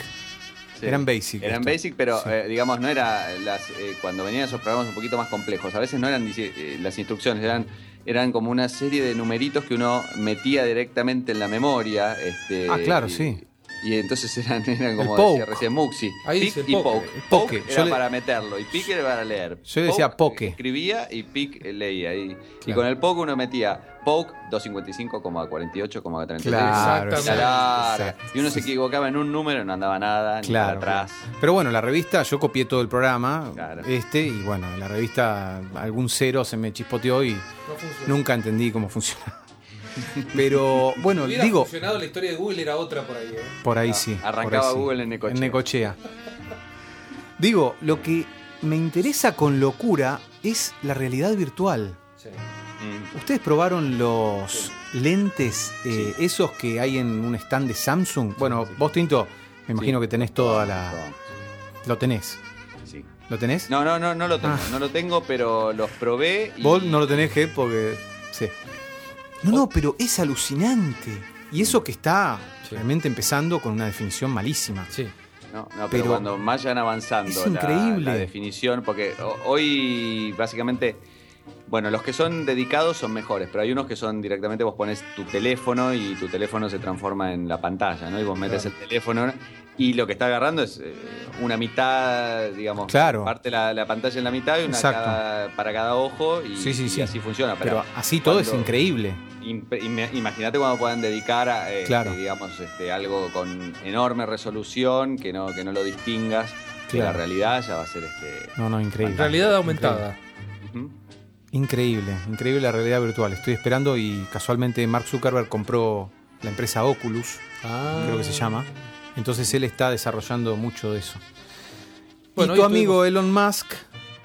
Sí. 0.79 0.87
Era 0.87 0.97
en 0.97 1.05
Basic. 1.05 1.43
Era 1.43 1.57
esto. 1.57 1.71
Basic, 1.71 1.95
pero 1.95 2.19
Sí. 2.23 2.31
eh, 2.31 2.47
digamos, 2.49 2.81
no 2.81 2.89
era 2.89 3.29
las, 3.45 3.69
eh, 3.71 3.95
cuando 4.01 4.25
venían 4.25 4.45
esos 4.45 4.61
programas 4.63 4.89
un 4.89 4.95
poquito 4.95 5.19
más 5.19 5.29
complejos. 5.29 5.75
A 5.75 5.79
veces 5.81 6.01
no 6.01 6.09
eran 6.09 6.27
eh, 6.35 6.79
las 6.81 6.97
instrucciones, 6.99 7.45
eran, 7.45 7.67
eran 8.07 8.33
como 8.33 8.51
una 8.51 8.71
serie 8.71 9.03
de 9.03 9.15
numeritos 9.15 9.65
que 9.67 9.75
uno 9.75 10.03
metía 10.17 10.65
directamente 10.65 11.33
en 11.33 11.39
la 11.39 11.49
memoria. 11.49 12.15
Este, 12.19 12.69
Ah, 12.71 12.79
claro, 12.83 13.09
y- 13.09 13.11
sí. 13.11 13.39
Y 13.82 13.94
entonces 13.97 14.36
eran, 14.39 14.62
eran 14.69 14.97
como 14.97 15.16
poke. 15.16 15.39
decía 15.40 15.47
recién 15.47 15.73
Muxi. 15.73 16.11
Ahí 16.27 16.40
dice 16.40 16.65
y 16.66 16.74
poke. 17.31 17.62
era 17.69 17.85
le- 17.85 17.90
para 17.90 18.11
meterlo 18.11 18.59
y 18.59 18.65
pick 18.65 18.89
era 18.89 19.02
para 19.02 19.24
leer. 19.24 19.59
Yo 19.65 19.82
decía 19.82 20.11
poke. 20.16 20.48
Escribía 20.48 21.09
y 21.11 21.23
pick 21.23 21.65
eh, 21.65 21.73
leía. 21.73 22.15
Y, 22.15 22.36
y 22.66 22.73
con 22.73 22.85
el 22.86 22.98
poke 22.98 23.20
uno 23.20 23.36
metía 23.36 23.98
poke 24.05 24.32
255,48,33. 24.51 26.40
Claro. 27.23 28.15
Y 28.35 28.39
uno 28.40 28.51
se 28.51 28.61
equivocaba 28.61 29.09
en 29.09 29.16
un 29.16 29.31
número, 29.32 29.65
no 29.65 29.73
andaba 29.73 29.98
nada, 29.98 30.40
ni 30.40 30.48
para 30.48 30.70
atrás. 30.73 31.12
Pero 31.40 31.52
bueno, 31.52 31.70
la 31.70 31.81
revista, 31.81 32.23
yo 32.23 32.39
copié 32.39 32.65
todo 32.65 32.81
el 32.81 32.89
programa, 32.89 33.51
Claro. 33.55 33.82
este, 33.86 34.27
y 34.27 34.43
bueno, 34.43 34.66
en 34.73 34.81
la 34.81 34.89
revista 34.89 35.61
algún 35.77 36.09
cero 36.09 36.44
se 36.44 36.57
me 36.57 36.73
chispoteó 36.73 37.23
y 37.24 37.32
No 37.32 37.40
nunca 38.16 38.35
entendí 38.35 38.70
cómo 38.70 38.89
funciona. 38.89 39.40
Pero 40.37 40.95
bueno, 40.99 41.25
hubiera 41.25 41.45
digo, 41.45 41.65
funcionado 41.65 41.99
la 41.99 42.05
historia 42.05 42.31
de 42.31 42.37
Google 42.37 42.62
era 42.62 42.77
otra 42.77 43.03
por 43.07 43.17
ahí, 43.17 43.29
¿eh? 43.29 43.41
por 43.62 43.79
ahí 43.79 43.89
No, 43.91 43.95
sí. 43.95 44.19
arrancaba 44.23 44.69
ahí 44.69 44.73
sí. 44.75 44.79
Google 44.79 45.03
en 45.03 45.09
Necochea. 45.09 45.35
En 45.35 45.41
Necochea. 45.41 45.97
Digo, 47.39 47.77
lo 47.81 48.03
que 48.03 48.27
me 48.62 48.77
interesa 48.77 49.35
con 49.35 49.61
locura 49.61 50.21
es 50.43 50.75
la 50.83 50.95
realidad 50.95 51.35
virtual. 51.35 51.97
Sí. 52.17 52.29
Mm. 52.29 53.17
¿Ustedes 53.17 53.41
probaron 53.41 53.99
los 53.99 54.71
lentes, 54.95 55.73
eh, 55.85 56.15
esos 56.19 56.51
que 56.53 56.81
hay 56.81 56.99
en 56.99 57.07
un 57.25 57.35
stand 57.35 57.69
de 57.69 57.75
Samsung? 57.75 58.35
Bueno, 58.39 58.67
sí. 58.67 58.73
vos, 58.79 58.93
Tinto, 58.93 59.27
me 59.67 59.73
imagino 59.73 59.99
Sí. 59.99 60.03
que 60.03 60.09
tenés 60.09 60.33
toda 60.33 60.67
la... 60.67 60.93
Lo 61.87 61.97
tenés. 61.97 62.39
Sí. 62.85 63.05
¿Lo 63.31 63.39
tenés? 63.39 63.71
No, 63.71 63.85
no, 63.85 63.99
no, 63.99 64.15
no 64.15 64.29
lo 64.29 64.39
tengo. 64.39 64.55
Ah. 64.55 64.69
No 64.71 64.79
lo 64.79 64.91
tengo, 64.91 65.23
pero 65.25 65.73
los 65.73 65.91
probé. 65.93 66.53
Y... 66.57 66.62
Vos 66.62 66.83
no 66.83 66.99
lo 67.01 67.07
tenés, 67.07 67.33
Ger, 67.33 67.53
porque... 67.55 67.97
Sí. 68.33 68.49
No, 69.43 69.51
no, 69.53 69.69
pero 69.69 69.97
es 69.99 70.19
alucinante. 70.19 71.19
Y 71.53 71.62
eso 71.62 71.83
que 71.83 71.93
está 71.93 72.39
Sí. 72.69 72.75
realmente 72.75 73.09
empezando 73.09 73.61
con 73.61 73.73
una 73.73 73.87
definición 73.87 74.31
malísima. 74.31 74.87
Sí. 74.91 75.09
No, 75.53 75.62
no, 75.62 75.69
pero, 75.75 75.89
Pero 75.91 76.05
cuando 76.07 76.39
vayan 76.39 76.79
avanzando 76.79 77.31
es 77.31 77.47
la- 77.47 77.61
increíble. 77.61 78.05
La, 78.05 78.15
definición, 78.15 78.83
porque 78.85 79.15
ho- 79.21 79.39
hoy 79.47 80.33
básicamente 80.39 80.97
Bueno, 81.67 81.89
los 81.91 82.03
que 82.03 82.12
son 82.12 82.45
dedicados 82.47 82.97
son 82.97 83.12
mejores, 83.12 83.49
pero 83.51 83.62
hay 83.62 83.71
unos 83.73 83.87
que 83.87 83.95
son 83.97 84.21
directamente 84.21 84.62
vos 84.65 84.75
pones 84.75 85.05
tu 85.15 85.23
teléfono 85.25 85.95
y 85.95 86.15
tu 86.17 86.27
teléfono 86.29 86.69
se 86.69 86.79
transforma 86.81 87.33
en 87.33 87.47
la 87.49 87.61
pantalla, 87.61 88.11
¿no? 88.11 88.21
Y 88.21 88.25
vos 88.25 88.37
metes 88.39 88.67
el 88.67 88.73
teléfono 88.73 89.33
y 89.82 89.94
lo 89.94 90.07
que 90.07 90.12
está 90.12 90.27
agarrando 90.27 90.62
es 90.62 90.78
eh, 90.78 90.94
una 91.40 91.57
mitad, 91.57 92.51
digamos, 92.51 92.86
Claro. 92.89 93.24
parte 93.24 93.51
la, 93.51 93.73
la 93.73 93.86
pantalla 93.86 94.19
en 94.19 94.24
la 94.24 94.31
mitad 94.31 94.59
y 94.61 94.65
una 94.65 94.81
cada- 94.81 95.48
para 95.57 95.73
cada 95.73 95.94
ojo 95.94 96.43
y, 96.43 96.57
Sí, 96.57 96.74
sí, 96.74 96.85
y 96.85 96.89
sí. 96.90 97.01
así 97.01 97.19
funciona. 97.19 97.57
Pero 97.59 97.82
así 97.97 98.20
todo 98.20 98.40
es 98.40 98.52
increíble. 98.52 99.15
Imagínate 99.43 100.59
cuando 100.59 100.77
puedan 100.78 101.01
dedicar 101.01 101.48
a, 101.48 101.73
eh, 101.73 101.85
Claro. 101.86 102.12
digamos, 102.15 102.61
este, 102.61 102.93
algo 102.93 103.31
con 103.32 103.73
enorme 103.85 104.27
resolución, 104.27 105.16
que 105.16 105.32
no, 105.32 105.47
que 105.55 105.65
no 105.65 105.73
lo 105.73 105.82
distingas 105.82 106.51
de 106.93 106.98
la 106.98 107.12
realidad, 107.12 107.65
ya 107.66 107.77
va 107.77 107.82
a 107.82 107.86
ser 107.86 108.05
este. 108.05 108.51
No, 108.59 108.69
no, 108.69 108.81
increíble. 108.81 109.16
Realidad 109.16 109.55
aumentada. 109.55 110.16
Increíble, 111.52 112.15
increíble 112.28 112.61
la 112.61 112.70
realidad 112.73 113.01
virtual. 113.01 113.32
Estoy 113.32 113.55
esperando 113.55 113.97
y 113.97 114.24
casualmente 114.32 114.86
Mark 114.86 115.07
Zuckerberg 115.07 115.48
compró 115.48 116.11
la 116.43 116.51
empresa 116.51 116.85
Oculus, 116.85 117.39
Ah. 117.65 118.02
creo 118.05 118.19
que 118.19 118.24
se 118.24 118.32
llama. 118.32 118.65
Entonces 119.21 119.53
él 119.53 119.65
está 119.65 119.91
desarrollando 119.91 120.57
mucho 120.57 120.93
de 120.95 121.01
eso. 121.01 121.19
Bueno, 122.35 122.55
y 122.55 122.57
tu 122.57 122.65
amigo 122.65 123.05
Elon 123.05 123.31
Musk, 123.31 123.67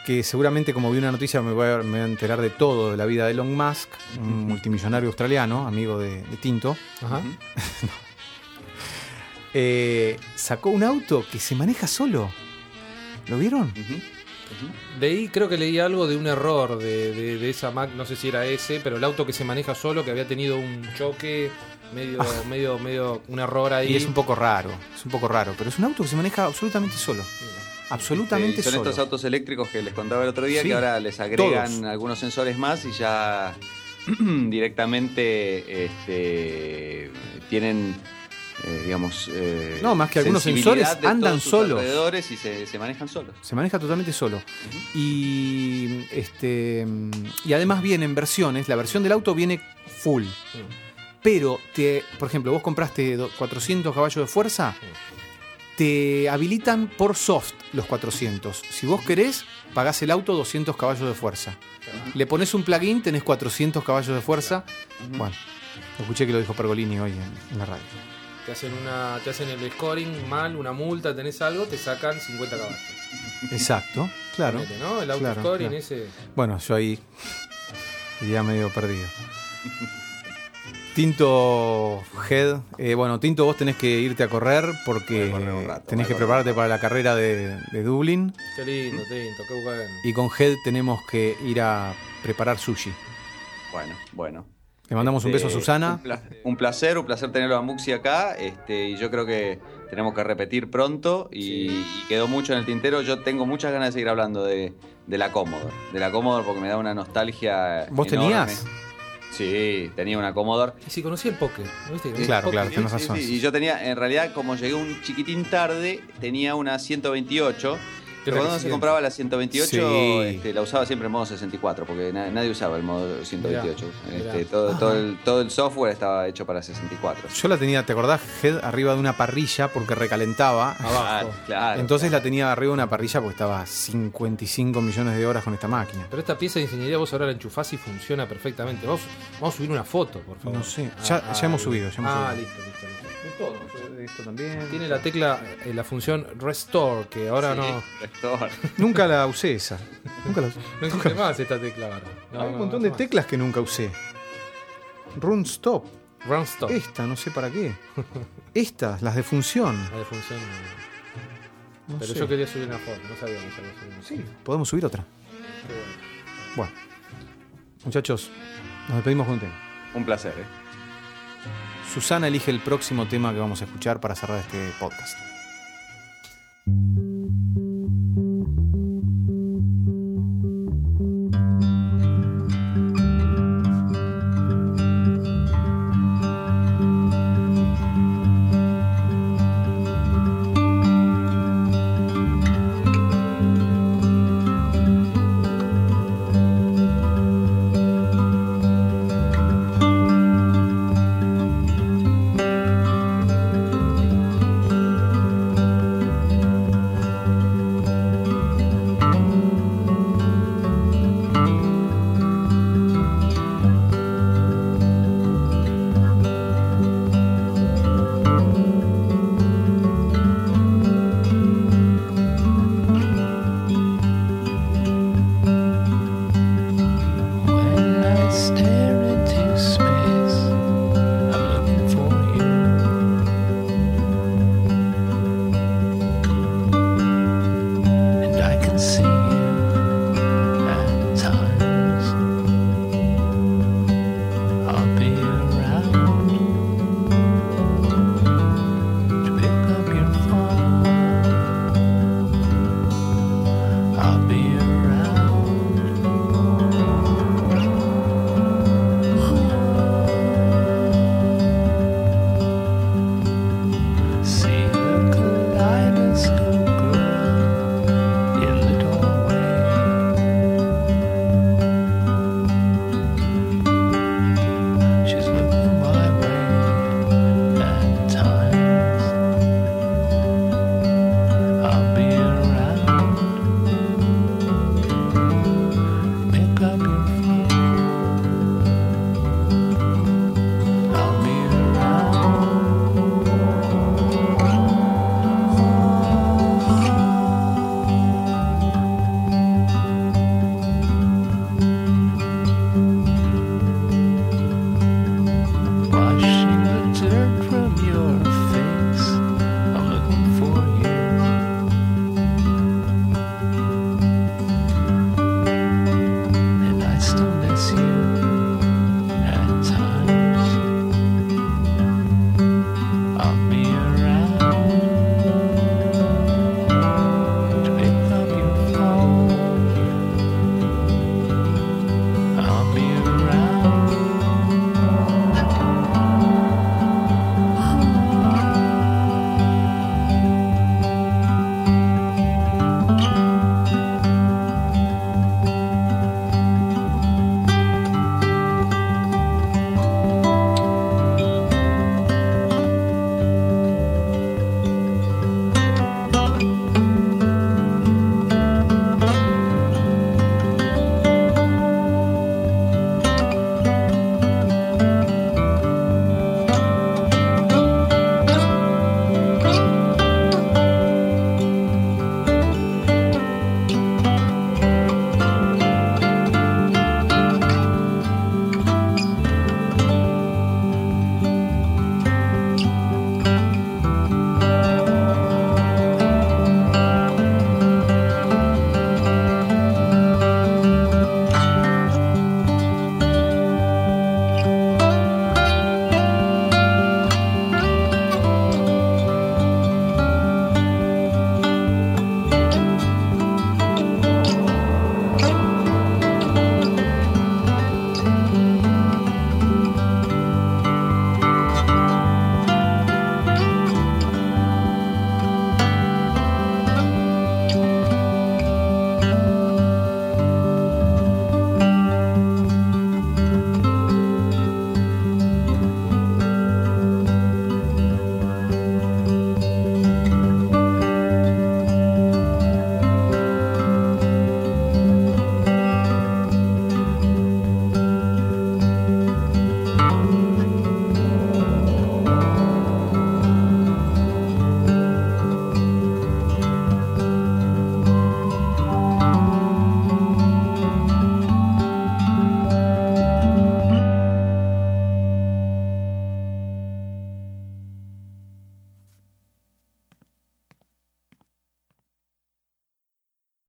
que 0.06 0.24
seguramente 0.24 0.74
como 0.74 0.90
vi 0.90 1.00
una 1.00 1.12
noticia 1.12 1.42
me 1.42 1.52
voy, 1.52 1.68
a, 1.68 1.78
me 1.80 1.92
voy 1.92 2.00
a 2.00 2.06
enterar 2.06 2.40
de 2.40 2.50
todo 2.50 2.92
de 2.92 2.96
la 2.98 3.06
vida 3.06 3.26
de 3.26 3.32
Elon 3.34 3.54
Musk, 3.54 3.90
un 4.22 4.46
multimillonario 4.48 5.10
australiano, 5.10 5.68
amigo 5.68 6.00
de, 6.00 6.22
de 6.24 6.38
Tinto, 6.38 6.78
Ajá. 7.02 7.22
eh, 9.54 10.18
sacó 10.36 10.70
un 10.70 10.84
auto 10.84 11.26
que 11.30 11.40
se 11.40 11.56
maneja 11.56 11.88
solo. 11.88 12.32
¿Lo 13.28 13.38
vieron? 13.38 13.64
Ujú. 13.64 14.00
Leí, 15.02 15.28
creo 15.28 15.50
que 15.50 15.58
leí 15.58 15.78
algo 15.80 16.08
de 16.08 16.16
un 16.16 16.28
error 16.28 16.78
de, 16.78 17.12
de- 17.14 17.38
de 17.38 17.50
esa 17.50 17.72
Mac, 17.72 17.90
no 17.98 18.06
sé 18.06 18.16
si 18.16 18.30
era 18.30 18.46
ese, 18.46 18.80
pero 18.82 18.96
el 18.96 19.04
auto 19.04 19.26
que 19.26 19.34
se 19.34 19.44
maneja 19.44 19.76
solo, 19.76 20.06
que 20.06 20.12
había 20.12 20.28
tenido 20.28 20.58
un 20.58 20.88
choque, 20.96 21.52
medio, 21.94 22.20
medio, 22.50 22.80
medio, 22.80 23.22
un 23.28 23.40
error 23.40 23.74
ahí. 23.74 23.88
Ah. 23.88 23.92
Y 23.92 23.96
es 23.96 24.06
un 24.06 24.14
poco 24.14 24.36
raro, 24.36 24.72
es 24.96 25.06
un 25.06 25.12
poco 25.12 25.28
raro, 25.28 25.54
pero 25.58 25.70
es 25.70 25.78
un 25.80 25.86
auto 25.86 26.04
que 26.04 26.10
se 26.10 26.16
maneja 26.16 26.46
absolutamente 26.46 26.96
solo. 26.98 27.24
Absolutamente 27.90 28.60
Este, 28.60 28.64
son 28.64 28.80
solo. 28.80 28.90
estos 28.90 29.00
autos 29.04 29.24
eléctricos 29.26 29.70
que 29.70 29.82
les 29.84 29.94
contaba 29.94 30.24
el 30.24 30.30
otro 30.30 30.46
día, 30.46 30.62
Sí, 30.64 30.70
que 30.70 30.74
ahora 30.74 31.00
les 31.00 31.20
agregan 31.20 31.70
todos. 31.72 31.84
algunos 31.84 32.18
sensores 32.18 32.58
más 32.58 32.84
y 32.86 32.92
ya 32.92 33.54
directamente 34.50 35.86
este, 35.86 37.12
tienen, 37.50 37.96
eh, 38.64 38.82
digamos. 38.86 39.30
eh, 39.32 39.80
No, 39.84 39.94
más 39.96 40.10
que 40.10 40.20
algunos 40.20 40.42
sensores, 40.44 41.00
de 41.00 41.08
andan 41.08 41.32
todos 41.34 41.44
sus 41.44 41.52
solos. 41.52 41.80
alrededores 41.80 42.32
y 42.32 42.38
se, 42.38 42.66
se 42.66 42.80
manejan 42.80 43.08
solos. 43.08 43.36
Se 43.42 43.56
maneja 43.56 43.78
totalmente 43.78 44.12
solo. 44.14 44.42
Y 44.96 46.06
este 46.12 46.88
y 47.46 47.54
además 47.54 47.82
vienen 47.84 48.16
versiones, 48.16 48.68
la 48.68 48.76
versión 48.76 49.04
del 49.04 49.12
auto 49.12 49.36
viene 49.36 49.60
full. 49.88 50.24
Pero 51.26 51.60
te, 51.74 52.04
por 52.20 52.28
ejemplo, 52.30 52.52
vos 52.52 52.62
compraste 52.62 53.18
do- 53.18 53.32
400 53.36 53.96
caballos 53.96 54.28
de 54.28 54.32
fuerza, 54.32 54.76
te 55.76 56.30
habilitan 56.30 56.86
por 56.88 57.16
soft 57.16 57.54
los 57.74 57.88
400. 57.88 58.62
Si 58.70 58.86
vos 58.86 59.02
querés, 59.04 59.44
pagás 59.74 60.04
el 60.04 60.12
auto 60.12 60.36
200 60.36 60.78
caballos 60.78 61.08
de 61.10 61.16
fuerza. 61.16 61.58
Le 62.14 62.28
pones 62.28 62.54
un 62.54 62.62
plugin, 62.62 63.02
tenés 63.02 63.24
400 63.24 63.84
caballos 63.84 64.16
de 64.16 64.22
fuerza. 64.22 64.66
Bueno, 65.18 65.36
escuché 66.00 66.28
que 66.28 66.32
lo 66.34 66.38
dijo 66.40 66.54
Pergolini 66.54 67.00
hoy 67.00 67.14
en, 67.14 67.58
la 67.58 67.66
radio. 67.66 67.82
Te 68.46 68.52
hacen, 68.52 68.72
una, 68.74 69.20
te 69.24 69.32
hacen 69.32 69.50
el 69.50 69.72
scoring 69.72 70.30
mal, 70.30 70.56
una 70.56 70.74
multa, 70.74 71.16
tenés 71.16 71.42
algo, 71.42 71.66
te 71.66 71.80
sacan 71.80 72.22
50 72.22 72.56
caballos. 72.56 72.80
Exacto, 73.52 74.08
claro. 74.36 74.60
El 74.62 75.10
auto 75.10 75.20
claro, 75.24 75.42
scoring 75.42 75.70
claro. 75.70 75.84
ese. 75.84 76.06
Bueno, 76.36 76.60
yo 76.60 76.76
ahí 76.76 77.00
iría 78.22 78.44
medio 78.44 78.70
perdido. 78.70 79.08
Tinto 80.96 82.02
Head, 82.30 82.58
eh, 82.78 82.96
bueno, 82.96 83.20
Tinto, 83.20 83.46
vos 83.46 83.58
tenés 83.58 83.76
que 83.76 84.00
irte 84.00 84.24
a 84.24 84.28
correr 84.28 84.66
porque 84.86 85.26
Voy 85.26 85.30
a 85.30 85.32
correr 85.32 85.54
un 85.54 85.68
rato, 85.68 85.86
tenés 85.88 86.08
que 86.08 86.16
prepararte 86.16 86.54
para 86.54 86.68
la 86.68 86.80
carrera 86.80 87.16
de, 87.16 87.58
de 87.72 87.84
Dublín 87.84 88.34
Qué 88.56 88.66
lindo, 88.66 89.04
Tinto, 89.04 89.44
qué 89.48 89.64
bueno. 89.64 89.84
y 90.04 90.14
con 90.14 90.30
Head 90.38 90.56
tenemos 90.64 91.00
que 91.06 91.36
ir 91.46 91.62
a 91.62 91.94
preparar 92.24 92.58
sushi. 92.58 92.92
Bueno, 93.72 93.94
bueno. 94.14 94.46
Le 94.88 94.96
mandamos 94.96 95.26
un 95.26 95.32
beso 95.32 95.46
a 95.46 95.50
Este, 95.50 95.60
Susana. 95.60 95.94
Un, 95.96 96.00
pla- 96.00 96.22
un 96.44 96.56
placer, 96.58 96.98
un 96.98 97.06
placer 97.06 97.32
tenerlo 97.32 97.58
a 97.58 97.62
Muxi 97.62 97.92
acá. 97.92 98.36
Este, 98.36 98.90
y 98.90 98.98
yo 98.98 99.10
creo 99.12 99.26
que 99.26 99.60
tenemos 99.90 100.14
que 100.14 100.24
repetir 100.24 100.70
pronto. 100.70 101.28
Y, 101.32 101.70
y 101.72 102.06
quedó 102.08 102.28
mucho 102.28 102.54
en 102.54 102.60
el 102.60 102.66
tintero. 102.66 103.02
Yo 103.02 103.22
tengo 103.24 103.46
muchas 103.48 103.72
ganas 103.74 103.88
de 103.90 103.92
seguir 103.94 104.10
hablando 104.10 104.44
de, 104.46 104.74
de 105.08 105.18
la 105.18 105.32
Commodore. 105.32 105.74
De 105.92 106.00
la 106.00 106.12
Commodore 106.12 106.46
porque 106.46 106.62
me 106.62 106.68
da 106.68 106.78
una 106.78 106.94
nostalgia. 106.94 107.88
¿Vos 107.90 108.08
enorme. 108.14 108.30
tenías? 108.36 108.66
Sí, 109.36 109.92
tenía 109.96 110.18
una 110.18 110.34
Commodore. 110.34 110.74
Y 110.88 110.90
si 110.90 111.02
conocí 111.04 111.28
el 111.28 111.36
poker, 111.36 111.66
¿no 111.88 111.94
viste? 111.94 112.10
El 112.10 112.26
Claro, 112.26 112.50
claro, 112.52 112.70
tenés 112.70 112.90
Sí, 112.92 112.98
razón. 112.98 113.18
sí, 113.18 113.36
Y 113.36 113.40
yo 113.40 113.52
tenía, 113.52 113.90
en 113.90 113.98
realidad, 113.98 114.32
como 114.34 114.56
llegué 114.56 114.74
un 114.74 115.02
chiquitín 115.02 115.44
tarde, 115.46 116.02
tenía 116.22 116.56
una 116.56 116.80
128. 116.80 117.78
Pero 118.26 118.38
cuando 118.38 118.60
se 118.60 118.70
compraba 118.70 119.00
la 119.00 119.10
128, 119.12 119.70
Sí. 119.70 120.28
este, 120.36 120.54
la 120.54 120.62
usaba 120.62 120.86
siempre 120.86 121.06
en 121.06 121.12
modo 121.12 121.26
64, 121.26 121.86
porque 121.86 122.12
na- 122.12 122.30
nadie 122.30 122.50
usaba 122.50 122.76
el 122.78 122.84
modo 122.84 123.24
128. 123.24 123.86
Mirá, 124.08 124.18
Este, 124.18 124.38
mirá. 124.40 124.50
todo, 124.50 124.78
todo, 124.78 124.94
el, 124.98 125.18
todo 125.24 125.42
el 125.42 125.52
software 125.52 125.94
estaba 125.94 126.28
hecho 126.28 126.46
para 126.46 126.62
64. 126.62 127.30
Yo 127.30 127.48
la 127.48 127.58
tenía, 127.58 127.86
¿te 127.86 127.94
acordás? 127.94 128.22
Head 128.44 128.64
arriba 128.66 128.94
de 128.94 129.00
una 129.00 129.16
parrilla 129.16 129.68
porque 129.72 129.96
recalentaba. 129.96 130.72
Abajo. 130.74 130.92
Claro, 131.06 131.34
claro. 131.46 131.80
Entonces 131.80 132.12
la 132.12 132.22
tenía 132.22 132.52
arriba 132.52 132.72
de 132.72 132.74
una 132.74 132.90
parrilla 132.90 133.22
porque 133.22 133.34
estaba 133.34 133.62
a 133.62 133.66
55 133.66 134.82
millones 134.82 135.18
de 135.18 135.26
horas 135.26 135.44
con 135.44 135.54
esta 135.54 135.68
máquina. 135.68 136.06
Pero 136.10 136.20
esta 136.20 136.38
pieza 136.38 136.60
de 136.60 136.64
ingeniería 136.66 136.98
vos 136.98 137.14
ahora 137.14 137.28
la 137.28 137.32
enchufás 137.34 137.72
y 137.74 137.78
funciona 137.78 138.28
perfectamente. 138.28 138.86
Vamos, 138.86 139.02
vamos 139.40 139.54
a 139.54 139.58
subir 139.58 139.72
una 139.72 139.84
foto, 139.84 140.20
por 140.22 140.38
favor. 140.40 140.58
No 140.58 140.64
sé, 140.64 140.90
ya- 141.08 141.32
ya 141.34 141.46
hemos 141.46 141.62
subido, 141.62 141.90
ya 141.90 141.98
hemos 142.00 142.12
ah, 142.12 142.32
subido. 142.34 142.48
listo, 142.48 142.62
listo, 142.66 142.88
listo. 142.88 143.55
Esto 144.06 144.24
también. 144.24 144.68
Tiene 144.70 144.88
la 144.88 145.00
tecla, 145.00 145.40
eh, 145.66 145.74
la 145.74 145.84
función 145.84 146.28
Restore, 146.40 147.08
que 147.10 147.30
ahora 147.30 147.54
Sí, 147.54 147.60
no, 147.60 147.84
Restore. 148.02 148.52
Nunca 148.78 149.08
la 149.08 149.26
usé 149.28 149.56
esa. 149.56 149.78
Nunca 150.26 150.42
la 150.42 150.48
usé. 150.48 150.60
no 150.82 150.88
existe 150.88 151.14
más 151.16 151.40
esta 151.40 151.60
tecla 151.60 151.86
ahora. 151.88 152.02
No, 152.32 152.40
Hay 152.42 152.46
un 152.48 152.52
no, 152.54 152.58
montón 152.60 152.80
no 152.80 152.84
de 152.84 152.90
más. 152.90 152.98
teclas 152.98 153.26
que 153.26 153.38
nunca 153.38 153.60
usé. 153.62 153.92
Run 155.20 155.42
stop. 155.44 155.86
Run 156.28 156.42
stop. 156.44 156.72
Esta, 156.72 157.06
no 157.06 157.16
sé 157.16 157.32
para 157.32 157.50
qué. 157.50 157.74
Estas, 158.54 159.02
las 159.02 159.16
de 159.16 159.24
función. 159.24 159.76
La 159.92 160.00
de 160.00 160.06
función. 160.06 160.40
No 161.88 161.98
Pero 162.00 162.14
sé. 162.14 162.20
yo 162.20 162.28
quería 162.28 162.48
subir 162.48 162.68
una 162.68 162.80
foto, 162.80 163.00
no 163.10 163.16
sabía 163.16 163.36
que 163.36 163.42
había 163.46 163.52
subir 163.56 163.72
una 163.88 163.96
foto. 164.02 164.08
Sí, 164.08 164.26
podemos 164.44 164.68
subir 164.70 164.86
otra. 164.86 165.04
Qué 165.68 165.74
bueno. 165.74 165.92
Bueno. 166.56 166.72
Muchachos, 167.86 168.32
nos 168.88 168.96
despedimos 168.98 169.26
con 169.28 169.36
un 169.36 169.40
tema. 169.42 169.54
Un 169.94 170.04
placer, 170.04 170.34
¿eh? 170.38 170.65
Susana 171.94 172.28
elige 172.28 172.52
el 172.52 172.60
próximo 172.60 173.08
tema 173.08 173.34
que 173.34 173.40
vamos 173.40 173.62
a 173.62 173.66
escuchar 173.66 174.00
para 174.00 174.16
cerrar 174.16 174.40
este 174.40 174.72
podcast. 174.80 175.18